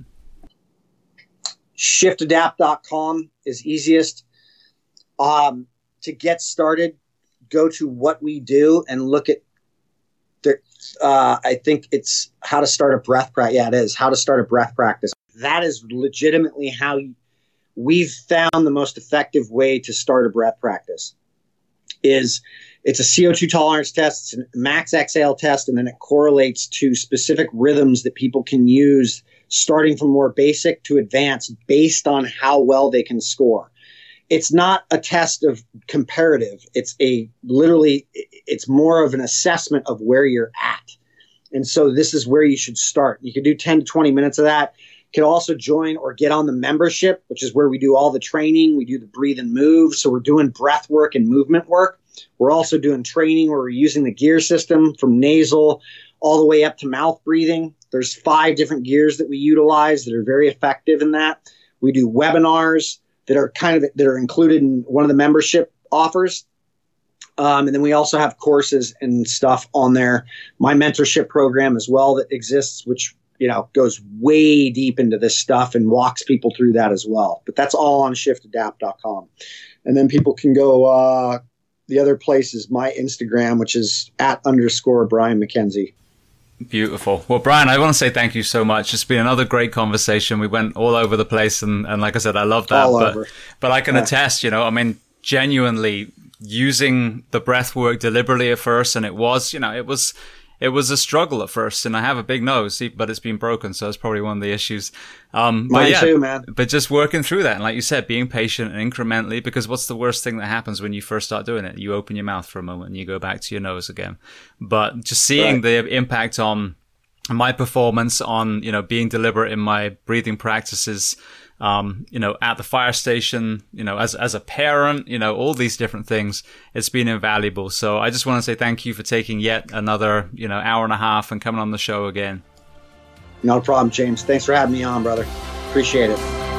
shiftadapt.com 1.81 3.31
is 3.47 3.65
easiest. 3.67 4.25
Um, 5.19 5.67
to 6.03 6.13
get 6.13 6.41
started, 6.41 6.97
go 7.49 7.69
to 7.71 7.89
what 7.89 8.23
we 8.23 8.41
do 8.41 8.85
and 8.89 9.03
look 9.03 9.29
at 9.29 9.39
the, 10.43 10.59
uh, 11.03 11.39
I 11.45 11.55
think 11.57 11.89
it's 11.91 12.31
how 12.43 12.61
to 12.61 12.67
start 12.67 12.95
a 12.95 12.99
breath 12.99 13.33
practice. 13.33 13.57
Yeah, 13.57 13.69
it 13.69 13.75
is 13.75 13.95
how 13.97 14.11
to 14.11 14.17
start 14.17 14.41
a 14.41 14.45
breath 14.45 14.75
practice. 14.77 15.13
That 15.37 15.65
is 15.65 15.85
legitimately 15.91 16.69
how 16.69 17.01
we've 17.77 18.13
found 18.29 18.51
the 18.53 18.71
most 18.71 18.97
effective 18.97 19.51
way 19.51 19.79
to 19.81 19.93
start 19.93 20.27
a 20.27 20.31
breath 20.31 20.59
practice 20.61 21.15
is 22.03 22.41
it's 22.85 23.01
a 23.01 23.03
CO2 23.03 23.51
tolerance 23.51 23.93
test, 23.93 24.33
it's 24.33 24.43
a 24.43 24.59
max 24.59 24.95
exhale 24.95 25.35
test, 25.35 25.69
and 25.69 25.77
then 25.77 25.87
it 25.87 25.99
correlates 25.99 26.67
to 26.67 26.95
specific 26.95 27.49
rhythms 27.53 28.03
that 28.05 28.15
people 28.15 28.43
can 28.43 28.69
use 28.69 29.23
starting 29.51 29.97
from 29.97 30.09
more 30.09 30.31
basic 30.31 30.83
to 30.85 30.97
advanced 30.97 31.55
based 31.67 32.09
on 32.09 32.25
how 32.25 32.59
well 32.59 32.91
they 32.91 33.03
can 33.03 33.21
score. 33.21 33.71
It's 34.31 34.53
not 34.53 34.85
a 34.91 34.99
test 34.99 35.45
of 35.45 35.63
comparative. 35.89 36.65
It's 36.73 36.95
a 37.03 37.29
literally, 37.43 38.07
it's 38.15 38.69
more 38.69 39.05
of 39.05 39.13
an 39.13 39.21
assessment 39.21 39.85
of 39.87 40.01
where 40.01 40.25
you're 40.25 40.53
at. 40.63 40.97
And 41.53 41.67
so 41.67 41.93
this 41.93 42.15
is 42.15 42.29
where 42.29 42.45
you 42.45 42.57
should 42.57 42.79
start. 42.79 43.19
You 43.23 43.33
can 43.33 43.43
do 43.43 43.57
10 43.57 43.81
to 43.81 43.85
20 43.85 44.13
minutes 44.13 44.39
of 44.39 44.45
that. 44.45 44.75
You 44.79 45.23
can 45.23 45.25
also 45.25 45.57
join 45.57 45.97
or 45.97 46.15
get 46.15 46.31
on 46.31 46.47
the 46.47 46.53
membership, 46.53 47.25
which 47.27 47.43
is 47.43 47.53
where 47.53 47.69
we 47.69 47.77
do 47.77 47.97
all 47.97 48.13
the 48.13 48.21
training. 48.21 48.77
We 48.77 48.85
do 48.85 49.01
the 49.01 49.07
breathe 49.07 49.41
and 49.41 49.53
move. 49.53 49.97
So 49.97 50.09
we're 50.09 50.21
doing 50.21 50.51
breath 50.51 50.89
work 50.89 51.17
and 51.17 51.29
movement 51.29 51.69
work. 51.69 51.99
We're 52.39 52.53
also 52.53 52.79
doing 52.79 53.03
training 53.03 53.51
where 53.51 53.59
we're 53.59 53.71
using 53.71 54.05
the 54.05 54.15
gear 54.15 54.39
system 54.39 54.95
from 54.95 55.19
nasal 55.19 55.83
all 56.21 56.39
the 56.39 56.47
way 56.47 56.63
up 56.63 56.79
to 56.79 56.87
mouth 56.87 57.21
breathing. 57.25 57.75
There's 57.91 58.15
five 58.15 58.57
different 58.57 58.85
gears 58.85 59.19
that 59.19 59.29
we 59.29 59.37
utilize 59.39 60.05
that 60.05 60.15
are 60.15 60.23
very 60.23 60.49
effective 60.49 61.03
in 61.03 61.13
that. 61.13 61.51
We 61.81 61.93
do 61.93 62.09
webinars 62.09 62.99
that 63.27 63.37
are 63.37 63.51
kind 63.51 63.77
of 63.77 63.91
that 63.95 64.07
are 64.07 64.19
included 64.19 64.63
in 64.63 64.85
one 64.87 65.05
of 65.05 65.09
the 65.09 65.15
membership 65.15 65.73
offers. 65.91 66.47
Um, 67.39 67.67
and 67.67 67.75
then 67.75 67.83
we 67.83 67.93
also 67.93 68.19
have 68.19 68.37
courses 68.39 68.95
and 69.01 69.27
stuff 69.27 69.67
on 69.73 69.95
there. 69.95 70.27
My 70.59 70.75
mentorship 70.75 71.29
program 71.29 71.77
as 71.77 71.89
well 71.89 72.15
that 72.17 72.27
exists, 72.31 72.87
which 72.87 73.15
you 73.39 73.49
know 73.49 73.69
goes 73.73 74.01
way 74.19 74.71
deep 74.71 75.01
into 75.01 75.19
this 75.19 75.39
stuff 75.39 75.75
and 75.75 75.91
walks 75.91 76.23
people 76.23 76.53
through 76.57 76.73
that 76.73 76.93
as 76.93 77.07
well. 77.09 77.43
But 77.47 77.57
that's 77.57 77.75
all 77.75 78.03
on 78.03 78.15
shiftadapt.com. 78.15 79.29
And 79.85 79.97
then 79.97 80.09
people 80.09 80.35
can 80.35 80.53
go. 80.53 80.85
Uh, 80.85 81.39
the 81.89 81.99
other 81.99 82.17
place 82.17 82.55
is 82.55 82.71
my 82.71 82.93
Instagram, 82.93 83.59
which 83.59 83.75
is 83.75 84.13
at 84.21 84.41
underscore 84.47 85.07
Brian 85.07 85.41
Mackenzie. 85.41 85.95
Beautiful. 86.69 87.25
Well, 87.27 87.39
Brian, 87.39 87.69
I 87.69 87.79
want 87.79 87.91
to 87.91 87.99
say 87.99 88.11
thank 88.11 88.35
you 88.35 88.43
so 88.43 88.65
much. 88.65 88.93
It's 88.93 89.05
been 89.05 89.21
another 89.21 89.47
great 89.47 89.73
conversation. 89.73 90.39
We 90.39 90.47
went 90.47 90.77
all 90.77 90.95
over 90.95 91.17
the 91.17 91.25
place, 91.25 91.63
and, 91.63 91.87
and 91.87 92.03
like 92.03 92.17
I 92.17 92.19
said, 92.19 92.37
I 92.37 92.43
love 92.43 92.67
that. 92.69 92.85
All 92.85 92.99
but, 92.99 93.17
over. 93.17 93.27
but 93.61 93.71
I 93.71 93.81
can 93.81 93.95
yeah. 93.95 94.03
attest, 94.03 94.45
you 94.45 94.51
know, 94.51 94.65
I 94.65 94.71
mean, 94.71 94.99
genuinely 95.23 96.13
using 96.39 97.25
the 97.31 97.41
breath 97.41 97.75
work 97.75 98.01
deliberately 98.01 98.51
at 98.51 98.59
first, 98.59 98.95
and 98.95 99.07
it 99.07 99.15
was, 99.15 99.55
you 99.55 99.61
know, 99.61 99.75
it 99.75 99.87
was 99.87 100.13
it 100.61 100.69
was 100.69 100.91
a 100.91 100.97
struggle 100.97 101.43
at 101.43 101.49
first, 101.49 101.87
and 101.87 101.97
I 101.97 102.03
have 102.03 102.19
a 102.19 102.23
big 102.23 102.43
nose, 102.43 102.83
but 102.95 103.09
it's 103.09 103.19
been 103.19 103.39
broken, 103.39 103.73
so 103.73 103.87
that's 103.87 103.97
probably 103.97 104.21
one 104.21 104.37
of 104.37 104.43
the 104.43 104.53
issues. 104.53 104.93
Um, 105.33 105.69
Mine 105.71 105.85
but 105.85 105.91
yeah, 105.91 106.01
too, 106.01 106.19
man. 106.19 106.45
But 106.49 106.69
just 106.69 106.91
working 106.91 107.23
through 107.23 107.45
that, 107.45 107.55
and 107.55 107.63
like 107.63 107.75
you 107.75 107.81
said, 107.81 108.07
being 108.07 108.29
patient 108.29 108.75
and 108.75 108.93
incrementally, 108.93 109.43
because 109.43 109.67
what's 109.67 109.87
the 109.87 109.97
worst 109.97 110.23
thing 110.23 110.37
that 110.37 110.47
happens 110.47 110.83
when 110.83 110.93
you 110.93 111.01
first 111.01 111.27
start 111.27 111.47
doing 111.47 111.65
it? 111.65 111.79
You 111.79 111.95
open 111.95 112.15
your 112.15 112.27
mouth 112.27 112.47
for 112.47 112.59
a 112.59 112.63
moment 112.63 112.89
and 112.89 112.97
you 112.97 113.07
go 113.07 113.19
back 113.19 113.41
to 113.41 113.55
your 113.55 113.63
nose 113.63 113.89
again. 113.89 114.19
But 114.61 115.03
just 115.03 115.23
seeing 115.23 115.57
right. 115.57 115.63
the 115.63 115.87
impact 115.87 116.39
on 116.39 116.77
my 117.31 117.53
performance, 117.53 118.21
on 118.21 118.63
you 118.63 118.73
know 118.73 118.83
being 118.83 119.09
deliberate 119.09 119.53
in 119.53 119.59
my 119.59 119.91
breathing 120.05 120.37
practices, 120.37 121.17
um, 121.61 122.07
you 122.11 122.19
know, 122.19 122.37
at 122.41 122.57
the 122.57 122.63
fire 122.63 122.93
station, 122.93 123.63
you 123.73 123.85
know, 123.85 123.99
as, 123.99 124.15
as 124.15 124.35
a 124.35 124.41
parent, 124.41 125.09
you 125.09 125.19
know, 125.19 125.37
all 125.37 125.55
these 125.55 125.77
different 125.77 126.07
things, 126.07 126.43
it's 126.75 126.89
been 126.89 127.09
invaluable. 127.09 127.71
So 127.71 127.99
I 127.99 128.11
just 128.11 128.27
want 128.27 128.39
to 128.39 128.43
say 128.43 128.55
thank 128.55 128.87
you 128.87 128.95
for 128.95 129.03
taking 129.03 129.41
yet 129.41 129.71
another, 129.73 130.31
you 130.33 130.49
know, 130.49 130.59
hour 130.59 130.85
and 130.85 130.93
a 130.93 130.97
half 130.97 131.31
and 131.31 131.41
coming 131.41 131.61
on 131.61 131.71
the 131.71 131.79
show 131.79 132.07
again. 132.07 132.43
No 133.43 133.61
problem, 133.61 133.91
James. 133.91 134.23
Thanks 134.23 134.45
for 134.45 134.55
having 134.55 134.73
me 134.75 134.83
on, 134.83 135.03
brother. 135.03 135.27
Appreciate 135.69 136.11
it. 136.11 136.50